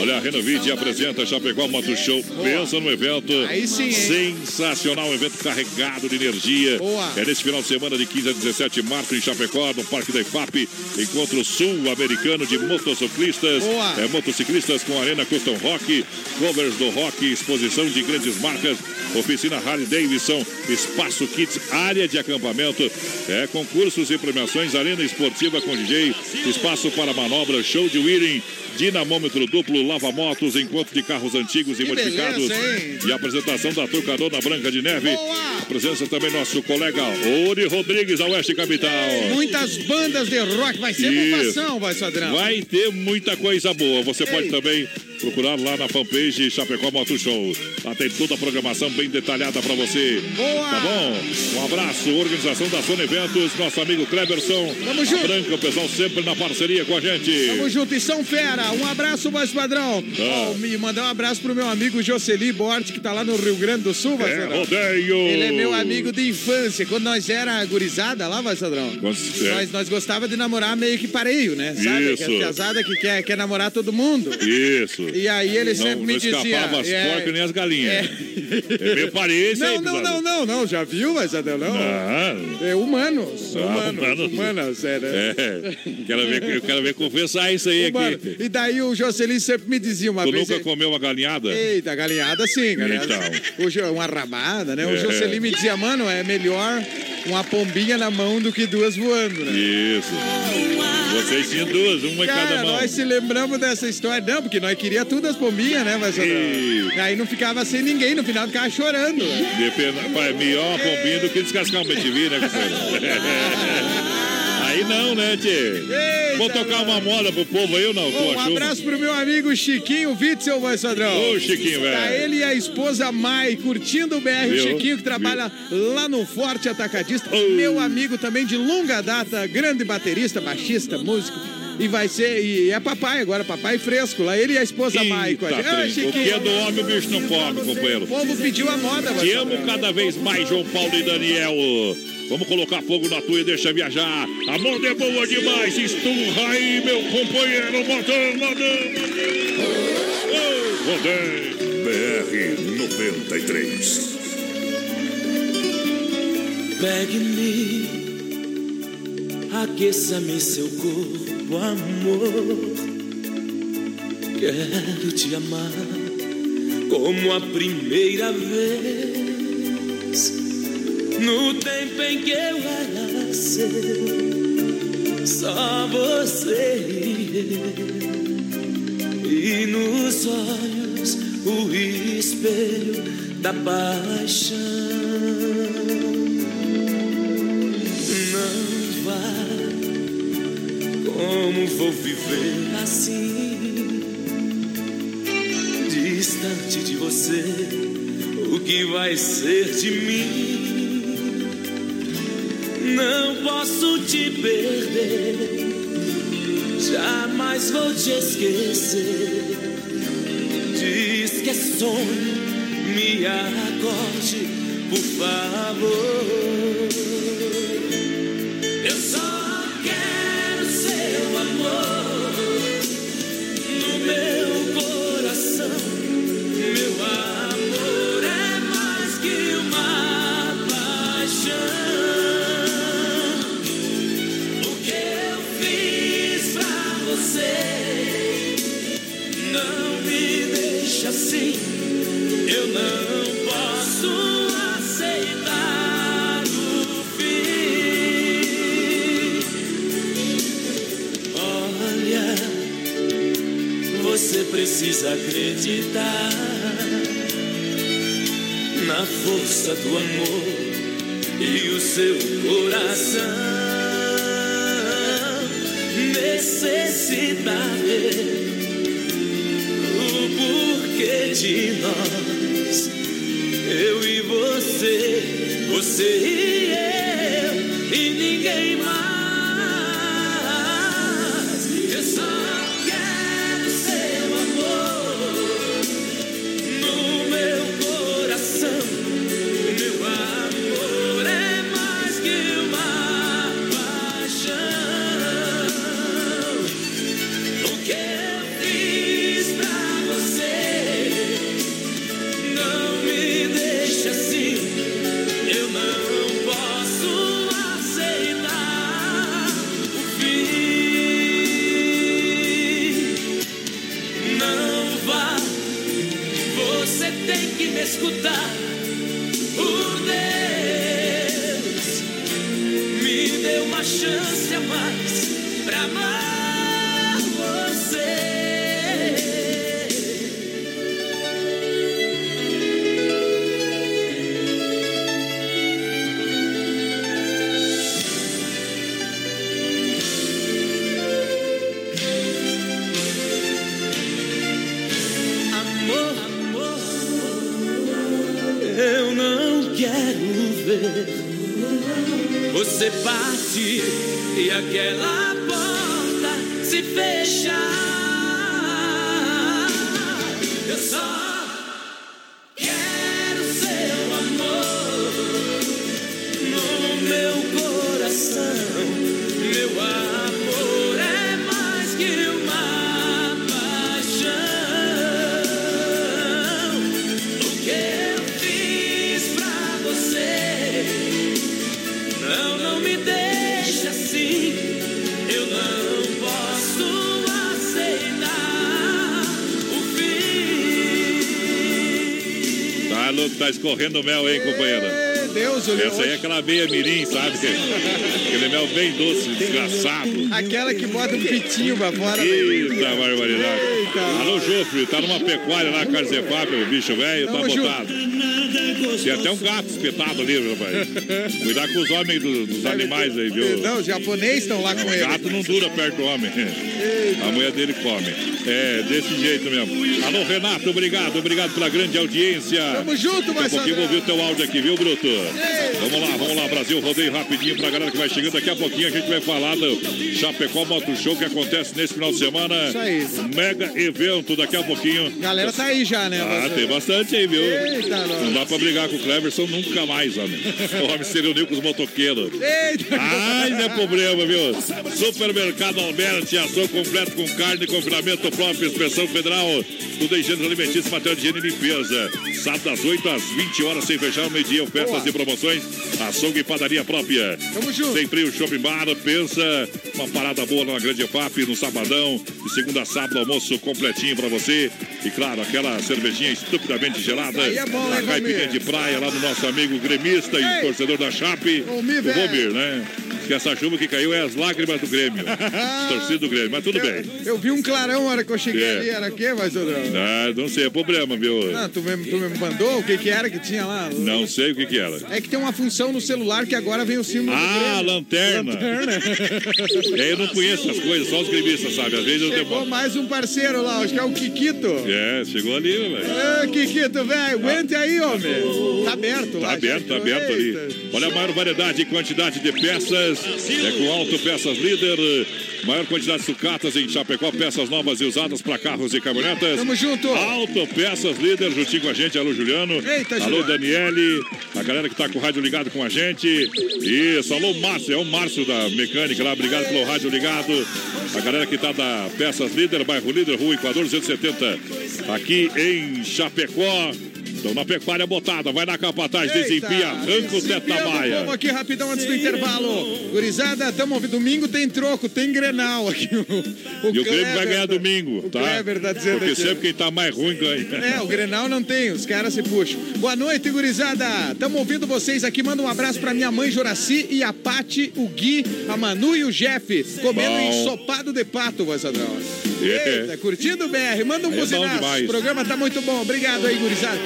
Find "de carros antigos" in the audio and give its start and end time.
30.94-31.78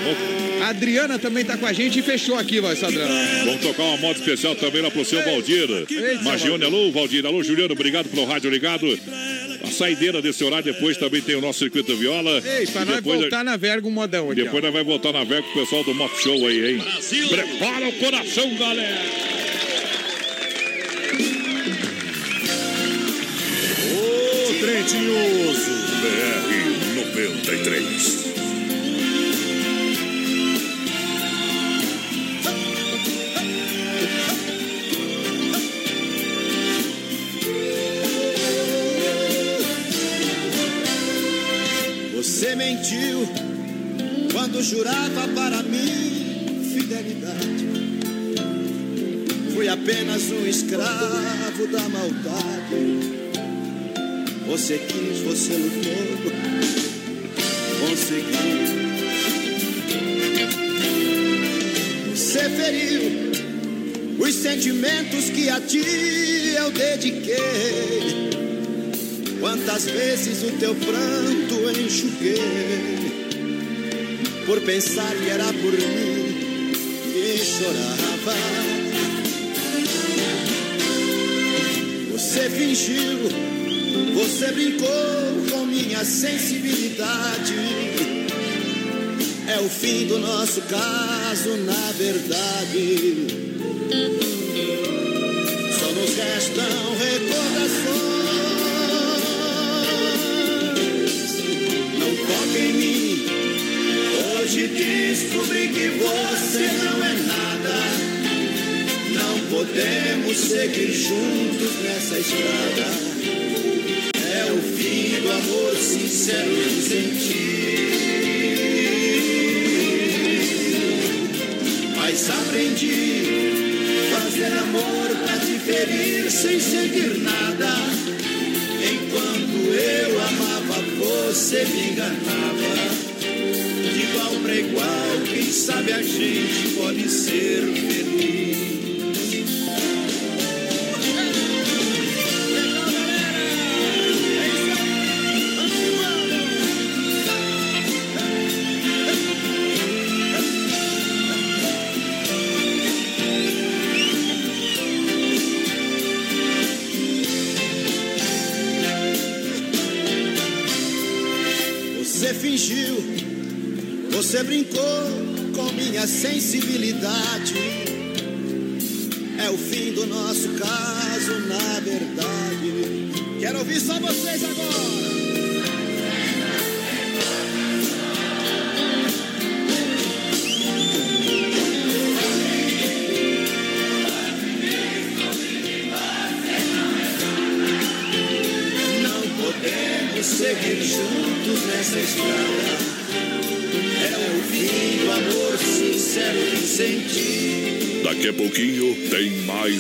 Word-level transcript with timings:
A 0.62 0.68
Adriana 0.68 1.18
também 1.18 1.44
tá 1.44 1.58
com 1.58 1.66
a 1.66 1.72
gente 1.74 1.98
e 1.98 2.02
fechou 2.02 2.36
aqui, 2.38 2.58
voz 2.58 2.78
padrão. 2.78 3.06
Vamos 3.44 3.60
tocar 3.60 3.82
uma 3.82 3.96
moda 3.98 4.18
especial 4.18 4.54
também 4.56 4.80
lá 4.80 4.90
pro 4.90 5.04
seu 5.04 5.22
Valdir. 5.22 5.68
Magione, 6.22 6.64
alô, 6.64 6.90
Valdir. 6.90 7.26
Alô, 7.26 7.42
Juliano, 7.42 7.74
obrigado 7.74 8.08
pelo 8.08 8.24
rádio 8.24 8.50
ligado. 8.50 8.86
A 9.62 9.70
saideira 9.70 10.22
desse 10.22 10.42
horário, 10.42 10.72
depois 10.72 10.96
também 10.96 11.20
tem 11.20 11.34
o 11.36 11.40
nosso 11.42 11.58
circuito 11.58 11.94
viola. 11.96 12.42
Ei, 12.44 12.66
pra 12.66 12.84
nós 12.84 12.96
depois, 12.96 13.20
voltar 13.20 13.44
na 13.44 13.56
verga 13.56 13.86
um 13.86 13.90
modão 13.90 14.30
aqui. 14.30 14.42
depois 14.42 14.62
ó. 14.62 14.66
nós 14.66 14.72
vai 14.72 14.84
voltar 14.84 15.12
na 15.12 15.24
Vega 15.24 15.42
com 15.42 15.58
o 15.58 15.62
pessoal 15.62 15.84
do 15.84 15.94
Moto 15.94 16.18
Show 16.18 16.46
aí, 16.46 16.72
hein? 16.72 16.82
Prepara 17.28 17.88
o 17.88 17.92
coração, 17.92 18.54
galera! 18.56 19.02
O 23.92 24.54
Trentinhoso 24.60 25.70
BR 26.00 26.94
93. 27.12 28.33
Mentiu 42.56 43.28
quando 44.32 44.62
jurava 44.62 45.26
para 45.34 45.60
mim 45.64 46.70
fidelidade. 46.72 47.66
Fui 49.52 49.68
apenas 49.68 50.30
um 50.30 50.46
escravo 50.46 51.66
da 51.66 51.88
maldade. 51.88 53.24
Você 54.46 54.78
quis, 54.78 55.18
você 55.20 55.56
lutou, 55.56 56.32
conseguiu. 57.80 58.84
Você 62.14 62.50
feriu 62.50 63.32
os 64.18 64.34
sentimentos 64.34 65.30
que 65.30 65.48
a 65.50 65.60
ti 65.60 65.82
eu 66.56 66.70
dediquei. 66.70 68.23
Quantas 69.44 69.84
vezes 69.84 70.42
o 70.42 70.52
teu 70.52 70.74
pranto 70.74 71.78
enxuguei 71.78 72.40
por 74.46 74.58
pensar 74.62 75.14
que 75.16 75.28
era 75.28 75.44
por 75.44 75.70
mim 75.70 76.72
que 77.12 77.44
chorava. 77.44 78.34
Você 82.10 82.48
fingiu, 82.48 83.18
você 84.14 84.50
brincou 84.50 84.88
com 85.50 85.66
minha 85.66 86.02
sensibilidade. 86.06 87.54
É 89.46 89.60
o 89.60 89.68
fim 89.68 90.06
do 90.06 90.20
nosso 90.20 90.62
caso, 90.62 91.54
na 91.58 91.92
verdade. 91.98 93.26
Só 95.78 95.92
nos 95.92 96.16
restam 96.16 96.96
recordações. 96.96 98.03
Descobri 105.14 105.68
que 105.68 105.88
você 105.90 106.66
não 106.82 107.04
é 107.04 107.12
nada. 107.14 107.74
Não 109.12 109.38
podemos 109.48 110.36
seguir 110.36 110.92
juntos 110.92 111.72
nessa 111.84 112.18
estrada. 112.18 112.86
É 114.16 114.52
o 114.52 114.58
fim 114.76 115.20
do 115.20 115.30
amor 115.30 115.76
sincero 115.76 116.50
que 116.50 116.82
senti. 116.82 117.44
Mas 121.96 122.30
aprendi 122.30 124.10
fazer 124.10 124.52
amor 124.52 125.16
pra 125.24 125.38
te 125.38 125.58
ferir 125.60 126.28
sem 126.28 126.58
sentir 126.58 127.18
nada. 127.18 127.72
Enquanto 128.82 129.74
eu 129.74 130.20
amava, 130.20 130.82
você 130.98 131.64
me 131.66 131.90
enganava. 131.92 132.93
Sabe 135.54 135.92
a 135.92 136.02
gente 136.02 136.74
pode 136.74 137.08
ser 137.08 137.62
feliz. 137.62 138.54
Você 162.00 162.34
fingiu, 162.34 162.96
você 164.10 164.42
brincou 164.42 165.33
minha 165.84 166.06
sensibilidade. 166.06 167.54
É 169.38 169.50
o 169.50 169.58
fim 169.58 169.92
do 169.92 170.06
nosso 170.06 170.48
caso, 170.54 171.38
na 171.40 171.80
verdade. 171.80 173.12
Quero 173.38 173.58
ouvir 173.58 173.80
só 173.80 173.98
vocês 174.00 174.42
agora. 174.44 175.23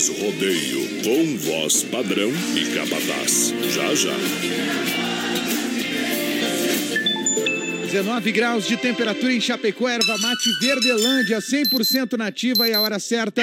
Mais 0.04 0.08
rodeio 0.08 1.02
com 1.02 1.36
voz 1.38 1.82
padrão 1.84 2.30
e 2.56 2.74
capataz. 2.74 3.54
Já 3.70 3.94
já. 3.94 4.14
19 7.86 8.32
graus 8.32 8.66
de 8.66 8.76
temperatura 8.76 9.32
em 9.32 9.40
Chapecó, 9.40 9.88
erva 9.88 10.18
mate 10.18 10.50
Verdelândia, 10.60 11.38
100% 11.38 12.18
nativa 12.18 12.68
e 12.68 12.74
a 12.74 12.80
hora 12.80 12.98
certa, 12.98 13.42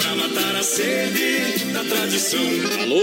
Pra 0.00 0.16
matar 0.16 0.56
a 0.56 0.62
sede 0.62 1.66
da 1.70 1.84
tradição. 1.84 2.40
Alô, 2.80 3.02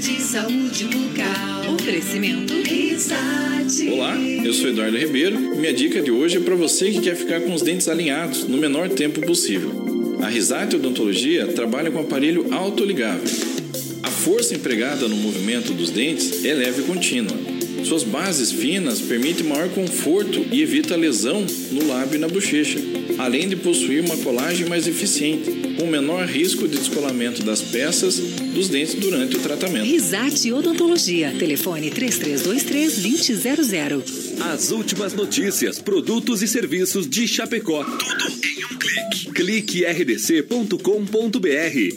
De 0.00 0.18
saúde 0.18 0.84
bucal. 0.84 1.74
Oferecimento 1.74 2.54
Risate. 2.62 3.90
Olá, 3.90 4.16
eu 4.18 4.54
sou 4.54 4.70
Eduardo 4.70 4.96
Ribeiro 4.96 5.36
e 5.36 5.58
minha 5.58 5.74
dica 5.74 6.00
de 6.00 6.10
hoje 6.10 6.38
é 6.38 6.40
para 6.40 6.54
você 6.54 6.90
que 6.90 7.02
quer 7.02 7.14
ficar 7.14 7.42
com 7.42 7.52
os 7.52 7.60
dentes 7.60 7.86
alinhados 7.86 8.44
no 8.44 8.56
menor 8.56 8.88
tempo 8.88 9.20
possível. 9.20 9.70
A 10.22 10.28
Risate 10.28 10.76
Odontologia 10.76 11.48
trabalha 11.48 11.90
com 11.90 11.98
aparelho 11.98 12.46
autoligável. 12.50 13.28
A 14.02 14.08
força 14.08 14.54
empregada 14.54 15.06
no 15.06 15.16
movimento 15.16 15.74
dos 15.74 15.90
dentes 15.90 16.46
é 16.46 16.54
leve 16.54 16.80
e 16.80 16.84
contínua. 16.86 17.36
Suas 17.84 18.02
bases 18.02 18.50
finas 18.50 19.02
permitem 19.02 19.46
maior 19.46 19.68
conforto 19.68 20.46
e 20.50 20.62
evita 20.62 20.96
lesão 20.96 21.44
no 21.72 21.86
lábio 21.86 22.16
e 22.16 22.18
na 22.18 22.28
bochecha, 22.28 22.78
além 23.18 23.50
de 23.50 23.56
possuir 23.56 24.02
uma 24.02 24.16
colagem 24.16 24.66
mais 24.66 24.86
eficiente, 24.86 25.59
com 25.80 25.86
menor 25.86 26.26
risco 26.26 26.68
de 26.68 26.76
descolamento 26.76 27.42
das 27.42 27.62
peças 27.62 28.18
dos 28.18 28.68
dentes 28.68 28.96
durante 28.96 29.34
o 29.36 29.40
tratamento. 29.40 29.86
Risate 29.86 30.52
Odontologia. 30.52 31.34
Telefone 31.38 31.90
3323-2000. 31.90 34.02
As 34.52 34.72
últimas 34.72 35.14
notícias, 35.14 35.78
produtos 35.78 36.42
e 36.42 36.48
serviços 36.48 37.08
de 37.08 37.26
Chapecó. 37.26 37.82
Tudo 37.82 38.26
em 38.44 38.62
um 38.66 38.76
clique. 38.78 39.32
Clique 39.32 39.86
rdc.com.br. 39.86 40.76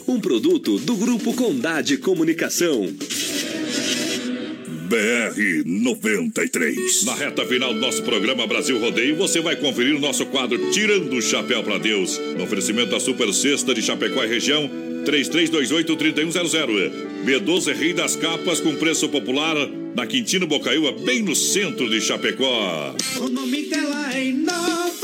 Um 0.08 0.18
produto 0.18 0.78
do 0.78 0.96
Grupo 0.96 1.34
Condade 1.34 1.98
Comunicação. 1.98 2.90
BR 4.94 5.64
93. 5.66 7.04
Na 7.04 7.16
reta 7.16 7.44
final 7.44 7.74
do 7.74 7.80
nosso 7.80 8.00
programa 8.04 8.46
Brasil 8.46 8.78
Rodeio, 8.78 9.16
você 9.16 9.40
vai 9.40 9.56
conferir 9.56 9.96
o 9.96 9.98
nosso 9.98 10.24
quadro 10.26 10.70
Tirando 10.70 11.16
o 11.16 11.20
Chapéu 11.20 11.64
para 11.64 11.78
Deus. 11.78 12.16
No 12.38 12.44
oferecimento 12.44 12.92
da 12.92 13.00
Super 13.00 13.34
Sexta 13.34 13.74
de 13.74 13.82
Chapecó 13.82 14.22
e 14.22 14.28
região, 14.28 14.70
3328-3100. 15.04 16.92
B12 17.26 17.74
Rei 17.74 17.92
das 17.92 18.14
Capas 18.14 18.60
com 18.60 18.76
preço 18.76 19.08
popular 19.08 19.56
na 19.96 20.06
Quintino 20.06 20.46
Bocaiúva, 20.46 20.92
bem 20.92 21.22
no 21.22 21.34
centro 21.34 21.90
de 21.90 22.00
Chapecó. 22.00 22.94
O 23.18 23.28
nome 23.28 23.62
dela 23.62 24.14
é 24.14 24.26
Inova. 24.26 25.03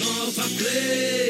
Vem 0.00 0.06
pra 0.06 0.14
Nova 0.14 0.42
Play. 0.56 1.29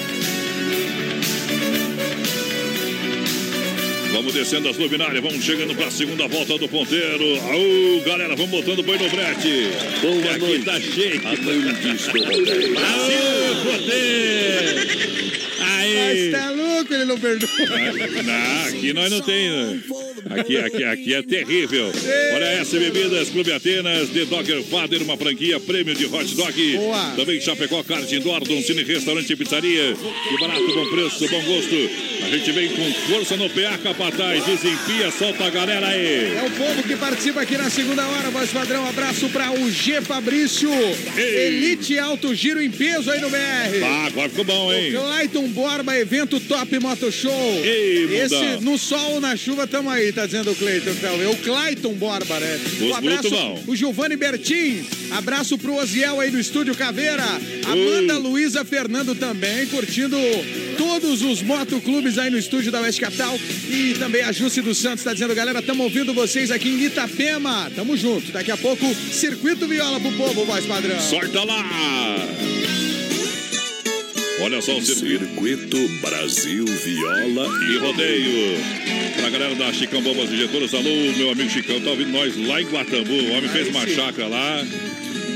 Vamos 4.11 4.33
descendo 4.33 4.67
as 4.67 4.77
luminárias, 4.77 5.23
vamos 5.23 5.43
chegando 5.43 5.73
para 5.73 5.87
a 5.87 5.91
segunda 5.91 6.27
volta 6.27 6.57
do 6.57 6.67
ponteiro. 6.67 7.39
Aô, 7.43 8.01
galera, 8.05 8.35
vamos 8.35 8.51
botando 8.51 8.83
boi 8.83 8.97
no 8.97 9.09
brete. 9.09 9.69
Boa 10.01 10.31
aqui 10.31 10.39
noite. 10.39 10.65
tá 10.65 10.79
cheio. 10.79 11.21
Amantes 11.25 12.07
do! 12.07 12.19
Aí. 13.91 15.30
Mas 15.95 16.31
tá 16.31 16.49
louco, 16.51 16.93
ele 16.93 17.05
não 17.05 17.17
perdoa. 17.19 17.49
Não, 18.23 18.65
aqui 18.67 18.93
nós 18.93 19.11
não 19.11 19.21
tem. 19.21 19.49
né? 19.49 19.79
Aqui, 20.29 20.57
aqui, 20.57 20.83
aqui 20.83 21.13
é 21.13 21.21
terrível. 21.21 21.91
Olha 22.35 22.45
essa 22.45 22.77
bebidas, 22.79 23.29
Clube 23.29 23.51
Atenas, 23.51 24.09
The 24.09 24.25
Dogger 24.25 24.63
Father, 24.63 25.01
uma 25.03 25.17
franquia 25.17 25.59
prêmio 25.59 25.93
de 25.95 26.05
hot 26.05 26.35
dog. 26.35 26.77
Boa. 26.77 27.13
Também 27.15 27.41
Chapecó, 27.41 27.83
Kart 27.83 28.11
Indoor, 28.11 28.41
Cine 28.65 28.83
Restaurante 28.83 29.31
e 29.33 29.35
Pizzaria. 29.35 29.93
Que 29.93 30.39
barato, 30.39 30.65
bom 30.73 30.89
preço, 30.89 31.27
bom 31.27 31.41
gosto. 31.43 31.89
A 32.23 32.29
gente 32.29 32.51
vem 32.51 32.69
com 32.69 32.93
força 33.11 33.35
no 33.35 33.49
PA 33.49 33.77
Capataz. 33.83 34.45
Desempia, 34.45 35.11
solta 35.11 35.45
a 35.45 35.49
galera 35.49 35.87
aí. 35.87 36.35
É 36.37 36.43
o 36.45 36.51
povo 36.51 36.83
que 36.83 36.95
participa 36.95 37.41
aqui 37.41 37.57
na 37.57 37.69
segunda 37.69 38.05
hora, 38.07 38.29
voz 38.29 38.49
padrão. 38.51 38.87
Abraço 38.87 39.27
pra 39.29 39.51
o 39.51 39.71
G 39.71 40.01
Fabrício. 40.01 40.69
Elite 41.17 41.97
Alto 41.99 42.33
Giro 42.33 42.61
em 42.61 42.69
peso 42.69 43.09
aí 43.11 43.19
no 43.19 43.29
BR. 43.29 43.37
Ah, 43.83 44.05
agora 44.07 44.29
ficou 44.29 44.45
bom, 44.45 44.71
hein? 44.73 44.91
Clayton 44.93 45.47
Borba, 45.81 45.97
evento 45.97 46.39
Top 46.39 46.79
Moto 46.79 47.11
Show. 47.11 47.31
Ei, 47.63 48.21
Esse, 48.21 48.63
no 48.63 48.77
sol, 48.77 49.19
na 49.19 49.35
chuva, 49.35 49.65
tamo 49.65 49.89
aí, 49.89 50.13
tá 50.13 50.25
dizendo 50.25 50.51
o 50.51 50.55
Cleiton. 50.55 50.91
É 51.01 51.27
o 51.27 51.35
Clayton 51.37 51.93
Borba, 51.93 52.39
né? 52.39 52.59
Um 52.81 52.95
abraço, 52.95 53.35
o 53.67 53.75
Giovanni 53.75 54.15
Bertin. 54.15 54.83
Abraço 55.11 55.57
pro 55.57 55.75
Oziel 55.75 56.19
aí 56.19 56.29
do 56.29 56.39
Estúdio 56.39 56.75
Caveira. 56.75 57.25
Amanda 57.65 58.17
Luísa 58.17 58.63
Fernando 58.63 59.15
também, 59.15 59.65
curtindo 59.67 60.17
todos 60.77 61.23
os 61.23 61.41
motoclubes 61.41 62.17
aí 62.17 62.29
no 62.29 62.37
estúdio 62.37 62.71
da 62.71 62.81
Oeste 62.81 63.01
Capital. 63.01 63.37
E 63.67 63.95
também 63.97 64.21
a 64.21 64.31
Jusce 64.31 64.61
dos 64.61 64.77
Santos 64.77 65.03
tá 65.03 65.13
dizendo, 65.13 65.33
galera, 65.33 65.61
tamo 65.61 65.83
ouvindo 65.83 66.13
vocês 66.13 66.51
aqui 66.51 66.69
em 66.69 66.83
Itapema. 66.83 67.71
Tamo 67.75 67.97
junto. 67.97 68.31
Daqui 68.31 68.51
a 68.51 68.57
pouco, 68.57 68.85
Circuito 69.11 69.67
Viola 69.67 69.99
pro 69.99 70.11
povo, 70.11 70.45
voz 70.45 70.65
padrão. 70.65 70.99
Sorta 70.99 71.43
lá! 71.43 71.65
Olha 74.41 74.59
só 74.59 74.75
o 74.75 74.81
circuito 74.81 75.77
Brasil 76.01 76.65
Viola 76.65 77.47
e 77.69 77.77
Rodeio. 77.77 78.57
Pra 79.15 79.29
galera 79.29 79.53
da 79.53 79.71
Chicão 79.71 80.01
Bombas 80.01 80.31
Injetoras, 80.31 80.73
alô, 80.73 80.89
meu 81.15 81.29
amigo 81.29 81.49
Chicão, 81.49 81.79
tá 81.79 81.91
ouvindo 81.91 82.11
nós 82.11 82.35
lá 82.47 82.59
em 82.59 82.65
Guatambu. 82.65 83.13
O 83.13 83.31
homem 83.33 83.49
fez 83.49 83.67
uma 83.67 83.85
chácara 83.87 84.27
lá. 84.27 84.65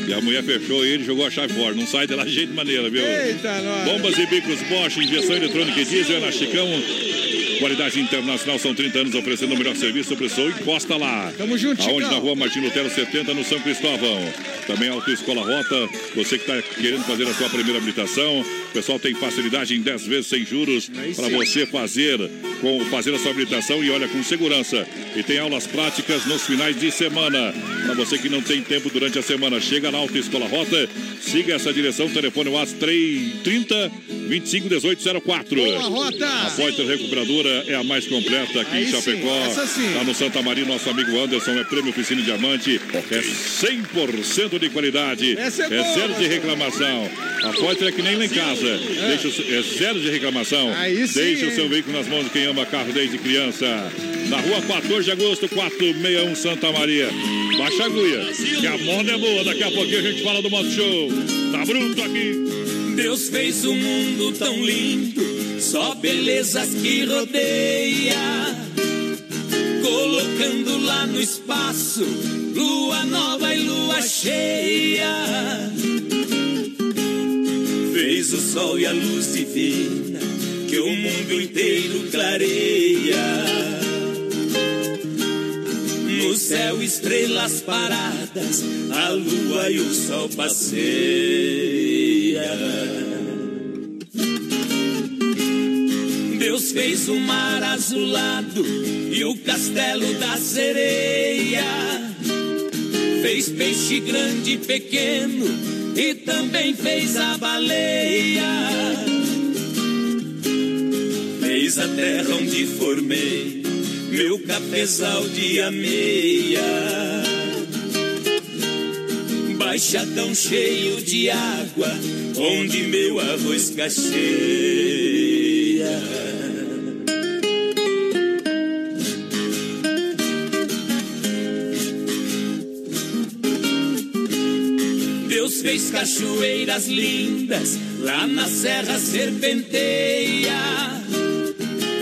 E 0.07 0.13
a 0.13 0.21
mulher 0.21 0.43
fechou 0.43 0.83
ele 0.83 1.03
e 1.03 1.05
jogou 1.05 1.25
a 1.25 1.29
chave 1.29 1.53
fora. 1.53 1.75
Não 1.75 1.85
sai 1.85 2.07
de 2.07 2.15
lá 2.15 2.23
de 2.23 2.31
jeito 2.31 2.53
maneira, 2.53 2.89
viu? 2.89 3.05
Eita, 3.05 3.61
nós. 3.61 3.85
Bombas 3.85 4.17
e 4.17 4.25
bicos 4.25 4.61
Bosch, 4.63 4.97
injeção 4.97 5.35
eletrônica 5.35 5.79
e 5.79 5.85
diesel 5.85 6.17
é 6.17 6.19
na 6.21 6.31
Chicão. 6.31 6.67
Qualidade 7.59 7.99
internacional, 7.99 8.59
são 8.59 8.73
30 8.73 8.99
anos 8.99 9.15
oferecendo 9.15 9.53
o 9.53 9.57
melhor 9.57 9.75
serviço. 9.75 10.15
Preçou, 10.15 10.49
encosta 10.49 10.97
lá. 10.97 11.31
Tamo 11.37 11.57
junto, 11.57 11.81
Aonde 11.81 12.07
na 12.07 12.17
rua 12.17 12.35
Martin 12.35 12.59
Lutero 12.59 12.89
70, 12.89 13.33
no 13.33 13.43
São 13.43 13.59
Cristóvão. 13.59 14.19
Também 14.67 14.89
Autoescola 14.89 15.41
Rota. 15.41 15.89
Você 16.15 16.37
que 16.37 16.51
está 16.51 16.61
querendo 16.75 17.03
fazer 17.05 17.27
a 17.27 17.33
sua 17.33 17.49
primeira 17.49 17.77
habilitação. 17.77 18.41
O 18.41 18.71
pessoal 18.73 18.99
tem 18.99 19.13
facilidade 19.15 19.75
em 19.75 19.81
10 19.81 20.07
vezes 20.07 20.27
sem 20.27 20.45
juros 20.45 20.89
para 21.15 21.29
você 21.29 21.65
fazer, 21.65 22.19
com, 22.61 22.83
fazer 22.85 23.13
a 23.15 23.19
sua 23.19 23.31
habilitação 23.31 23.83
e 23.83 23.89
olha 23.89 24.07
com 24.07 24.21
segurança. 24.23 24.85
E 25.15 25.23
tem 25.23 25.39
aulas 25.39 25.65
práticas 25.65 26.25
nos 26.25 26.45
finais 26.45 26.77
de 26.77 26.91
semana. 26.91 27.53
Para 27.85 27.95
você 27.95 28.17
que 28.17 28.27
não 28.27 28.41
tem 28.41 28.61
tempo 28.61 28.89
durante 28.89 29.17
a 29.17 29.21
semana, 29.21 29.61
chega 29.61 29.91
na 29.91 29.97
Autoescola 29.97 30.47
Rota. 30.47 30.89
Siga 31.21 31.55
essa 31.55 31.71
direção. 31.71 32.09
Telefone 32.09 32.49
WhatsApp 32.49 32.79
330 32.79 34.14
25 34.27 34.69
18 34.69 35.21
04. 35.21 35.55
Boa, 35.55 35.79
Rota! 35.83 36.25
A 36.27 36.49
Poiter 36.51 36.85
Recuperadora 36.85 37.63
é 37.67 37.75
a 37.75 37.83
mais 37.83 38.07
completa 38.07 38.61
aqui 38.61 38.75
Aí 38.75 38.83
em 38.83 38.85
sim, 38.87 38.91
Chapecó. 38.91 39.35
essa 39.45 39.65
sim. 39.67 39.93
Tá 39.93 40.03
no 40.03 40.13
Santa 40.15 40.41
Maria, 40.41 40.65
nosso 40.65 40.89
amigo 40.89 41.17
Anderson 41.19 41.51
é 41.51 41.63
prêmio 41.63 41.91
Oficina 41.91 42.21
Diamante. 42.21 42.79
É 43.11 43.19
100% 43.21 44.59
de 44.59 44.69
qualidade. 44.69 45.37
Essa 45.37 45.63
é 45.63 45.69
boa, 45.69 45.83
zero 45.83 45.93
de 45.93 46.09
Marcelo. 46.13 46.29
reclamação. 46.29 47.09
A 47.43 47.53
Poiter 47.53 47.87
é 47.87 47.91
que 47.91 48.01
nem 48.01 48.15
lá 48.15 48.25
em 48.25 48.29
casa. 48.29 48.77
Deixa 49.07 49.27
o 49.27 49.55
é 49.55 49.61
zero 49.61 49.99
de 49.99 50.09
reclamação. 50.09 50.73
Aí 50.75 51.07
sim, 51.07 51.19
Deixa 51.19 51.45
o 51.47 51.51
seu 51.51 51.63
hein? 51.65 51.69
veículo 51.69 51.97
nas 51.97 52.07
mãos 52.07 52.23
de 52.25 52.29
quem 52.31 52.45
ama 52.45 52.65
carro 52.65 52.91
desde 52.91 53.17
criança. 53.17 53.65
Na 54.29 54.41
rua 54.41 54.61
14 54.61 55.03
de 55.03 55.11
agosto, 55.11 55.47
461 55.47 56.35
Santa 56.35 56.71
Maria. 56.71 57.09
Baixa 57.57 57.83
a 57.83 57.85
agulha, 57.85 58.25
que 58.59 58.67
a 58.67 58.77
moda 58.79 59.11
é 59.11 59.17
boa. 59.17 59.43
Daqui 59.43 59.63
a 59.63 59.71
pouquinho 59.71 59.99
a 59.99 60.01
gente 60.01 60.23
fala 60.23 60.41
do 60.41 60.49
Moto 60.49 60.69
Show. 60.71 61.09
Tá 61.51 61.65
bruto 61.65 62.01
aqui. 62.01 62.54
Deus 62.95 63.27
fez 63.27 63.65
o 63.65 63.73
mundo 63.73 64.31
tão 64.39 64.55
lindo, 64.63 65.21
só 65.59 65.95
belezas 65.95 66.69
que 66.81 67.03
rodeia. 67.03 68.15
Colocando 69.83 70.77
lá 70.85 71.05
no 71.05 71.19
espaço, 71.19 72.05
lua 72.55 73.03
nova 73.03 73.53
e 73.53 73.59
lua 73.59 74.01
cheia. 74.01 75.13
Fez 77.93 78.33
o 78.33 78.39
sol 78.39 78.79
e 78.79 78.85
a 78.85 78.93
luz 78.93 79.33
divina, 79.33 80.19
que 80.69 80.79
o 80.79 80.95
mundo 80.95 81.41
inteiro 81.41 82.07
clareia. 82.09 83.45
No 86.17 86.33
céu, 86.35 86.81
estrelas 86.81 87.59
paradas, 87.59 88.63
a 88.91 89.09
lua 89.09 89.69
e 89.69 89.79
o 89.79 89.93
sol 89.93 90.29
passeia. 90.29 91.94
Deus 96.37 96.71
fez 96.73 97.07
o 97.07 97.15
mar 97.19 97.63
azulado 97.63 98.65
e 98.65 99.23
o 99.23 99.37
castelo 99.37 100.13
da 100.15 100.35
sereia. 100.35 101.63
Fez 103.21 103.49
peixe 103.49 104.01
grande 104.01 104.53
e 104.53 104.57
pequeno 104.57 105.45
e 105.95 106.15
também 106.15 106.73
fez 106.73 107.15
a 107.15 107.37
baleia. 107.37 108.43
Fez 111.39 111.79
a 111.79 111.87
terra 111.87 112.35
onde 112.35 112.65
formei 112.65 113.63
meu 114.11 114.39
cafezal 114.39 115.27
de 115.29 115.61
ameia. 115.61 117.34
Baixadão 119.75 120.33
cheio 120.33 121.01
de 121.01 121.29
água, 121.29 121.91
onde 122.37 122.83
meu 122.83 123.19
arroz 123.19 123.71
cacheia. 123.71 124.15
fez 135.61 135.89
cachoeiras 135.89 136.87
lindas 136.87 137.77
lá 137.99 138.25
na 138.27 138.47
Serra 138.47 138.97
Serpenteia. 138.97 140.57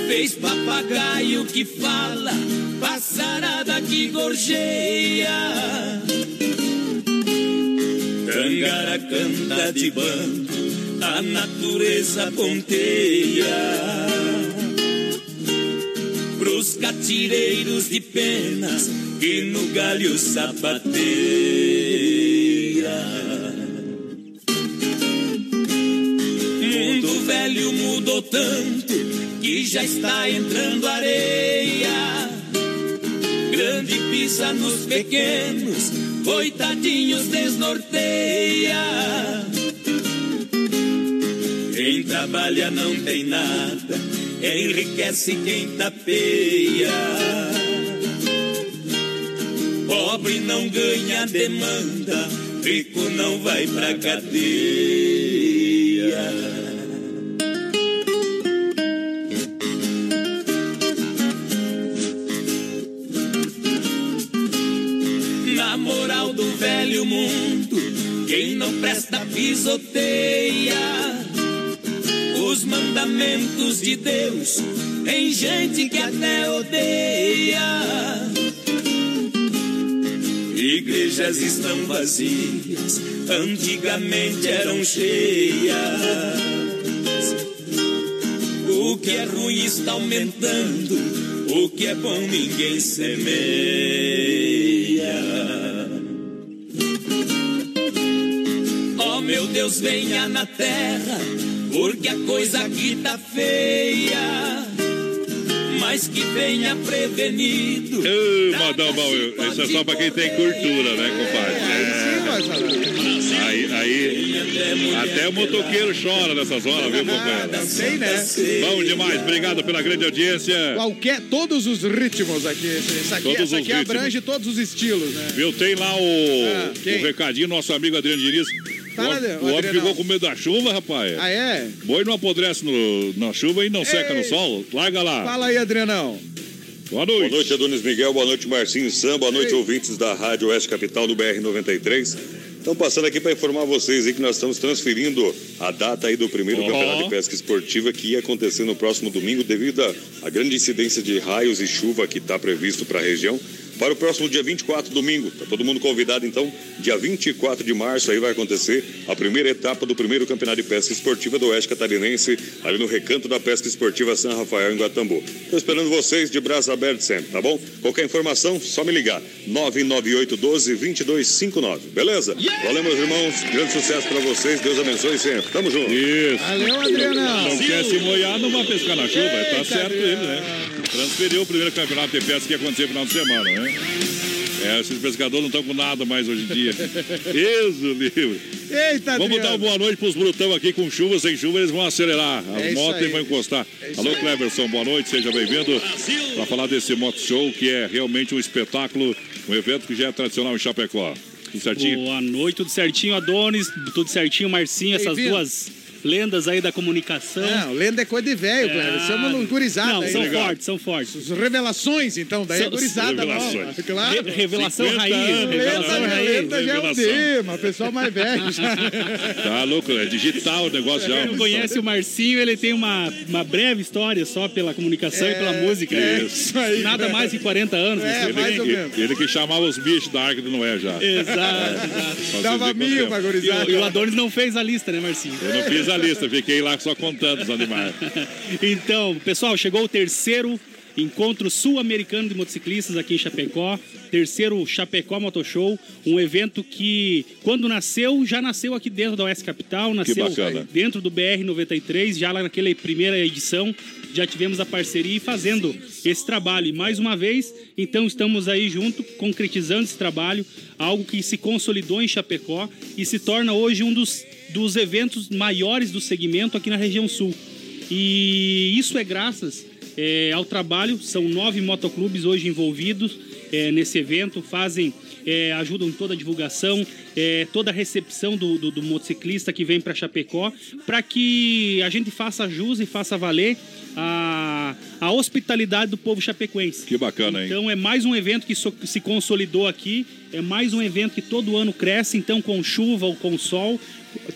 Fez 0.08 0.36
papagaio 0.36 1.44
que 1.46 1.66
fala, 1.66 2.34
passarada 2.80 3.82
que 3.82 4.10
gorjeia. 4.10 6.13
Tangara 8.34 8.98
canta 8.98 9.72
de 9.72 9.92
bando, 9.92 10.50
a 11.02 11.22
natureza 11.22 12.32
ponteia. 12.32 13.46
Pros 16.40 16.78
catireiros 16.78 17.90
de 17.90 18.02
penas 18.02 18.90
que 19.20 19.44
no 19.44 19.68
galho 19.68 20.18
sapateia. 20.18 20.94
Mundo 26.60 27.26
velho 27.28 27.72
mudou 27.72 28.24
tanto 28.24 28.94
que 29.42 29.64
já 29.64 29.84
está 29.84 30.28
entrando 30.28 30.88
areia. 30.88 32.30
Grande 33.52 34.00
pisa 34.10 34.52
nos 34.54 34.88
pequenos, 34.88 35.92
coitadinhos 36.24 37.28
desnorteia. 37.28 38.76
Quem 41.74 42.04
trabalha 42.04 42.72
não 42.72 42.96
tem 43.04 43.26
nada, 43.26 44.00
enriquece 44.42 45.36
quem 45.44 45.76
tapeia. 45.78 46.92
Pobre 49.88 50.40
não 50.40 50.70
ganha 50.70 51.26
demanda, 51.26 52.30
rico 52.64 53.02
não 53.10 53.40
vai 53.40 53.68
pra 53.68 53.94
cadeia. 53.96 54.54
Velho 66.64 67.06
mundo, 67.06 67.78
quem 68.26 68.56
não 68.56 68.72
presta 68.80 69.20
pisoteia 69.34 70.74
os 72.50 72.64
mandamentos 72.64 73.82
de 73.82 73.98
Deus. 73.98 74.60
Tem 75.04 75.34
gente 75.34 75.90
que 75.90 75.98
até 75.98 76.50
odeia. 76.50 77.60
Igrejas 80.56 81.38
estão 81.38 81.86
vazias, 81.86 83.02
antigamente 83.30 84.48
eram 84.48 84.86
cheias. 84.86 85.76
O 88.70 88.98
que 89.00 89.12
é 89.12 89.26
ruim 89.26 89.66
está 89.66 89.92
aumentando, 89.92 90.98
o 91.50 91.70
que 91.70 91.88
é 91.88 91.96
bom 91.96 92.22
ninguém 92.22 92.80
semeia. 92.80 94.53
Deus, 99.64 99.80
venha 99.80 100.28
na 100.28 100.46
terra, 100.46 101.18
porque 101.72 102.10
a 102.10 102.18
coisa 102.26 102.66
aqui 102.66 102.98
tá 103.02 103.18
feia. 103.18 104.68
Mas 105.80 106.06
que 106.10 106.20
venha 106.20 106.76
prevenido. 106.76 108.02
Ô, 108.02 108.58
Modão 108.58 108.92
bom, 108.92 109.16
isso 109.50 109.62
é 109.62 109.68
só 109.68 109.86
pra 109.86 109.96
quem 109.96 110.12
tem 110.12 110.32
cultura, 110.32 110.96
né, 110.98 111.10
compadre? 111.18 111.56
É. 111.56 112.04
Aí, 113.46 113.74
aí, 113.74 114.96
até 115.02 115.30
o 115.30 115.34
motoqueiro 115.34 115.94
chora 115.96 116.36
nessas 116.36 116.66
horas, 116.66 116.92
viu, 116.92 117.06
companheiro? 117.06 117.66
Sei, 117.66 117.98
né? 117.98 118.26
Bom 118.62 118.84
demais, 118.84 119.22
obrigado 119.22 119.64
pela 119.64 119.82
grande 119.82 120.04
audiência. 120.04 120.74
Qualquer, 120.76 121.22
todos 121.22 121.68
os 121.68 121.84
ritmos 121.84 122.46
aqui. 122.46 122.68
Isso 122.68 123.14
aqui, 123.14 123.24
Todos 123.24 123.40
essa 123.40 123.56
os 123.56 123.62
aqui 123.62 123.72
abrange 123.72 124.20
todos 124.20 124.46
os 124.46 124.58
estilos, 124.58 125.14
né? 125.14 125.28
Viu, 125.36 125.54
tem 125.54 125.76
lá 125.76 125.96
o, 125.96 126.00
Ah, 126.02 126.74
o 126.86 127.04
recadinho, 127.04 127.48
nosso 127.48 127.72
amigo 127.72 127.96
Adriano 127.96 128.22
Diniz. 128.22 128.48
Fala, 128.96 129.16
o, 129.16 129.18
homem- 129.18 129.38
o 129.38 129.54
homem 129.58 129.72
ficou 129.74 129.96
com 129.96 130.04
medo 130.04 130.20
da 130.22 130.36
chuva, 130.36 130.74
rapaz. 130.74 131.16
Ah, 131.20 131.30
é? 131.30 131.68
Boi 131.84 132.04
não 132.04 132.14
apodrece 132.14 132.64
no, 132.66 133.14
na 133.18 133.34
chuva 133.34 133.66
e 133.66 133.70
não 133.70 133.84
seca 133.86 134.14
no 134.14 134.24
sol. 134.24 134.64
Larga 134.74 135.02
lá. 135.02 135.24
Fala 135.24 135.48
aí, 135.48 135.58
Adrianão. 135.58 136.20
Boa 136.92 137.06
noite. 137.06 137.20
Boa 137.22 137.30
noite, 137.32 137.54
Adonis 137.54 137.82
Miguel. 137.82 138.14
Boa 138.14 138.26
noite, 138.26 138.48
Marcinho 138.48 138.92
Sam. 138.92 139.18
Boa 139.18 139.32
noite, 139.32 139.54
ouvintes 139.54 139.98
da 139.98 140.14
Rádio 140.14 140.50
Oeste 140.50 140.70
Capital 140.70 141.08
do 141.08 141.16
BR-93. 141.16 142.18
Estão 142.60 142.76
passando 142.76 143.06
aqui 143.08 143.20
para 143.20 143.32
informar 143.34 143.66
vocês 143.66 144.06
aí 144.08 144.14
que 144.14 144.22
nós 144.22 144.36
estamos 144.38 144.58
transferindo 144.58 145.36
a 145.60 145.70
data 145.72 146.08
aí 146.08 146.16
do 146.16 146.30
primeiro 146.30 146.62
campeonato 146.62 147.04
de 147.04 147.10
pesca 147.10 147.36
esportiva 147.36 147.92
que 147.92 148.12
ia 148.12 148.20
acontecer 148.20 148.64
no 148.64 148.74
próximo 148.76 149.10
domingo 149.10 149.44
devido 149.44 149.82
à 150.22 150.30
grande 150.30 150.56
incidência 150.56 151.02
de 151.02 151.20
raios 151.20 151.60
e 151.60 151.68
chuva 151.68 152.08
que 152.08 152.20
está 152.20 152.40
previsto 152.40 152.86
para 152.86 153.00
a 153.00 153.04
região. 153.04 153.38
Para 153.80 153.94
o 153.94 153.96
próximo 153.96 154.30
dia 154.30 154.44
24, 154.44 154.94
domingo. 154.94 155.28
Está 155.28 155.46
todo 155.46 155.64
mundo 155.64 155.80
convidado, 155.80 156.26
então. 156.26 156.52
Dia 156.80 156.98
24 156.98 157.64
de 157.64 157.74
março 157.74 158.12
aí 158.12 158.20
vai 158.20 158.32
acontecer 158.32 158.84
a 159.08 159.16
primeira 159.16 159.50
etapa 159.50 159.86
do 159.86 159.96
primeiro 159.96 160.26
campeonato 160.26 160.62
de 160.62 160.68
pesca 160.68 160.94
esportiva 160.94 161.40
do 161.40 161.48
Oeste 161.48 161.70
Catarinense, 161.70 162.38
ali 162.64 162.78
no 162.78 162.86
Recanto 162.86 163.28
da 163.28 163.40
Pesca 163.40 163.68
Esportiva 163.68 164.16
São 164.16 164.36
Rafael, 164.38 164.74
em 164.74 164.78
Guatambu. 164.78 165.24
Estou 165.44 165.58
esperando 165.58 165.90
vocês 165.90 166.30
de 166.30 166.40
braço 166.40 166.72
aberto 166.72 167.02
sempre, 167.02 167.32
tá 167.32 167.42
bom? 167.42 167.60
Qualquer 167.82 168.06
informação, 168.06 168.60
só 168.60 168.84
me 168.84 168.92
ligar. 168.92 169.22
99812-2259, 169.50 171.80
beleza? 171.94 172.36
Valeu, 172.64 172.84
meus 172.84 173.00
irmãos. 173.00 173.36
Grande 173.52 173.74
sucesso 173.74 174.08
para 174.08 174.20
vocês. 174.20 174.62
Deus 174.62 174.80
abençoe 174.80 175.18
sempre. 175.18 175.52
Tamo 175.52 175.70
junto. 175.70 175.92
Isso. 175.92 176.38
Valeu, 176.44 176.82
Adrianão. 176.82 177.50
Não 177.50 177.58
quer 177.58 177.84
se 177.86 178.00
molhar, 178.00 178.40
não 178.40 178.52
vai 178.52 178.66
pescar 178.66 178.96
na 178.96 179.08
chuva. 179.08 179.30
tá 179.56 179.64
certo 179.66 179.94
ele, 179.94 180.16
né? 180.16 180.44
Transferiu 180.92 181.42
o 181.42 181.46
primeiro 181.46 181.72
campeonato 181.72 182.20
de 182.20 182.26
pesca 182.26 182.48
que 182.48 182.54
ia 182.54 182.58
acontecer 182.58 182.84
no 182.84 182.88
final 182.90 183.06
de 183.06 183.14
semana, 183.14 183.44
né? 183.44 183.63
É, 183.66 184.80
esses 184.80 184.98
pescadores 185.00 185.42
não 185.42 185.48
estão 185.48 185.64
com 185.64 185.74
nada 185.74 186.06
mais 186.06 186.28
hoje 186.28 186.44
em 186.44 186.48
dia. 186.48 186.72
Isso, 187.72 187.94
livre. 187.94 188.40
Eita, 188.72 189.18
Vamos 189.18 189.38
dar 189.38 189.50
uma 189.50 189.54
Adriano. 189.54 189.58
boa 189.58 189.78
noite 189.78 189.98
pros 189.98 190.16
brutão 190.16 190.54
aqui 190.54 190.72
com 190.72 190.90
chuva, 190.90 191.20
sem 191.20 191.36
chuva, 191.36 191.60
eles 191.60 191.70
vão 191.70 191.86
acelerar. 191.86 192.44
As 192.56 192.64
É 192.64 192.72
e 192.72 193.08
vão 193.10 193.22
encostar. 193.22 193.68
isso 193.92 194.00
Alô. 194.00 194.16
Cleverson, 194.16 194.68
boa 194.70 194.86
noite, 194.86 195.10
seja 195.10 195.32
bem-vindo. 195.32 195.82
Para 196.36 196.46
falar 196.46 196.68
desse 196.68 196.96
moto 196.96 197.20
show, 197.20 197.52
que 197.52 197.70
é 197.70 197.88
realmente 197.92 198.34
um 198.34 198.40
espetáculo, 198.40 199.16
um 199.50 199.54
evento 199.54 199.86
que 199.86 199.96
já 199.96 200.08
é 200.08 200.12
tradicional 200.12 200.56
em 200.56 200.60
Chapecó. 200.60 201.14
Tudo 201.52 201.62
certinho? 201.62 202.00
Boa 202.00 202.22
noite, 202.22 202.56
tudo 202.56 202.70
certinho, 202.70 203.16
Adonis, 203.16 203.68
tudo 203.94 204.10
certinho, 204.10 204.50
Marcinho, 204.50 204.96
essas 204.96 205.18
duas 205.18 205.83
lendas 206.04 206.48
aí 206.48 206.60
da 206.62 206.72
comunicação. 206.72 207.44
Não, 207.44 207.74
lenda 207.74 208.02
é 208.02 208.06
coisa 208.06 208.28
de 208.28 208.36
velho, 208.36 208.70
Cleber. 208.70 209.00
Somos 209.08 209.48
gurizada 209.50 209.94
Não, 209.94 210.02
aí. 210.02 210.12
são 210.12 210.22
Legal. 210.22 210.46
fortes, 210.46 210.66
são 210.66 210.78
fortes. 210.78 211.32
As 211.32 211.38
revelações, 211.38 212.18
então, 212.18 212.46
daí 212.46 212.60
é 212.60 212.64
São- 212.64 212.72
gurizada 212.72 213.22
revelações. 213.22 213.54
nova. 213.68 213.84
Claro. 213.84 214.24
Re- 214.24 214.32
revelação 214.32 214.86
50 214.86 215.02
raiz, 215.02 215.16
anos, 215.16 215.50
revelação 215.56 215.94
Lenda, 216.02 216.08
raiz. 216.16 216.30
lenda 216.30 216.64
já 216.64 216.74
é 216.74 216.80
um 216.80 216.82
Revelação. 216.82 217.04
tema, 217.14 217.58
pessoal 217.58 217.92
mais 217.92 218.14
velho 218.14 218.52
já. 218.52 218.74
Tá 219.44 219.64
louco, 219.64 219.92
é 219.92 220.06
digital 220.06 220.66
o 220.66 220.70
negócio 220.70 221.08
já. 221.10 221.16
Quem 221.18 221.26
não 221.28 221.38
conhece 221.38 221.80
o 221.80 221.84
Marcinho, 221.84 222.40
ele 222.40 222.56
tem 222.58 222.74
uma, 222.74 223.12
uma 223.28 223.44
breve 223.44 223.82
história 223.82 224.26
só 224.26 224.48
pela 224.48 224.74
comunicação 224.74 225.28
e 225.30 225.34
pela 225.36 225.54
música. 225.54 225.96
é 225.96 226.00
né? 226.00 226.24
isso 226.24 226.58
aí. 226.58 226.82
Nada 226.82 227.10
mais 227.10 227.32
que 227.32 227.40
40 227.40 227.76
anos. 227.76 228.04
É, 228.04 228.22
você 228.22 228.26
vê. 228.34 228.42
mais 228.42 228.60
ou 228.60 228.66
Ele, 228.66 228.76
menos. 228.78 228.98
ele 228.98 229.16
que 229.16 229.28
chamava 229.28 229.62
os 229.66 229.78
bichos 229.78 230.12
da 230.12 230.22
Arca 230.22 230.42
de 230.42 230.50
Noé 230.50 230.78
já. 230.80 231.02
Exato, 231.02 231.86
exato. 231.86 232.42
Dava 232.44 232.74
mil 232.74 233.08
pra. 233.08 233.20
E, 233.20 233.22
gurizada. 233.22 233.66
o- 233.66 233.72
e 233.72 233.76
o 233.76 233.84
Adonis 233.84 234.14
não 234.16 234.30
fez 234.30 234.56
a 234.56 234.64
lista, 234.64 234.92
né, 234.92 235.00
Marcinho? 235.00 235.36
Eu 235.42 235.54
não 235.56 235.64
fiz 235.64 235.90
a 235.90 235.93
lista, 235.98 236.30
fiquei 236.30 236.62
lá 236.62 236.78
só 236.80 236.96
contando 236.96 237.42
os 237.42 237.50
animais. 237.50 237.94
Então, 238.62 239.16
pessoal, 239.24 239.58
chegou 239.58 239.84
o 239.84 239.88
terceiro 239.88 240.60
encontro 240.98 241.50
sul-americano 241.50 242.30
de 242.30 242.36
motociclistas 242.36 242.98
aqui 242.98 243.16
em 243.16 243.18
Chapecó, 243.18 243.80
terceiro 244.12 244.66
Chapecó 244.66 245.20
Moto 245.20 245.44
Show, 245.44 245.80
um 246.06 246.20
evento 246.20 246.64
que 246.64 247.26
quando 247.42 247.68
nasceu 247.68 248.26
já 248.26 248.42
nasceu 248.42 248.74
aqui 248.74 248.90
dentro 248.90 249.16
da 249.16 249.24
Oeste 249.24 249.44
Capital, 249.44 249.94
nasceu 249.94 250.28
bacana. 250.28 250.68
dentro 250.72 251.02
do 251.02 251.10
BR 251.10 251.44
93, 251.44 252.18
já 252.18 252.32
lá 252.32 252.44
naquela 252.44 252.74
primeira 252.76 253.18
edição 253.18 253.74
já 254.14 254.28
tivemos 254.28 254.60
a 254.60 254.66
parceria 254.66 255.18
e 255.18 255.20
fazendo 255.20 255.76
esse 256.06 256.24
trabalho. 256.24 256.68
E 256.68 256.72
mais 256.72 257.00
uma 257.00 257.18
vez, 257.18 257.52
então 257.76 258.06
estamos 258.06 258.48
aí 258.48 258.70
junto 258.70 259.04
concretizando 259.04 259.84
esse 259.84 259.98
trabalho, 259.98 260.46
algo 260.78 261.04
que 261.04 261.24
se 261.24 261.36
consolidou 261.38 262.02
em 262.02 262.08
Chapecó 262.08 262.70
e 262.96 263.06
se 263.06 263.18
torna 263.18 263.54
hoje 263.54 263.82
um 263.82 263.92
dos 263.92 264.24
dos 264.54 264.76
eventos 264.76 265.30
maiores 265.30 265.92
do 265.92 266.00
segmento 266.00 266.56
aqui 266.58 266.70
na 266.70 266.78
região 266.78 267.08
sul. 267.08 267.34
E 267.90 268.76
isso 268.78 268.98
é 268.98 269.04
graças 269.04 269.66
é, 269.98 270.32
ao 270.32 270.46
trabalho. 270.46 270.98
São 271.02 271.28
nove 271.28 271.62
motoclubes 271.62 272.24
hoje 272.26 272.48
envolvidos 272.48 273.18
é, 273.52 273.72
nesse 273.72 273.98
evento, 274.00 274.42
fazem, 274.42 274.94
é, 275.26 275.52
ajudam 275.54 275.88
em 275.90 275.92
toda 275.92 276.14
a 276.14 276.18
divulgação, 276.18 276.86
é, 277.16 277.46
toda 277.54 277.70
a 277.72 277.74
recepção 277.74 278.36
do, 278.38 278.58
do, 278.58 278.72
do 278.72 278.82
motociclista 278.82 279.54
que 279.54 279.64
vem 279.64 279.80
para 279.80 279.94
Chapecó, 279.94 280.52
para 280.86 281.02
que 281.02 281.82
a 281.84 281.90
gente 281.90 282.10
faça 282.10 282.50
jus 282.50 282.80
e 282.80 282.86
faça 282.86 283.18
valer 283.18 283.58
a, 283.96 284.76
a 285.00 285.12
hospitalidade 285.12 285.92
do 285.92 285.98
povo 285.98 286.20
chapecoense. 286.20 286.86
Que 286.86 286.98
bacana, 286.98 287.42
hein? 287.42 287.46
Então 287.46 287.70
é 287.70 287.76
mais 287.76 288.06
um 288.06 288.16
evento 288.16 288.48
que 288.48 288.56
so- 288.56 288.74
se 288.86 289.00
consolidou 289.00 289.68
aqui, 289.68 290.06
é 290.32 290.42
mais 290.42 290.74
um 290.74 290.82
evento 290.82 291.14
que 291.14 291.22
todo 291.22 291.56
ano 291.58 291.72
cresce, 291.72 292.18
então 292.18 292.42
com 292.42 292.64
chuva 292.64 293.06
ou 293.06 293.16
com 293.16 293.38
sol. 293.38 293.80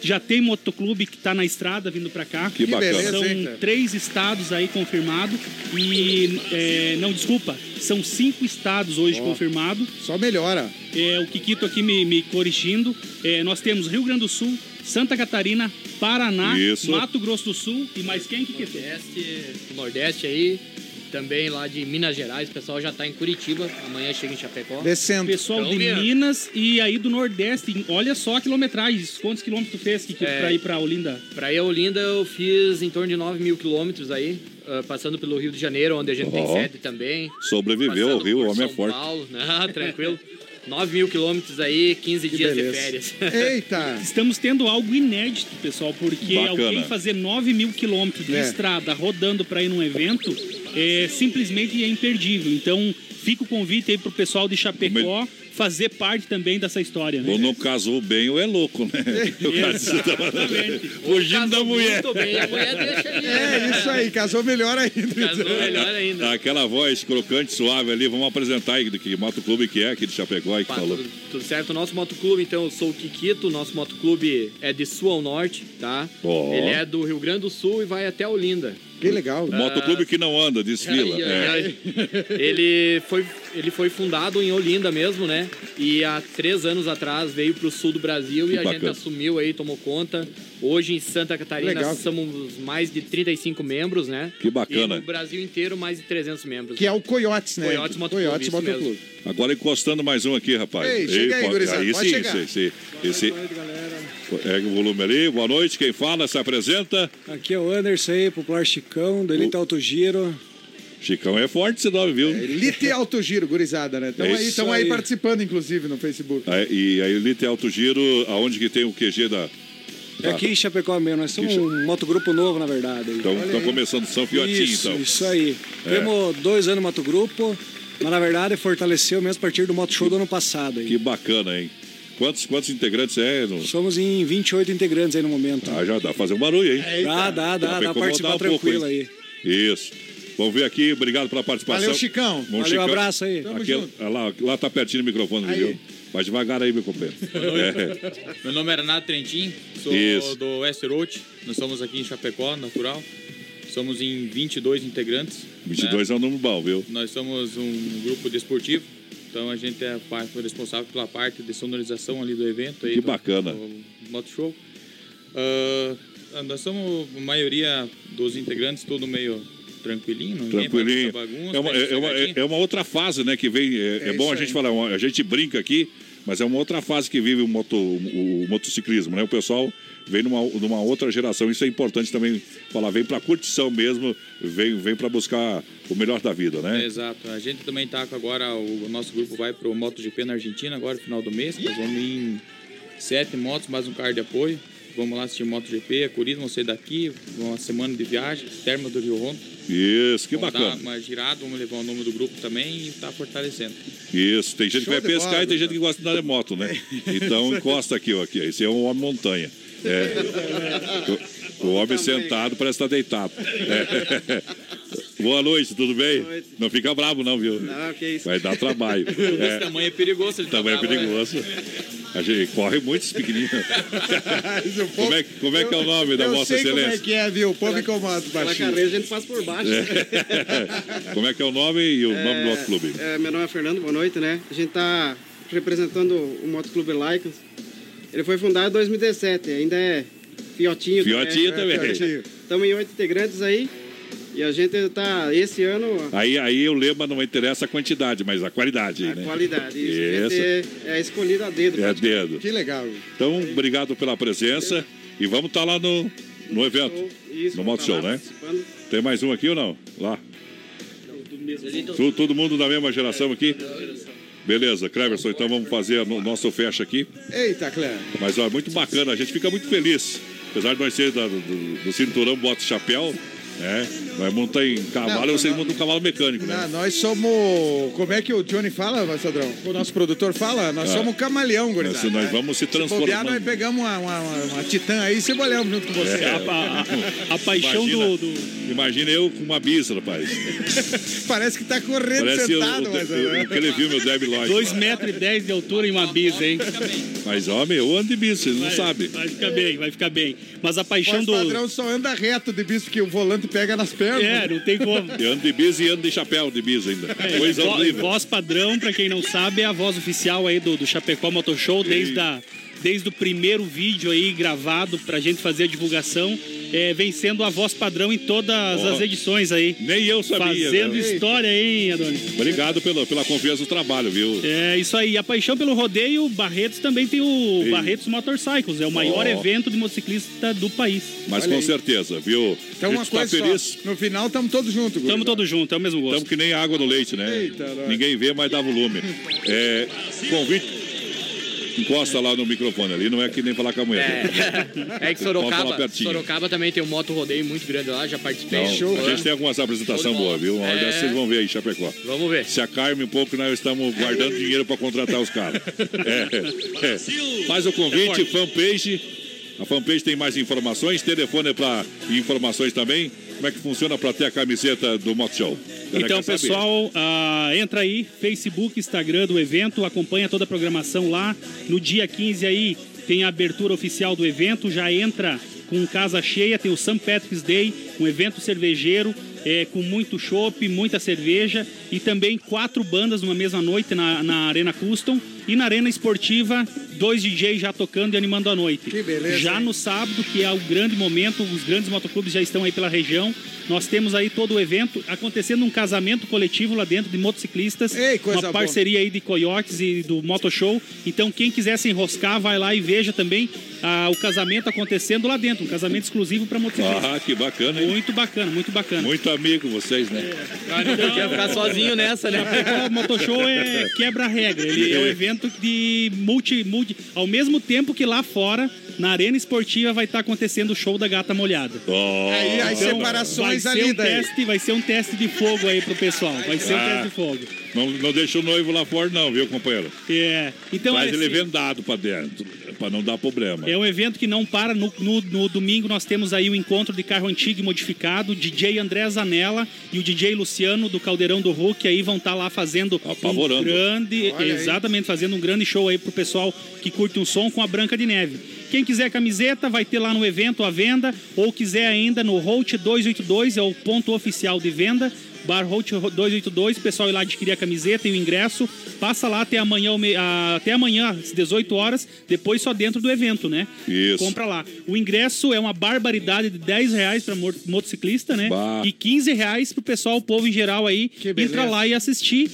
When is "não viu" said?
217.23-217.59, 429.09-429.47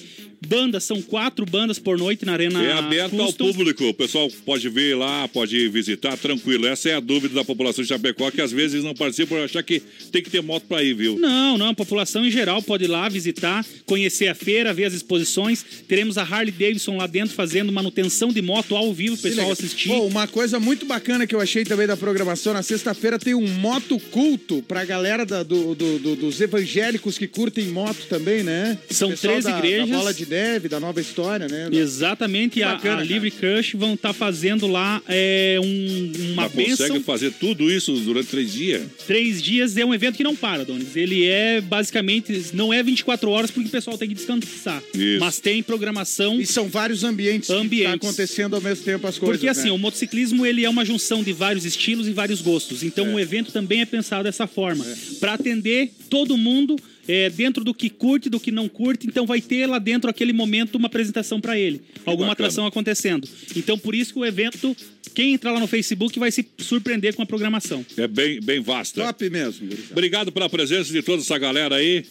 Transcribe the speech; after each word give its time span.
Bandas, 0.47 0.83
são 0.83 1.01
quatro 1.01 1.45
bandas 1.45 1.79
por 1.79 1.97
noite 1.97 2.25
na 2.25 2.33
Arena 2.33 2.63
É 2.63 2.71
aberto 2.73 3.19
ao 3.21 3.31
público, 3.33 3.85
o 3.87 3.93
pessoal 3.93 4.29
pode 4.45 4.67
ver 4.69 4.95
lá, 4.95 5.27
pode 5.27 5.67
visitar, 5.69 6.17
tranquilo. 6.17 6.67
Essa 6.67 6.89
é 6.89 6.95
a 6.95 6.99
dúvida 6.99 7.33
da 7.35 7.43
população 7.45 7.81
de 7.83 7.87
Chapecó, 7.89 8.29
que 8.31 8.41
às 8.41 8.51
vezes 8.51 8.83
não 8.83 8.93
participa 8.93 9.35
por 9.35 9.43
achar 9.43 9.63
que 9.63 9.81
tem 10.11 10.21
que 10.21 10.29
ter 10.29 10.41
moto 10.41 10.63
para 10.67 10.83
ir, 10.83 10.93
viu? 10.93 11.17
Não, 11.19 11.57
não, 11.57 11.69
a 11.69 11.73
população 11.73 12.25
em 12.25 12.31
geral 12.31 12.61
pode 12.61 12.83
ir 12.85 12.87
lá 12.87 13.07
visitar, 13.09 13.65
conhecer 13.85 14.27
a 14.27 14.35
feira, 14.35 14.73
ver 14.73 14.85
as 14.85 14.93
exposições. 14.93 15.63
Teremos 15.87 16.17
a 16.17 16.23
Harley 16.23 16.51
Davidson 16.51 16.97
lá 16.97 17.07
dentro 17.07 17.33
fazendo 17.35 17.71
manutenção 17.71 18.29
de 18.29 18.41
moto 18.41 18.75
ao 18.75 18.93
vivo, 18.93 19.15
o 19.15 19.17
pessoal 19.17 19.51
assistir. 19.51 19.87
Pô, 19.89 20.01
uma 20.05 20.27
coisa 20.27 20.59
muito 20.59 20.85
bacana 20.85 21.25
que 21.27 21.33
eu 21.35 21.41
achei 21.41 21.63
também 21.63 21.87
da 21.87 21.95
programação, 21.97 22.53
na 22.53 22.63
sexta-feira 22.63 23.17
tem 23.17 23.33
um 23.33 23.47
moto 23.47 23.99
culto 24.11 24.61
pra 24.67 24.83
galera 24.85 25.25
da- 25.25 25.43
do- 25.43 25.75
do- 25.75 25.99
do- 25.99 26.15
dos 26.15 26.39
evangélicos 26.41 27.17
que 27.17 27.27
curtem 27.27 27.67
moto 27.67 28.05
também, 28.09 28.43
né? 28.43 28.77
São 28.89 29.11
três 29.15 29.43
da, 29.45 29.57
igrejas. 29.57 29.89
Da 29.89 29.97
Bola 29.97 30.13
de 30.13 30.25
Da 30.69 30.79
Nova 30.79 30.99
História, 30.99 31.47
né? 31.47 31.69
Exatamente, 31.71 32.59
e 32.59 32.63
a, 32.63 32.73
Bacana, 32.73 33.01
a. 33.01 33.03
Livre 33.03 33.29
Crush 33.31 33.73
vão 33.75 33.93
estar 33.93 34.13
fazendo 34.13 34.67
lá 34.67 35.01
é, 35.07 35.57
um- 35.63 36.11
uma 36.33 36.43
Mas 36.43 36.51
bênção. 36.53 36.87
consegue 36.87 37.03
fazer 37.05 37.31
tudo 37.39 37.69
isso 37.71 37.93
durante 37.97 38.27
três 38.29 38.51
dias? 38.51 38.81
Três 39.05 39.41
dias 39.41 39.77
é 39.77 39.85
um 39.85 39.93
evento 39.93 40.15
que 40.17 40.23
não 40.23 40.35
para, 40.35 40.63
Donis. 40.65 40.95
Ele 40.95 41.25
é 41.25 41.61
basicamente, 41.61 42.45
não 42.53 42.73
é 42.73 42.81
24 42.81 43.29
horas 43.29 43.51
porque 43.51 43.67
o 43.67 43.71
pessoal 43.71 43.97
tem 43.97 44.07
que 44.07 44.15
descansar. 44.15 44.81
Isso. 44.93 45.19
Mas 45.19 45.39
tem 45.39 45.61
programação. 45.61 46.39
E 46.39 46.45
são 46.45 46.67
vários 46.67 47.03
ambientes, 47.03 47.47
que 47.47 47.53
Ambientes. 47.53 47.89
tá 47.99 48.07
acontecendo 48.07 48.55
ao 48.55 48.61
mesmo 48.61 48.83
tempo 48.83 49.05
as 49.07 49.17
coisas. 49.17 49.37
Porque 49.37 49.47
assim, 49.49 49.65
né? 49.67 49.71
o 49.71 49.77
motociclismo 49.77 50.45
ele 50.45 50.65
é 50.65 50.69
uma 50.69 50.83
junção 50.85 51.23
de 51.23 51.31
vários 51.33 51.65
estilos 51.65 52.07
e 52.07 52.11
vários 52.11 52.41
gostos. 52.41 52.83
Então 52.83 53.13
o 53.13 53.19
evento 53.19 53.51
também 53.51 53.81
é 53.81 53.85
pensado 53.85 54.23
dessa 54.23 54.47
forma, 54.47 54.85
para 55.19 55.33
atender 55.33 55.91
todo 56.09 56.37
mundo 56.37 56.75
é, 57.07 57.29
dentro 57.29 57.63
do 57.63 57.73
que 57.73 57.89
curte, 57.89 58.29
do 58.29 58.39
que 58.39 58.51
não 58.51 58.67
curte. 58.69 59.07
Então 59.07 59.25
vai 59.25 59.41
ter 59.41 59.65
lá 59.67 59.79
dentro 59.79 60.09
aquele 60.09 60.33
momento 60.33 60.75
uma 60.75 60.87
apresentação 60.87 61.39
para 61.41 61.57
ele, 61.59 61.81
alguma 62.05 62.29
bacana. 62.29 62.31
atração 62.31 62.65
acontecendo. 62.65 63.27
Então 63.55 63.77
por 63.77 63.93
isso 63.95 64.13
que 64.13 64.19
o 64.19 64.25
evento, 64.25 64.75
quem 65.13 65.33
entrar 65.33 65.51
lá 65.51 65.59
no 65.59 65.67
Facebook 65.67 66.17
vai 66.19 66.31
se 66.31 66.45
surpreender 66.59 67.15
com 67.15 67.21
a 67.21 67.25
programação. 67.25 67.85
É 67.97 68.07
bem, 68.07 68.39
bem 68.41 68.59
vasta. 68.61 69.03
Top 69.03 69.29
mesmo. 69.29 69.67
Obrigado 69.91 70.31
pela 70.31 70.49
presença 70.49 70.91
de 70.91 71.01
toda 71.01 71.21
essa 71.21 71.37
galera 71.37 71.75
aí. 71.75 72.03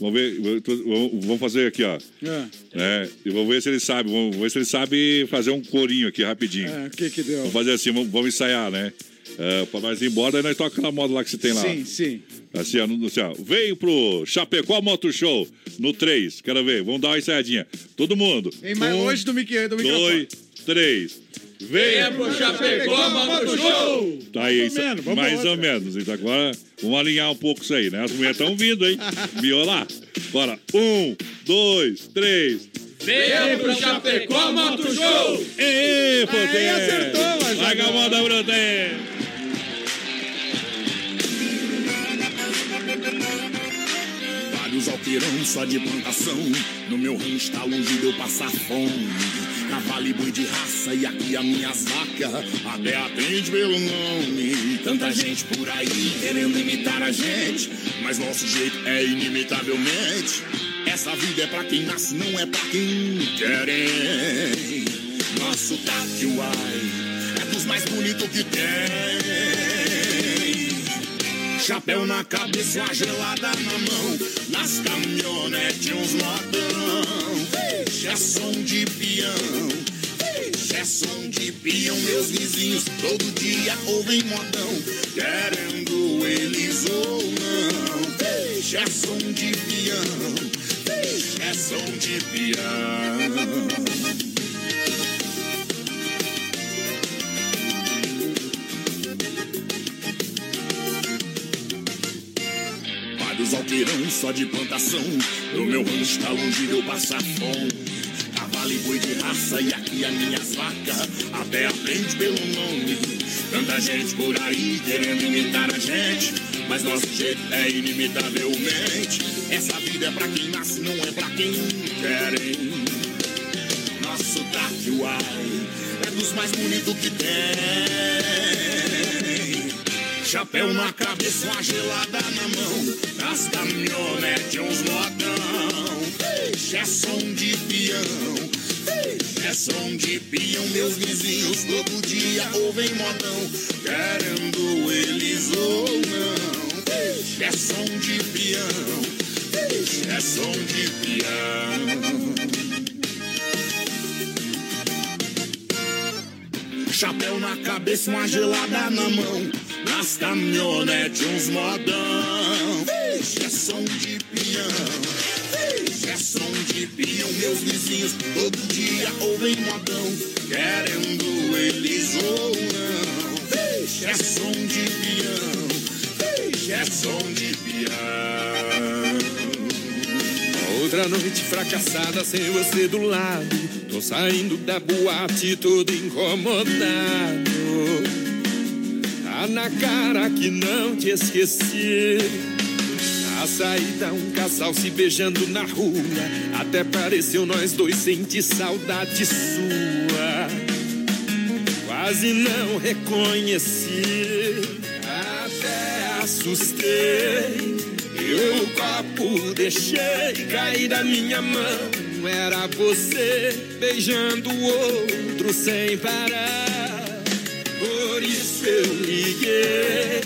Vamos 0.00 0.14
ver, 0.18 0.40
vamos- 0.40 1.24
vamos 1.26 1.38
fazer 1.40 1.66
aqui, 1.66 1.82
ó. 1.84 1.98
É. 2.22 2.44
É, 2.72 3.08
e 3.26 3.28
vamos 3.28 3.46
ver 3.48 3.60
se 3.60 3.68
ele 3.68 3.78
sabe, 3.80 4.10
vamos 4.10 4.34
ver 4.34 4.50
se 4.50 4.56
ele 4.56 4.64
sabe 4.64 5.26
fazer 5.28 5.50
um 5.50 5.60
corinho 5.62 6.08
aqui 6.08 6.22
rapidinho. 6.22 6.68
É, 6.70 6.86
o 6.86 6.90
que 6.90 7.10
que 7.10 7.22
deu? 7.22 7.36
Vamos 7.38 7.52
fazer 7.52 7.72
assim, 7.72 7.92
vamos, 7.92 8.08
vamos 8.10 8.28
ensaiar, 8.28 8.70
né? 8.70 8.94
É, 9.38 9.64
pra 9.66 9.80
nós 9.80 10.00
ir 10.02 10.06
embora, 10.06 10.36
aí 10.38 10.42
nós 10.42 10.56
toca 10.56 10.70
aquela 10.72 10.92
moda 10.92 11.14
lá 11.14 11.24
que 11.24 11.30
você 11.30 11.38
tem 11.38 11.52
lá. 11.52 11.62
Sim, 11.62 11.84
sim. 11.84 12.22
Assim, 12.52 12.78
ó, 12.78 12.84
assim, 13.06 13.20
ó, 13.20 13.32
veio 13.38 13.76
pro 13.76 14.24
Chapecó 14.26 14.80
Moto 14.82 15.12
Show 15.12 15.46
no 15.78 15.92
3. 15.92 16.40
Quero 16.40 16.64
ver, 16.64 16.82
vamos 16.82 17.00
dar 17.00 17.08
uma 17.08 17.18
ensaiadinha. 17.18 17.66
Todo 17.96 18.16
mundo. 18.16 18.50
Vem 18.60 18.74
mais 18.74 18.94
um, 18.94 19.04
longe 19.04 19.24
do, 19.24 19.32
mic- 19.32 19.68
do 19.68 19.76
microfone. 19.76 19.86
dois, 19.86 20.28
três. 20.66 21.20
Venha 21.60 22.10
pro 22.10 22.32
Chapecó 22.34 23.10
Moto 23.10 23.56
Show. 23.56 24.18
Tá 24.32 24.44
aí, 24.46 24.60
Mais 24.60 24.76
ou 24.76 24.82
menos, 24.84 25.04
mais 25.14 25.44
ou 25.44 25.56
menos. 25.56 25.96
Então 25.96 26.14
agora 26.14 26.52
vamos 26.82 26.98
alinhar 26.98 27.30
um 27.30 27.36
pouco 27.36 27.62
isso 27.62 27.74
aí, 27.74 27.90
né? 27.90 28.02
As 28.04 28.10
mulheres 28.12 28.38
estão 28.40 28.56
vindo, 28.56 28.86
hein? 28.88 28.98
Violar. 29.40 29.86
Bora. 30.32 30.58
Um, 30.74 31.16
dois, 31.44 32.08
três. 32.08 32.68
Venha 33.02 33.58
pro 33.58 33.74
Chapecó 33.74 34.52
Moto 34.52 34.94
Show. 34.94 35.46
Ê, 35.58 36.26
Poder! 36.26 36.48
Aí 36.48 36.68
acertou, 36.68 37.22
mas 37.42 37.58
Larga 37.58 37.82
a 37.84 37.86
agora- 37.88 37.92
mão 38.10 38.10
alqueirão 45.10 45.44
só 45.44 45.64
de 45.64 45.80
plantação. 45.80 46.38
No 46.88 46.96
meu 46.96 47.16
rancho 47.16 47.50
tá 47.50 47.64
longe 47.64 47.98
de 47.98 48.04
eu 48.04 48.12
passar 48.14 48.50
fome. 48.50 49.08
Cavalo 49.68 50.06
e 50.06 50.12
boi 50.12 50.30
de 50.30 50.44
raça 50.44 50.94
e 50.94 51.04
aqui 51.04 51.36
as 51.36 51.44
minhas 51.44 51.84
vacas 51.84 52.44
até 52.64 52.96
atende 52.96 53.50
pelo 53.50 53.78
nome. 53.78 54.78
Tanta 54.84 55.12
gente 55.12 55.44
por 55.44 55.68
aí 55.68 56.16
querendo 56.20 56.58
imitar 56.58 57.02
a 57.02 57.10
gente, 57.10 57.70
mas 58.02 58.18
nosso 58.18 58.46
jeito 58.46 58.78
é 58.86 59.04
inimitavelmente. 59.04 60.42
Essa 60.86 61.14
vida 61.16 61.42
é 61.42 61.46
pra 61.46 61.64
quem 61.64 61.84
nasce, 61.84 62.14
não 62.14 62.38
é 62.38 62.46
pra 62.46 62.60
quem 62.70 63.18
quer. 63.36 63.66
Nosso 65.40 65.76
Taquiuai 65.78 66.90
é 67.40 67.44
dos 67.46 67.64
mais 67.64 67.84
bonitos 67.84 68.28
que 68.28 68.44
tem. 68.44 69.69
Chapéu 71.62 72.06
na 72.06 72.24
cabeça, 72.24 72.82
gelada 72.92 73.48
na 73.48 73.78
mão. 73.78 74.18
Nas 74.48 74.78
caminhonetes, 74.78 75.92
uns 75.92 76.14
modão. 76.14 77.46
Vixe, 77.84 78.06
é 78.06 78.16
som 78.16 78.50
de 78.50 78.86
peão. 78.86 79.68
Vixe, 80.18 80.76
é 80.76 80.84
som 80.86 81.28
de 81.28 81.52
peão. 81.52 81.96
Meus 81.96 82.30
vizinhos 82.30 82.84
todo 83.02 83.24
dia 83.38 83.76
ouvem 83.86 84.22
modão. 84.24 84.82
Querendo 85.12 86.26
eles 86.26 86.86
ou 86.86 87.22
não. 87.22 88.02
Vixe, 88.16 88.78
é 88.78 88.86
som 88.86 89.18
de 89.18 89.52
peão. 89.52 90.34
Vixe, 90.86 91.42
é 91.42 91.52
som 91.52 91.84
de 91.98 92.24
peão. 92.24 92.60
Só 104.10 104.32
de 104.32 104.46
plantação. 104.46 105.00
No 105.54 105.64
meu 105.64 105.84
rancho 105.84 106.18
tá 106.18 106.28
longe 106.30 106.66
de 106.66 106.72
eu 106.72 106.82
passar 106.82 107.22
fome. 107.22 107.70
Cavalo 108.34 108.72
e 108.72 108.78
boi 108.78 108.98
de 108.98 109.14
raça 109.22 109.60
e 109.60 109.72
aqui 109.72 110.04
as 110.04 110.12
minhas 110.12 110.56
vacas. 110.56 111.08
Até 111.32 111.66
aprende 111.66 112.16
pelo 112.16 112.34
nome. 112.34 112.98
Tanta 113.52 113.80
gente 113.80 114.16
por 114.16 114.36
aí 114.42 114.82
querendo 114.84 115.22
imitar 115.22 115.72
a 115.72 115.78
gente. 115.78 116.34
Mas 116.68 116.82
nosso 116.82 117.06
jeito 117.14 117.40
é 117.52 117.70
inimitavelmente. 117.70 119.20
Essa 119.50 119.78
vida 119.78 120.06
é 120.06 120.10
pra 120.10 120.26
quem 120.26 120.48
nasce, 120.48 120.80
não 120.80 120.92
é 120.92 121.12
pra 121.12 121.30
quem 121.30 121.52
querem. 122.00 122.84
Nosso 124.02 124.42
Taquiuai 124.52 125.16
é 126.08 126.10
dos 126.10 126.32
mais 126.32 126.50
bonitos 126.50 126.94
que 126.98 127.10
tem. 127.10 128.40
Chapéu 130.30 130.72
na 130.72 130.92
cabeça, 130.92 131.50
uma 131.50 131.60
gelada 131.60 132.20
na 132.20 132.42
mão. 132.54 132.96
Nas 133.16 133.48
caminhonetes, 133.48 134.60
uns 134.60 134.82
modão. 134.82 136.00
É 136.72 136.84
som 136.84 137.18
de 137.34 137.56
peão. 137.56 138.50
É 139.44 139.52
som 139.52 139.96
de 139.96 140.20
peão. 140.20 140.64
Meus 140.68 140.98
vizinhos 140.98 141.64
todo 141.64 142.06
dia 142.06 142.48
ouvem 142.62 142.94
modão. 142.94 143.50
Querendo 143.82 144.92
eles 144.92 145.50
ou 145.56 145.88
não. 145.88 147.44
É 147.44 147.50
som 147.50 147.84
de. 147.98 148.20
Vixe, 149.80 150.08
é 150.08 150.20
som 150.20 150.52
de 150.52 150.90
peão. 151.00 152.39
Chapéu 157.00 157.40
na 157.40 157.56
cabeça, 157.56 158.10
uma 158.10 158.28
gelada 158.28 158.90
na 158.90 159.08
mão. 159.08 159.50
Nas 159.88 160.18
caminhonetes, 160.18 161.22
uns 161.22 161.48
modão. 161.48 162.84
Vixe, 163.16 163.42
é 163.42 163.48
som 163.48 163.82
de 163.84 164.18
peão. 164.18 164.68
Vixe, 165.80 166.10
é 166.10 166.16
som 166.18 166.52
de 166.66 166.86
peão. 166.88 167.32
Meus 167.38 167.60
vizinhos 167.60 168.12
todo 168.34 168.58
dia 168.68 169.10
ouvem 169.18 169.56
modão. 169.62 170.12
Querendo 170.46 171.56
eles 171.56 172.16
ou 172.16 172.52
não. 172.54 173.80
Vixe, 173.80 174.04
é 174.04 174.12
som 174.12 174.52
de 174.52 174.84
peão. 175.00 176.50
Vixe, 176.52 176.72
é 176.72 176.84
som 176.84 177.32
de 177.32 177.56
peão. 177.56 179.09
Outra 180.92 181.08
noite 181.08 181.44
fracassada 181.44 182.24
sem 182.24 182.50
você 182.50 182.88
do 182.88 183.00
lado. 183.00 183.46
Tô 183.88 184.00
saindo 184.00 184.56
da 184.56 184.80
boate 184.80 185.54
todo 185.54 185.88
incomodado. 185.94 186.68
Tá 189.22 189.46
na 189.46 189.70
cara 189.70 190.28
que 190.30 190.50
não 190.50 190.96
te 190.96 191.10
esqueci. 191.10 192.18
Na 193.36 193.46
saída, 193.46 194.12
um 194.12 194.32
casal 194.32 194.74
se 194.74 194.90
beijando 194.90 195.46
na 195.50 195.62
rua. 195.62 196.02
Até 196.58 196.82
pareceu 196.82 197.46
nós 197.46 197.70
dois 197.70 197.94
sentir 197.94 198.42
saudade 198.42 199.24
sua. 199.24 200.48
Quase 201.86 202.32
não 202.32 202.78
reconheci. 202.78 204.02
Até 205.44 206.20
assustei. 206.20 207.99
Eu 208.20 208.64
o 208.64 208.70
copo 208.70 209.54
deixei 209.54 210.46
cair 210.50 210.88
da 210.88 211.02
minha 211.02 211.40
mão. 211.40 211.90
Era 212.28 212.66
você 212.68 213.58
beijando 213.80 214.50
o 214.50 214.62
outro 214.62 215.52
sem 215.52 215.96
parar. 215.98 217.22
Por 217.78 218.22
isso 218.22 218.66
eu 218.66 218.94
liguei. 218.94 220.20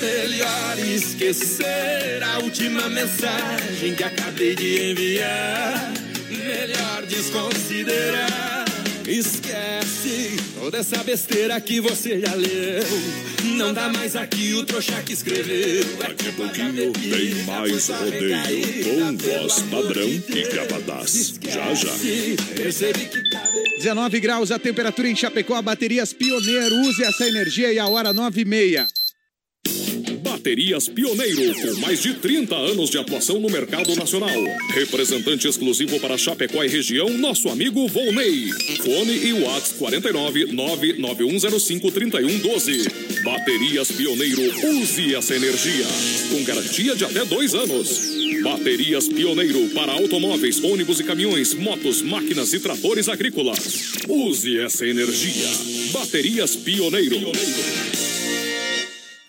Melhor 0.00 0.78
esquecer 0.78 2.22
a 2.24 2.40
última 2.40 2.88
mensagem 2.88 3.94
que 3.94 4.02
acabei 4.02 4.56
de 4.56 4.90
enviar. 4.90 5.92
Melhor 6.28 7.06
desconsiderar. 7.06 8.64
Esquece 9.06 10.36
toda 10.58 10.78
essa 10.78 11.02
besteira 11.04 11.60
que 11.60 11.80
você 11.80 12.20
já 12.20 12.34
leu. 12.34 13.31
Não 13.62 13.72
dá 13.72 13.88
mais 13.90 14.16
aqui 14.16 14.54
o 14.54 14.64
trouxa 14.64 15.00
que 15.02 15.12
escreveu. 15.12 15.84
Daqui 15.96 16.28
a 16.28 16.32
pouquinho 16.32 16.92
tem 16.92 17.44
mais 17.44 17.88
rodeio 17.88 18.82
com 18.82 19.16
voz 19.16 19.60
padrão 19.70 20.08
e 20.08 20.42
capataz. 20.48 21.34
Já 21.40 21.72
já. 21.72 21.92
Percebi 22.56 23.06
que 23.06 23.30
tá 23.30 23.48
19 23.78 24.18
graus 24.18 24.50
a 24.50 24.58
temperatura 24.58 25.08
em 25.08 25.14
Chapecó, 25.14 25.62
baterias 25.62 26.12
Pioneiro. 26.12 26.74
Use 26.80 27.04
essa 27.04 27.24
energia 27.28 27.72
e 27.72 27.78
a 27.78 27.86
hora 27.86 28.12
9 28.12 28.40
e 28.40 28.44
meia. 28.44 28.88
Baterias 30.22 30.88
Pioneiro, 30.88 31.54
com 31.54 31.80
mais 31.82 32.02
de 32.02 32.14
30 32.14 32.56
anos 32.56 32.90
de 32.90 32.98
atuação 32.98 33.38
no 33.38 33.48
mercado 33.48 33.94
nacional. 33.94 34.34
Representante 34.74 35.46
exclusivo 35.46 36.00
para 36.00 36.18
Chapecó 36.18 36.64
e 36.64 36.68
região, 36.68 37.08
nosso 37.10 37.48
amigo 37.48 37.86
Volney. 37.86 38.50
Fone 38.82 39.24
e 39.24 39.32
Whats 39.34 39.72
49 39.78 40.46
99105 40.46 41.92
3112. 41.92 43.11
Baterias 43.22 43.92
Pioneiro, 43.92 44.42
use 44.80 45.14
essa 45.14 45.34
energia. 45.36 45.86
Com 46.30 46.42
garantia 46.42 46.96
de 46.96 47.04
até 47.04 47.24
dois 47.24 47.54
anos. 47.54 48.42
Baterias 48.42 49.06
Pioneiro 49.06 49.68
para 49.68 49.92
automóveis, 49.92 50.62
ônibus 50.64 50.98
e 50.98 51.04
caminhões, 51.04 51.54
motos, 51.54 52.02
máquinas 52.02 52.52
e 52.52 52.58
tratores 52.58 53.08
agrícolas. 53.08 53.92
Use 54.08 54.58
essa 54.58 54.84
energia. 54.86 55.48
Baterias 55.92 56.56
Pioneiro. 56.56 57.32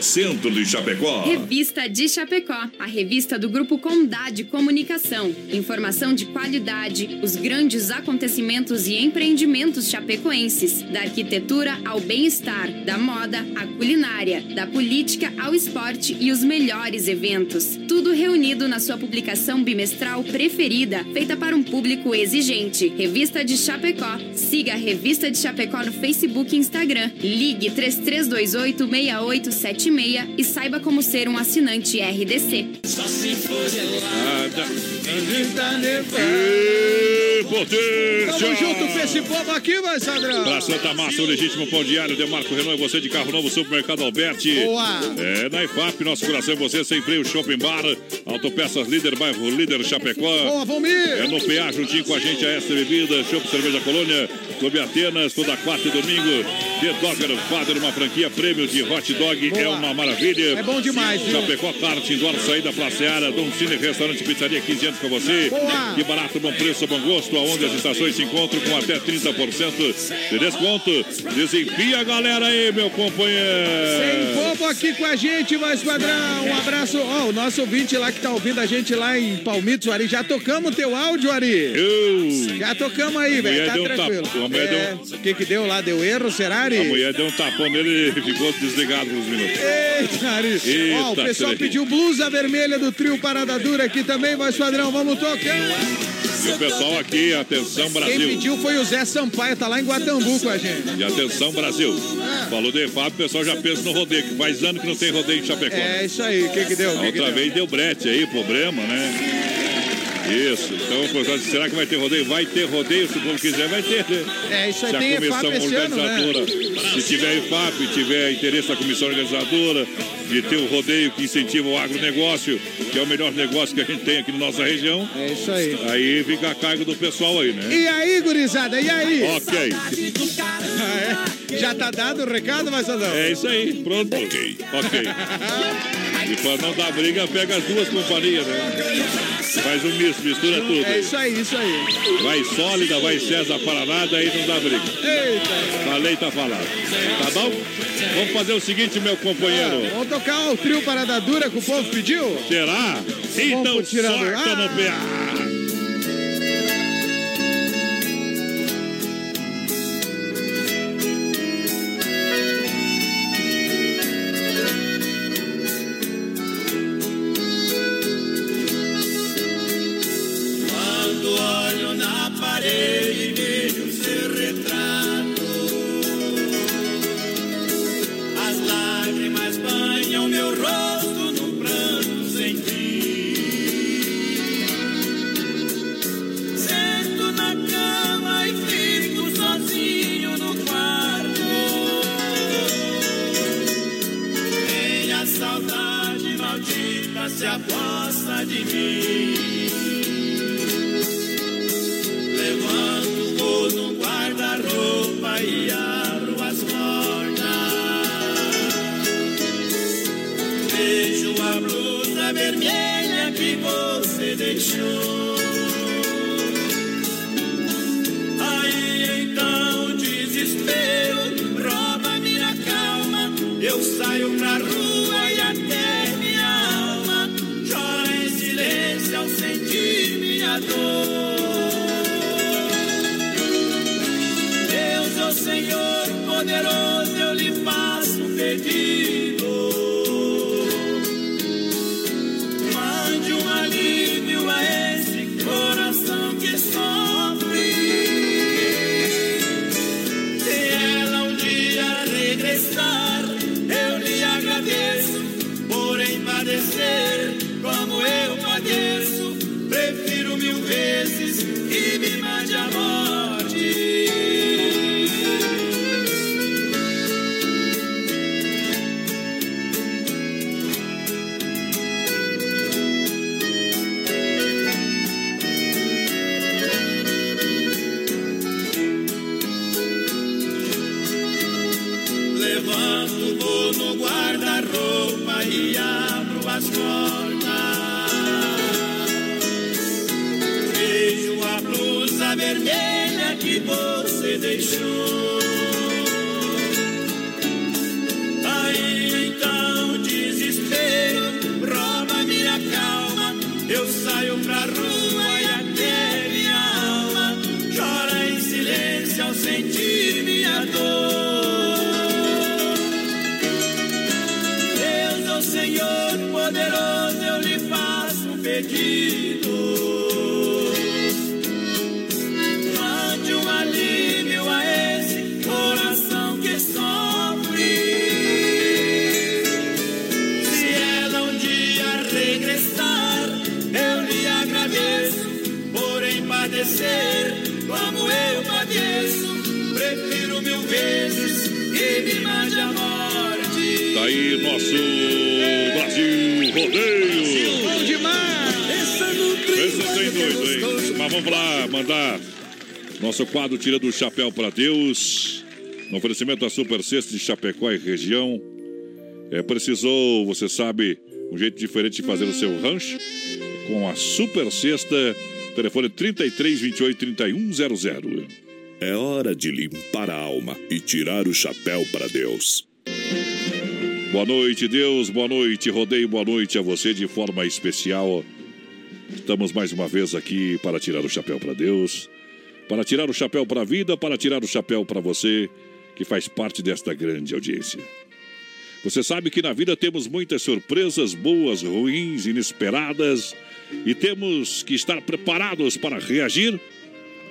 Centro 0.00 0.50
de 0.50 0.66
Chapecó. 0.66 1.22
Revista 1.22 1.88
de 1.88 2.08
Chapecó, 2.08 2.68
a 2.76 2.86
revista 2.86 3.38
do 3.38 3.48
Grupo 3.48 3.78
Condade 3.78 4.42
Comunicação. 4.42 5.32
Informação 5.48 6.12
de 6.12 6.26
qualidade, 6.26 7.20
os 7.22 7.36
grandes 7.36 7.88
acontecimentos 7.88 8.88
e 8.88 8.96
empreendimentos 8.96 9.88
chapecoenses, 9.88 10.82
da 10.82 11.02
arquitetura 11.02 11.78
ao 11.84 12.00
bem-estar, 12.00 12.68
da 12.84 12.98
moda 12.98 13.46
à 13.54 13.64
culinária, 13.64 14.40
da 14.40 14.66
política 14.66 15.32
ao 15.38 15.54
esporte 15.54 16.16
e 16.18 16.32
os 16.32 16.42
melhores 16.42 17.06
eventos. 17.06 17.78
Tudo 17.86 18.12
reunido 18.12 18.66
na 18.66 18.80
sua 18.80 18.98
publicação 18.98 19.62
bimestral 19.62 20.24
preferida, 20.24 21.04
feita 21.12 21.36
para 21.36 21.54
um 21.54 21.62
público 21.62 22.12
exigente. 22.12 22.88
Revista 22.88 23.44
de 23.44 23.56
Chapecó. 23.56 24.18
Siga 24.34 24.72
a 24.72 24.76
Revista 24.76 25.30
de 25.30 25.38
Chapecó 25.38 25.84
no 25.84 25.92
Facebook 25.92 26.56
e 26.56 26.58
Instagram. 26.58 27.12
Ligue 27.20 27.70
3328 27.70 28.88
6876 29.60 30.34
e 30.38 30.44
saiba 30.44 30.80
como 30.80 31.02
ser 31.02 31.28
um 31.28 31.36
assinante 31.36 32.00
RDC. 32.00 32.80
Só 32.84 33.02
se 33.02 33.34
for 33.36 33.68
gelada! 33.68 34.66
Tamo 38.38 38.56
junto 38.56 38.86
com 38.86 38.98
esse 39.00 39.22
povo 39.22 39.50
aqui, 39.50 39.80
vai, 39.80 39.98
Sadrão. 39.98 40.44
Pra 40.44 40.60
Santa 40.60 40.94
Massa, 40.94 41.20
o 41.20 41.26
legítimo 41.26 41.66
pão 41.66 41.82
diário, 41.82 42.16
Demarco 42.16 42.54
Renault 42.54 42.80
e 42.80 42.88
você 42.88 43.00
de 43.00 43.08
carro 43.08 43.30
novo, 43.32 43.50
Supermercado 43.50 44.04
Alberti. 44.04 44.54
Boa. 44.64 45.00
É, 45.18 45.48
na 45.48 45.64
IFAP, 45.64 46.04
nosso 46.04 46.24
coração 46.24 46.54
é 46.54 46.56
você, 46.56 46.84
sem 46.84 47.02
freio, 47.02 47.24
Shopping 47.24 47.58
Bar, 47.58 47.82
Autopeças 48.26 48.88
Líder, 48.88 49.16
Bairro 49.16 49.50
Líder, 49.50 49.84
Chapecó. 49.84 50.22
Boa, 50.22 50.64
Valmir. 50.64 50.92
É 50.92 51.26
no 51.26 51.40
PA, 51.40 51.72
juntinho 51.72 52.04
com 52.04 52.14
a 52.14 52.18
gente, 52.18 52.46
a 52.46 52.50
Esta 52.50 52.72
Bebida, 52.72 53.22
Shopping 53.24 53.48
Cerveja 53.48 53.80
Colônia, 53.80 54.28
Clube 54.58 54.78
Atenas, 54.78 55.32
toda 55.34 55.56
quarta 55.56 55.88
e 55.88 55.90
domingo. 55.90 56.69
The 56.80 56.94
Dogger 56.94 57.36
Father, 57.50 57.76
uma 57.76 57.92
franquia 57.92 58.30
prêmio 58.30 58.66
de 58.66 58.82
hot 58.82 59.12
dog, 59.12 59.52
é 59.54 59.68
uma 59.68 59.92
maravilha. 59.92 60.58
É 60.58 60.62
bom 60.62 60.80
demais, 60.80 61.20
viu? 61.20 61.38
Chapecó, 61.40 61.72
Kart, 61.74 62.08
Indoor, 62.08 62.34
saída 62.40 62.72
pra 62.72 62.90
Seara, 62.90 63.30
Dom 63.30 63.52
Cine, 63.52 63.76
restaurante, 63.76 64.24
pizzaria, 64.24 64.60
15 64.62 64.86
anos 64.86 64.98
com 64.98 65.08
você. 65.10 65.50
Boa. 65.50 65.94
Que 65.94 66.02
barato, 66.04 66.40
bom 66.40 66.52
preço, 66.52 66.86
bom 66.86 66.98
gosto, 67.00 67.36
aonde 67.36 67.66
as 67.66 67.74
estações 67.74 68.16
se 68.16 68.22
encontram 68.22 68.60
com 68.62 68.78
até 68.78 68.98
30% 68.98 70.30
de 70.30 70.38
desconto. 70.38 70.90
Desempia 71.34 72.00
a 72.00 72.04
galera 72.04 72.46
aí, 72.46 72.72
meu 72.72 72.88
companheiro. 72.88 73.70
Sem 73.98 74.34
povo 74.34 74.64
aqui 74.66 74.94
com 74.94 75.04
a 75.04 75.16
gente, 75.16 75.58
mais 75.58 75.82
padrão. 75.82 76.46
Um 76.46 76.56
abraço. 76.56 76.98
Ó, 76.98 77.26
o 77.28 77.32
nosso 77.32 77.60
ouvinte 77.60 77.94
lá 77.98 78.10
que 78.10 78.20
tá 78.20 78.30
ouvindo 78.30 78.58
a 78.58 78.64
gente 78.64 78.94
lá 78.94 79.18
em 79.18 79.36
Palmitos, 79.36 79.88
Ari. 79.88 80.06
Já 80.06 80.24
tocamos 80.24 80.74
teu 80.74 80.96
áudio, 80.96 81.30
Ari? 81.30 81.50
Eu. 81.74 82.56
Já 82.58 82.74
tocamos 82.74 83.20
aí, 83.20 83.42
velho. 83.42 83.66
Tá 83.66 83.72
deu 83.74 83.84
tranquilo. 83.84 84.28
mulher 84.48 84.68
deu 84.68 84.78
É, 84.78 84.94
O 84.94 85.18
que 85.18 85.34
que 85.34 85.44
deu 85.44 85.66
lá? 85.66 85.80
Deu 85.82 86.02
erro, 86.02 86.30
será, 86.30 86.69
A 86.78 86.84
mulher 86.84 87.12
deu 87.12 87.26
um 87.26 87.30
tapão 87.32 87.68
nele 87.70 88.08
e 88.10 88.12
ficou 88.12 88.52
desligado 88.52 89.06
por 89.10 89.18
uns 89.18 89.26
minutos. 89.26 89.58
Eita, 89.60 90.28
Ari. 90.30 90.60
Eita, 90.64 90.96
Ó, 91.02 91.12
o 91.12 91.16
pessoal 91.16 91.50
trem. 91.54 91.58
pediu 91.68 91.86
blusa 91.86 92.30
vermelha 92.30 92.78
do 92.78 92.92
trio 92.92 93.18
Parada 93.18 93.58
Dura 93.58 93.84
aqui 93.84 94.02
também, 94.04 94.36
mais 94.36 94.56
padrão. 94.56 94.90
Vamos 94.90 95.18
tocar. 95.18 95.56
E 96.42 96.48
o 96.52 96.58
pessoal 96.58 96.98
aqui, 96.98 97.34
atenção 97.34 97.84
Quem 97.84 97.92
Brasil. 97.92 98.28
pediu 98.28 98.56
foi 98.58 98.78
o 98.78 98.84
Zé 98.84 99.04
Sampaio, 99.04 99.56
tá 99.56 99.68
lá 99.68 99.78
em 99.80 99.84
Guatambu 99.84 100.40
com 100.40 100.48
a 100.48 100.56
gente. 100.56 100.84
E 100.98 101.04
atenção 101.04 101.52
Brasil. 101.52 101.94
Ah. 102.22 102.46
Falou 102.48 102.72
de 102.72 102.88
Fábio, 102.88 103.10
o 103.10 103.16
pessoal 103.18 103.44
já 103.44 103.56
pensa 103.56 103.82
no 103.82 103.92
rodeio, 103.92 104.22
que 104.22 104.34
faz 104.36 104.62
ano 104.64 104.80
que 104.80 104.86
não 104.86 104.96
tem 104.96 105.10
rodeio 105.10 105.40
em 105.42 105.46
Chapecó. 105.46 105.76
É 105.76 106.04
isso 106.06 106.22
aí, 106.22 106.44
o 106.44 106.50
que 106.50 106.64
que 106.64 106.76
deu? 106.76 106.90
A 106.90 106.94
que 106.94 107.00
que 107.00 107.06
outra 107.18 107.24
deu? 107.26 107.34
vez 107.34 107.52
deu 107.52 107.66
brete 107.66 108.08
aí, 108.08 108.26
problema, 108.26 108.82
né? 108.82 109.49
Isso. 110.28 110.74
Então, 110.74 111.04
o 111.04 111.08
pessoal 111.08 111.38
disse, 111.38 111.50
será 111.50 111.68
que 111.68 111.74
vai 111.76 111.86
ter 111.86 111.96
rodeio? 111.96 112.24
Vai 112.26 112.46
ter 112.46 112.64
rodeio, 112.64 113.08
se 113.08 113.18
o 113.18 113.20
povo 113.20 113.38
quiser, 113.38 113.68
vai 113.68 113.82
ter. 113.82 114.04
né? 114.08 114.24
É, 114.50 114.70
isso 114.70 114.84
aí 114.86 114.90
Se 114.90 114.96
a 114.96 114.98
tem 114.98 115.14
comissão 115.16 115.52
EFAP 115.52 115.56
esse 115.64 115.74
ano, 115.74 115.96
né? 115.96 116.02
organizadora, 116.02 116.46
se 116.94 117.02
tiver 117.02 117.36
IFAP, 117.38 117.86
tiver 117.94 118.32
interesse 118.32 118.68
da 118.68 118.76
comissão 118.76 119.08
organizadora 119.08 119.86
de 120.28 120.42
ter 120.42 120.56
o 120.56 120.66
rodeio 120.66 121.10
que 121.10 121.24
incentiva 121.24 121.68
o 121.68 121.76
agronegócio, 121.78 122.60
que 122.92 122.98
é 122.98 123.02
o 123.02 123.06
melhor 123.06 123.32
negócio 123.32 123.74
que 123.74 123.80
a 123.80 123.84
gente 123.84 124.04
tem 124.04 124.18
aqui 124.18 124.30
na 124.32 124.38
nossa 124.38 124.62
região. 124.62 125.08
É 125.16 125.32
isso 125.32 125.50
aí. 125.50 125.76
Aí 125.88 126.24
fica 126.24 126.50
a 126.50 126.54
cargo 126.54 126.84
do 126.84 126.94
pessoal 126.94 127.40
aí, 127.40 127.52
né? 127.52 127.74
E 127.74 127.88
aí, 127.88 128.20
gurizada, 128.20 128.80
e 128.80 128.88
aí? 128.88 129.22
Ok. 129.24 129.72
Já 131.58 131.74
tá 131.74 131.90
dado 131.90 132.22
o 132.22 132.30
recado, 132.30 132.70
Marcelão? 132.70 133.12
É 133.12 133.32
isso 133.32 133.48
aí, 133.48 133.74
pronto. 133.82 134.14
Ok. 134.16 134.56
Ok. 134.72 135.00
E 136.30 136.36
pra 136.36 136.56
não 136.58 136.72
dar 136.74 136.92
briga, 136.92 137.26
pega 137.26 137.56
as 137.56 137.64
duas 137.64 137.88
companhias, 137.88 138.46
né? 138.46 138.72
Faz 139.64 139.84
um 139.84 139.96
misto, 139.96 140.22
mistura 140.22 140.60
tudo. 140.60 140.84
É 140.84 141.00
isso 141.00 141.16
aí, 141.16 141.40
isso 141.40 141.56
aí. 141.56 142.22
Vai 142.22 142.44
sólida, 142.44 143.00
vai 143.00 143.18
César 143.18 143.58
Paranada, 143.58 144.16
aí 144.16 144.30
não 144.38 144.46
dá 144.46 144.60
briga. 144.60 144.84
Eita. 145.02 145.90
Falei, 145.90 146.16
tá 146.16 146.30
falado. 146.30 146.64
Tá 147.24 147.30
bom? 147.32 147.52
Vamos 148.14 148.32
fazer 148.32 148.52
o 148.52 148.60
seguinte, 148.60 149.00
meu 149.00 149.16
companheiro. 149.16 149.82
Vamos 149.90 150.08
tocar 150.08 150.52
o 150.52 150.56
trio 150.56 150.80
Parada 150.82 151.20
Dura 151.20 151.50
que 151.50 151.58
o 151.58 151.62
povo 151.62 151.90
pediu? 151.90 152.38
Será? 152.46 153.02
Então 153.36 153.84
sorta 153.84 154.54
no 154.54 154.68
PA. 154.68 155.29
Poderoso, 236.40 237.16
eu 237.18 237.34
lhe 237.34 237.52
faço 237.62 238.22
um 238.22 238.34
mandar 351.80 352.20
nosso 353.00 353.24
quadro 353.26 353.56
Tirando 353.56 353.84
o 353.84 353.92
Chapéu 353.92 354.30
para 354.30 354.50
Deus. 354.50 355.42
No 355.90 355.96
oferecimento 355.96 356.40
da 356.40 356.50
Super 356.50 356.82
Sexta 356.82 357.12
de 357.12 357.18
Chapecó 357.18 357.72
e 357.72 357.78
região. 357.78 358.40
É, 359.30 359.42
precisou, 359.42 360.26
você 360.26 360.48
sabe, 360.48 360.98
um 361.32 361.38
jeito 361.38 361.58
diferente 361.58 361.96
de 361.96 362.02
fazer 362.02 362.24
o 362.24 362.34
seu 362.34 362.60
rancho. 362.60 362.98
Com 363.66 363.88
a 363.88 363.94
Super 363.94 364.52
Sexta, 364.52 365.16
telefone 365.56 365.88
33 365.88 366.60
28 366.60 366.98
31 366.98 367.52
00. 367.52 368.26
É 368.80 368.94
hora 368.94 369.34
de 369.34 369.50
limpar 369.50 370.10
a 370.10 370.16
alma 370.16 370.56
e 370.70 370.80
tirar 370.80 371.26
o 371.26 371.32
chapéu 371.34 371.86
para 371.90 372.08
Deus. 372.08 372.68
Boa 374.12 374.26
noite, 374.26 374.68
Deus. 374.68 375.08
Boa 375.08 375.28
noite, 375.28 375.70
Rodeio. 375.70 376.08
Boa 376.08 376.24
noite 376.24 376.58
a 376.58 376.62
você 376.62 376.92
de 376.92 377.06
forma 377.08 377.46
especial. 377.46 378.22
Estamos 379.14 379.52
mais 379.52 379.72
uma 379.72 379.88
vez 379.88 380.14
aqui 380.14 380.58
para 380.62 380.78
tirar 380.78 381.04
o 381.04 381.08
chapéu 381.08 381.38
para 381.40 381.52
Deus, 381.52 382.08
para 382.68 382.84
tirar 382.84 383.10
o 383.10 383.12
chapéu 383.12 383.44
para 383.44 383.62
a 383.62 383.64
vida, 383.64 383.96
para 383.96 384.16
tirar 384.16 384.42
o 384.42 384.46
chapéu 384.46 384.84
para 384.84 385.00
você 385.00 385.48
que 385.96 386.04
faz 386.04 386.28
parte 386.28 386.62
desta 386.62 386.94
grande 386.94 387.34
audiência. 387.34 387.80
Você 388.84 389.02
sabe 389.02 389.30
que 389.30 389.42
na 389.42 389.52
vida 389.52 389.76
temos 389.76 390.06
muitas 390.06 390.42
surpresas, 390.42 391.12
boas, 391.12 391.62
ruins, 391.62 392.26
inesperadas, 392.26 393.34
e 393.84 393.94
temos 393.94 394.62
que 394.62 394.74
estar 394.74 395.00
preparados 395.02 395.76
para 395.76 395.98
reagir 395.98 396.58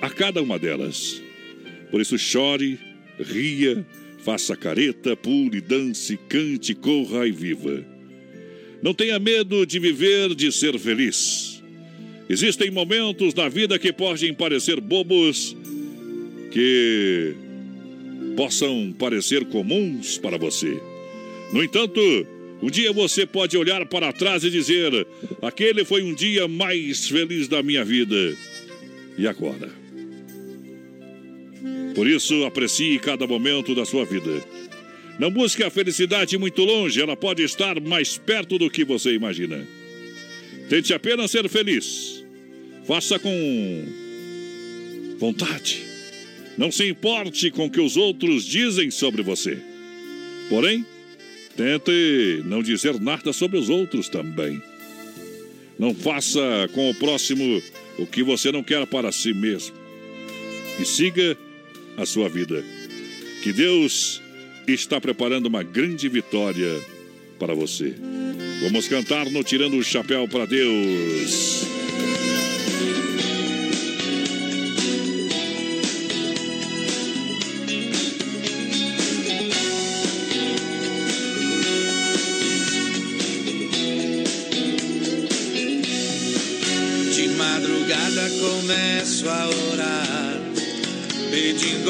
a 0.00 0.08
cada 0.08 0.42
uma 0.42 0.58
delas. 0.58 1.20
Por 1.90 2.00
isso, 2.00 2.16
chore, 2.18 2.78
ria, 3.18 3.84
faça 4.18 4.54
careta, 4.54 5.16
pule, 5.16 5.60
dance, 5.60 6.16
cante, 6.28 6.74
corra 6.74 7.26
e 7.26 7.32
viva. 7.32 7.84
Não 8.82 8.94
tenha 8.94 9.18
medo 9.18 9.66
de 9.66 9.78
viver, 9.78 10.34
de 10.34 10.52
ser 10.52 10.78
feliz. 10.78 11.49
Existem 12.30 12.70
momentos 12.70 13.34
na 13.34 13.48
vida 13.48 13.76
que 13.76 13.92
podem 13.92 14.32
parecer 14.32 14.80
bobos, 14.80 15.56
que 16.52 17.34
possam 18.36 18.94
parecer 18.96 19.44
comuns 19.46 20.16
para 20.16 20.38
você. 20.38 20.80
No 21.52 21.60
entanto, 21.60 22.00
um 22.62 22.70
dia 22.70 22.92
você 22.92 23.26
pode 23.26 23.56
olhar 23.56 23.84
para 23.84 24.12
trás 24.12 24.44
e 24.44 24.50
dizer: 24.50 25.04
aquele 25.42 25.84
foi 25.84 26.04
um 26.04 26.14
dia 26.14 26.46
mais 26.46 27.08
feliz 27.08 27.48
da 27.48 27.64
minha 27.64 27.84
vida. 27.84 28.36
E 29.18 29.26
agora? 29.26 29.68
Por 31.96 32.06
isso, 32.06 32.44
aprecie 32.44 33.00
cada 33.00 33.26
momento 33.26 33.74
da 33.74 33.84
sua 33.84 34.04
vida. 34.04 34.40
Não 35.18 35.32
busque 35.32 35.64
a 35.64 35.70
felicidade 35.70 36.38
muito 36.38 36.62
longe, 36.62 37.02
ela 37.02 37.16
pode 37.16 37.42
estar 37.42 37.80
mais 37.80 38.16
perto 38.16 38.56
do 38.56 38.70
que 38.70 38.84
você 38.84 39.14
imagina. 39.14 39.66
Tente 40.68 40.94
apenas 40.94 41.32
ser 41.32 41.48
feliz. 41.48 42.19
Faça 42.90 43.20
com 43.20 43.86
vontade. 45.16 45.80
Não 46.58 46.72
se 46.72 46.88
importe 46.88 47.48
com 47.52 47.66
o 47.66 47.70
que 47.70 47.80
os 47.80 47.96
outros 47.96 48.44
dizem 48.44 48.90
sobre 48.90 49.22
você. 49.22 49.56
Porém, 50.48 50.84
tente 51.56 52.42
não 52.46 52.60
dizer 52.60 53.00
nada 53.00 53.32
sobre 53.32 53.58
os 53.58 53.68
outros 53.68 54.08
também. 54.08 54.60
Não 55.78 55.94
faça 55.94 56.40
com 56.74 56.90
o 56.90 56.94
próximo 56.96 57.62
o 57.96 58.06
que 58.06 58.24
você 58.24 58.50
não 58.50 58.64
quer 58.64 58.84
para 58.88 59.12
si 59.12 59.32
mesmo. 59.32 59.76
E 60.80 60.84
siga 60.84 61.38
a 61.96 62.04
sua 62.04 62.28
vida. 62.28 62.64
Que 63.44 63.52
Deus 63.52 64.20
está 64.66 65.00
preparando 65.00 65.46
uma 65.46 65.62
grande 65.62 66.08
vitória 66.08 66.80
para 67.38 67.54
você. 67.54 67.94
Vamos 68.64 68.88
cantar 68.88 69.30
no 69.30 69.44
Tirando 69.44 69.76
o 69.76 69.84
Chapéu 69.84 70.26
para 70.26 70.44
Deus. 70.44 71.69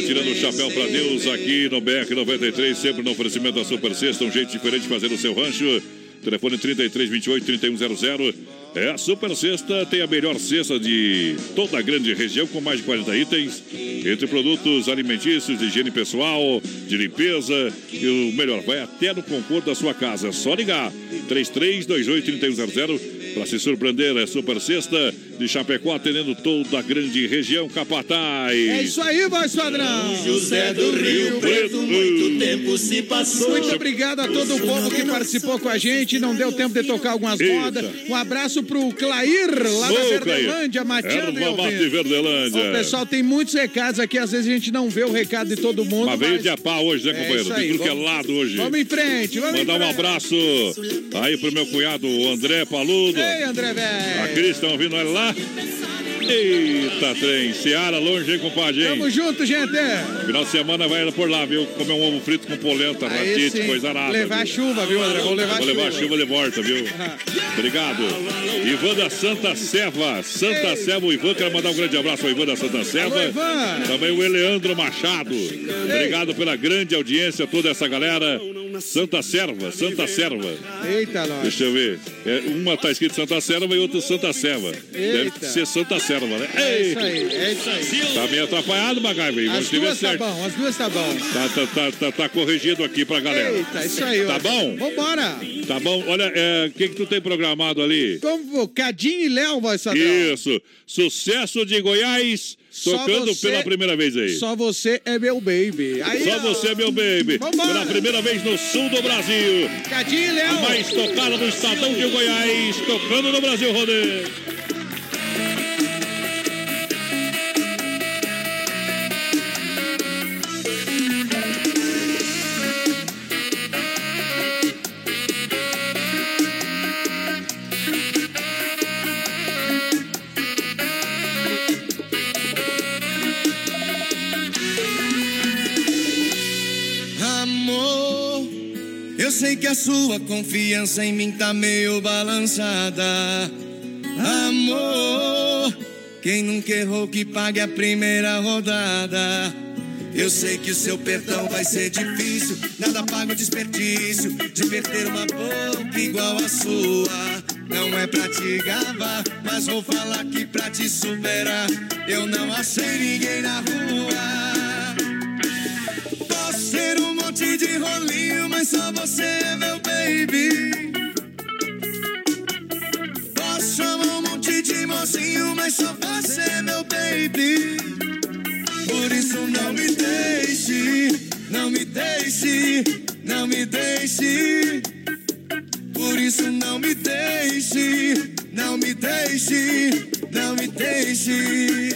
Tirando 0.00 0.30
o 0.30 0.34
chapéu 0.34 0.70
pra 0.70 0.86
Deus 0.86 1.26
aqui 1.26 1.68
no 1.68 1.80
BR-93, 1.82 2.74
sempre 2.74 3.02
no 3.02 3.10
oferecimento 3.10 3.56
da 3.56 3.64
Super 3.64 3.94
Sexta, 3.94 4.24
um 4.24 4.30
jeito 4.30 4.50
diferente 4.50 4.82
de 4.82 4.88
fazer 4.88 5.12
o 5.12 5.18
seu 5.18 5.34
rancho. 5.34 5.82
Telefone 6.22 6.56
3328 6.56 7.44
3100. 7.44 8.34
É 8.74 8.90
a 8.90 8.96
Super 8.96 9.34
Sexta, 9.36 9.84
tem 9.84 10.00
a 10.00 10.06
melhor 10.06 10.38
cesta 10.38 10.78
de 10.78 11.36
toda 11.54 11.78
a 11.78 11.82
grande 11.82 12.14
região, 12.14 12.46
com 12.46 12.60
mais 12.60 12.78
de 12.78 12.84
40 12.84 13.16
itens, 13.16 13.62
entre 14.06 14.26
produtos 14.26 14.88
alimentícios, 14.88 15.58
de 15.58 15.66
higiene 15.66 15.90
pessoal, 15.90 16.62
de 16.88 16.96
limpeza, 16.96 17.72
e 17.92 18.06
o 18.06 18.32
melhor, 18.36 18.62
vai 18.62 18.80
até 18.80 19.12
no 19.12 19.22
conforto 19.22 19.66
da 19.66 19.74
sua 19.74 19.92
casa. 19.92 20.28
É 20.28 20.32
só 20.32 20.54
ligar 20.54 20.90
3328 21.28 22.38
3100 22.38 23.32
para 23.34 23.46
se 23.46 23.58
surpreender. 23.58 24.16
É 24.16 24.26
Super 24.26 24.60
Sexta 24.60 25.14
de 25.42 25.48
Chapecó, 25.48 25.94
atendendo 25.94 26.34
toda 26.34 26.78
a 26.78 26.82
grande 26.82 27.26
região 27.26 27.68
Capataz. 27.68 28.56
É 28.56 28.82
isso 28.82 29.00
aí, 29.02 29.26
voz 29.28 29.54
padrão. 29.54 30.16
José 30.24 30.72
do 30.72 30.90
Rio 30.92 31.38
Preto, 31.40 31.82
muito 31.82 32.38
tempo 32.38 32.78
se 32.78 33.02
passou. 33.02 33.50
Muito 33.50 33.74
obrigado 33.74 34.20
a 34.20 34.28
todo 34.28 34.56
o 34.56 34.60
povo 34.60 34.90
que 34.90 35.04
participou 35.04 35.58
com 35.58 35.68
a 35.68 35.78
gente. 35.78 36.18
Não 36.18 36.34
deu 36.34 36.52
tempo 36.52 36.74
de 36.74 36.84
tocar 36.86 37.12
algumas 37.12 37.40
Eita. 37.40 37.54
modas. 37.54 37.84
Um 38.08 38.14
abraço 38.14 38.62
pro 38.62 38.92
Clair, 38.92 39.48
lá 39.50 39.88
da 39.92 40.00
Verdelândia, 40.04 40.84
Clair. 40.84 40.86
Mateando 40.86 41.40
e 41.40 41.56
Mate. 41.56 41.88
Verdelândia. 41.88 42.60
Ó, 42.70 42.72
pessoal, 42.72 43.06
tem 43.06 43.22
muitos 43.22 43.54
recados 43.54 43.98
aqui. 44.00 44.18
Às 44.18 44.32
vezes 44.32 44.46
a 44.48 44.52
gente 44.54 44.70
não 44.70 44.88
vê 44.88 45.04
o 45.04 45.10
recado 45.12 45.48
de 45.48 45.56
todo 45.60 45.84
mundo. 45.84 46.06
Mas 46.06 46.18
veio 46.18 46.32
mas- 46.34 46.42
de 46.42 46.48
a 46.48 46.56
pá 46.56 46.78
hoje, 46.80 47.04
né, 47.06 47.10
É 47.10 47.14
companheiro? 47.14 47.42
isso 47.42 47.52
aí, 47.52 47.60
Tem 47.68 47.72
tudo 47.72 47.82
que 47.82 47.88
é 47.88 47.92
lado 47.92 48.32
hoje. 48.32 48.56
Vamos 48.56 48.78
em 48.78 48.84
frente, 48.84 49.38
vamos 49.40 49.58
Mandar 49.60 49.80
em 49.80 49.86
um 49.86 49.90
abraço 49.90 50.34
aí 51.14 51.36
pro 51.38 51.52
meu 51.52 51.66
cunhado 51.66 52.06
o 52.06 52.28
André 52.32 52.64
Paludo. 52.64 53.18
Ei, 53.18 53.42
André 53.44 53.70
A 53.70 53.72
Velho. 53.72 54.34
Cris, 54.34 54.50
estão 54.50 54.70
ouvindo 54.70 54.96
ele 54.96 55.10
lá? 55.10 55.31
Eita, 56.28 57.14
trem. 57.18 57.52
Seara 57.52 57.98
longe, 57.98 58.32
hein, 58.32 58.38
compadre? 58.38 58.82
Hein? 58.82 58.88
Tamo 58.90 59.10
junto, 59.10 59.44
gente. 59.44 59.72
Final 60.26 60.44
de 60.44 60.50
semana 60.50 60.88
vai 60.88 61.10
por 61.12 61.28
lá, 61.28 61.44
viu? 61.44 61.66
Comer 61.66 61.92
um 61.92 62.08
ovo 62.08 62.20
frito 62.20 62.46
com 62.46 62.56
polenta, 62.56 63.08
ratite, 63.08 63.66
coisa 63.66 63.90
arada. 63.90 64.12
Levar 64.12 64.44
viu? 64.44 64.54
chuva, 64.54 64.86
viu, 64.86 65.02
André? 65.02 65.20
Vou 65.20 65.34
levar 65.34 65.56
Vou 65.58 65.66
levar 65.66 65.90
chuva. 65.90 66.02
chuva 66.02 66.16
de 66.16 66.24
volta, 66.24 66.62
viu? 66.62 66.84
Obrigado. 67.58 68.02
Ivan 68.64 68.94
da 68.94 69.10
Santa 69.10 69.54
Seva. 69.56 70.22
Santa 70.22 70.76
Seva, 70.76 71.06
o 71.06 71.12
Ivan, 71.12 71.34
quero 71.34 71.52
mandar 71.52 71.70
um 71.70 71.74
grande 71.74 71.96
abraço 71.96 72.24
ao 72.24 72.30
Ivan 72.30 72.46
da 72.46 72.56
Santa 72.56 72.84
Seva. 72.84 73.14
Alô, 73.16 73.28
Ivan. 73.28 73.80
Também 73.86 74.10
o 74.12 74.22
Eleandro 74.22 74.76
Machado. 74.76 75.34
Obrigado 75.84 76.34
pela 76.34 76.56
grande 76.56 76.94
audiência, 76.94 77.46
toda 77.46 77.70
essa 77.70 77.88
galera. 77.88 78.40
Santa 78.80 79.22
Serva, 79.22 79.72
Santa 79.72 80.06
Serva. 80.06 80.54
Eita, 80.88 81.26
nós. 81.26 81.42
Deixa 81.42 81.64
eu 81.64 81.72
ver. 81.72 81.98
É, 82.24 82.38
uma 82.48 82.76
tá 82.76 82.90
escrito 82.90 83.14
Santa 83.14 83.40
Serva 83.40 83.74
e 83.74 83.78
outra 83.78 84.00
Santa 84.00 84.32
Serva. 84.32 84.72
Deve 84.92 85.24
Eita. 85.24 85.46
ser 85.46 85.66
Santa 85.66 85.98
Serva, 85.98 86.26
né? 86.26 86.48
É 86.54 86.80
isso 86.82 86.98
aí, 86.98 87.34
é 87.34 87.52
isso 87.52 87.70
aí. 87.70 88.14
Tá 88.14 88.26
meio 88.28 88.44
atrapalhado. 88.44 89.00
Vamos 89.00 89.58
As 89.58 89.70
duas 89.70 90.00
tá 90.00 90.08
certo. 90.08 90.18
bom, 90.18 90.44
as 90.44 90.54
duas 90.54 90.76
tá 90.76 90.88
bom. 90.88 91.16
Tá, 91.32 91.48
tá, 91.48 91.66
tá, 91.66 91.92
tá, 91.92 92.12
tá 92.12 92.28
corrigido 92.28 92.84
aqui 92.84 93.04
pra 93.04 93.20
galera. 93.20 93.56
Eita, 93.56 93.84
isso 93.84 94.04
aí. 94.04 94.24
Tá 94.26 94.36
ó. 94.36 94.38
bom? 94.38 94.76
Vambora. 94.76 95.38
Tá 95.66 95.80
bom. 95.80 96.04
Olha, 96.08 96.32
é, 96.34 96.66
o 96.66 96.70
que, 96.72 96.88
que 96.88 96.94
tu 96.94 97.06
tem 97.06 97.20
programado 97.20 97.82
ali? 97.82 98.18
Como 98.20 98.68
Cadinho 98.68 99.26
e 99.26 99.28
Léo, 99.28 99.60
voz 99.60 99.82
padrão. 99.82 100.32
Isso. 100.32 100.60
Sucesso 100.86 101.64
de 101.64 101.80
Goiás, 101.80 102.56
tocando 102.84 103.26
você- 103.34 103.50
pela 103.50 103.62
primeira 103.62 103.96
vez 103.96 104.16
aí. 104.16 104.30
Só 104.36 104.56
você 104.56 105.00
é 105.04 105.18
meu 105.18 105.40
baby. 105.40 106.00
Aí, 106.02 106.24
Só 106.24 106.36
ó. 106.36 106.38
você, 106.40 106.74
meu 106.74 106.90
baby. 106.90 107.38
Vambora. 107.38 107.72
Pela 107.72 107.86
primeira 107.86 108.22
vez 108.22 108.42
no 108.42 108.56
sul 108.58 108.88
do 108.88 109.02
Brasil. 109.02 109.68
Cadinho 109.88 110.34
Léo. 110.34 110.50
A 110.58 110.62
mais 110.62 110.88
tocada 110.90 111.36
do 111.38 111.48
estadão 111.48 111.92
de 111.94 112.06
Goiás, 112.08 112.76
tocando 112.86 113.32
no 113.32 113.40
Brasil, 113.40 113.72
Rodê. 113.72 114.24
Sei 139.32 139.56
que 139.56 139.66
a 139.66 139.74
sua 139.74 140.20
confiança 140.20 141.02
em 141.04 141.12
mim 141.12 141.32
tá 141.32 141.54
meio 141.54 142.02
balançada. 142.02 143.02
Amor, 144.46 145.76
quem 146.20 146.42
nunca 146.42 146.70
errou 146.70 147.08
que 147.08 147.24
pague 147.24 147.58
a 147.58 147.66
primeira 147.66 148.38
rodada. 148.40 149.54
Eu 150.14 150.28
sei 150.28 150.58
que 150.58 150.70
o 150.70 150.74
seu 150.74 150.98
perdão 150.98 151.48
vai 151.48 151.64
ser 151.64 151.88
difícil, 151.88 152.58
nada 152.78 153.02
paga 153.04 153.32
o 153.32 153.34
desperdício 153.34 154.30
de 154.52 154.66
perder 154.66 155.06
uma 155.06 155.24
boca 155.26 155.98
igual 155.98 156.36
a 156.36 156.48
sua. 156.50 157.42
Não 157.70 157.98
é 157.98 158.06
pra 158.06 158.28
te 158.28 158.58
gabar, 158.58 159.24
mas 159.42 159.66
vou 159.66 159.82
falar 159.82 160.26
que 160.26 160.44
pra 160.44 160.68
te 160.68 160.86
superar, 160.86 161.68
eu 162.06 162.26
não 162.26 162.52
achei 162.52 162.98
ninguém 162.98 163.40
na 163.40 163.60
rua. 163.60 164.81
Ser 166.72 166.98
um 167.00 167.14
monte 167.14 167.58
de 167.58 167.76
rolinho, 167.76 168.48
mas 168.48 168.68
só 168.68 168.90
você 168.92 169.24
é 169.24 169.56
meu 169.56 169.78
baby. 169.80 170.90
Posso 173.34 173.76
chamar 173.76 174.06
um 174.06 174.22
monte 174.22 174.62
de 174.62 174.86
mocinho, 174.86 175.54
mas 175.54 175.74
só 175.74 175.94
você 176.00 176.40
é 176.40 176.62
meu 176.62 176.82
baby. 176.84 177.76
Por 178.88 179.12
isso 179.12 179.36
não 179.48 179.74
me 179.74 179.94
deixe, 179.94 181.30
não 181.50 181.68
me 181.68 181.84
deixe, 181.84 182.84
não 183.22 183.46
me 183.46 183.66
deixe. 183.66 184.80
Por 185.92 186.18
isso 186.18 186.50
não 186.50 186.78
me 186.78 186.94
deixe, 186.94 188.32
não 188.50 188.78
me 188.78 188.94
deixe, 188.94 189.90
não 190.32 190.54
me 190.54 190.68
deixe. 190.68 191.92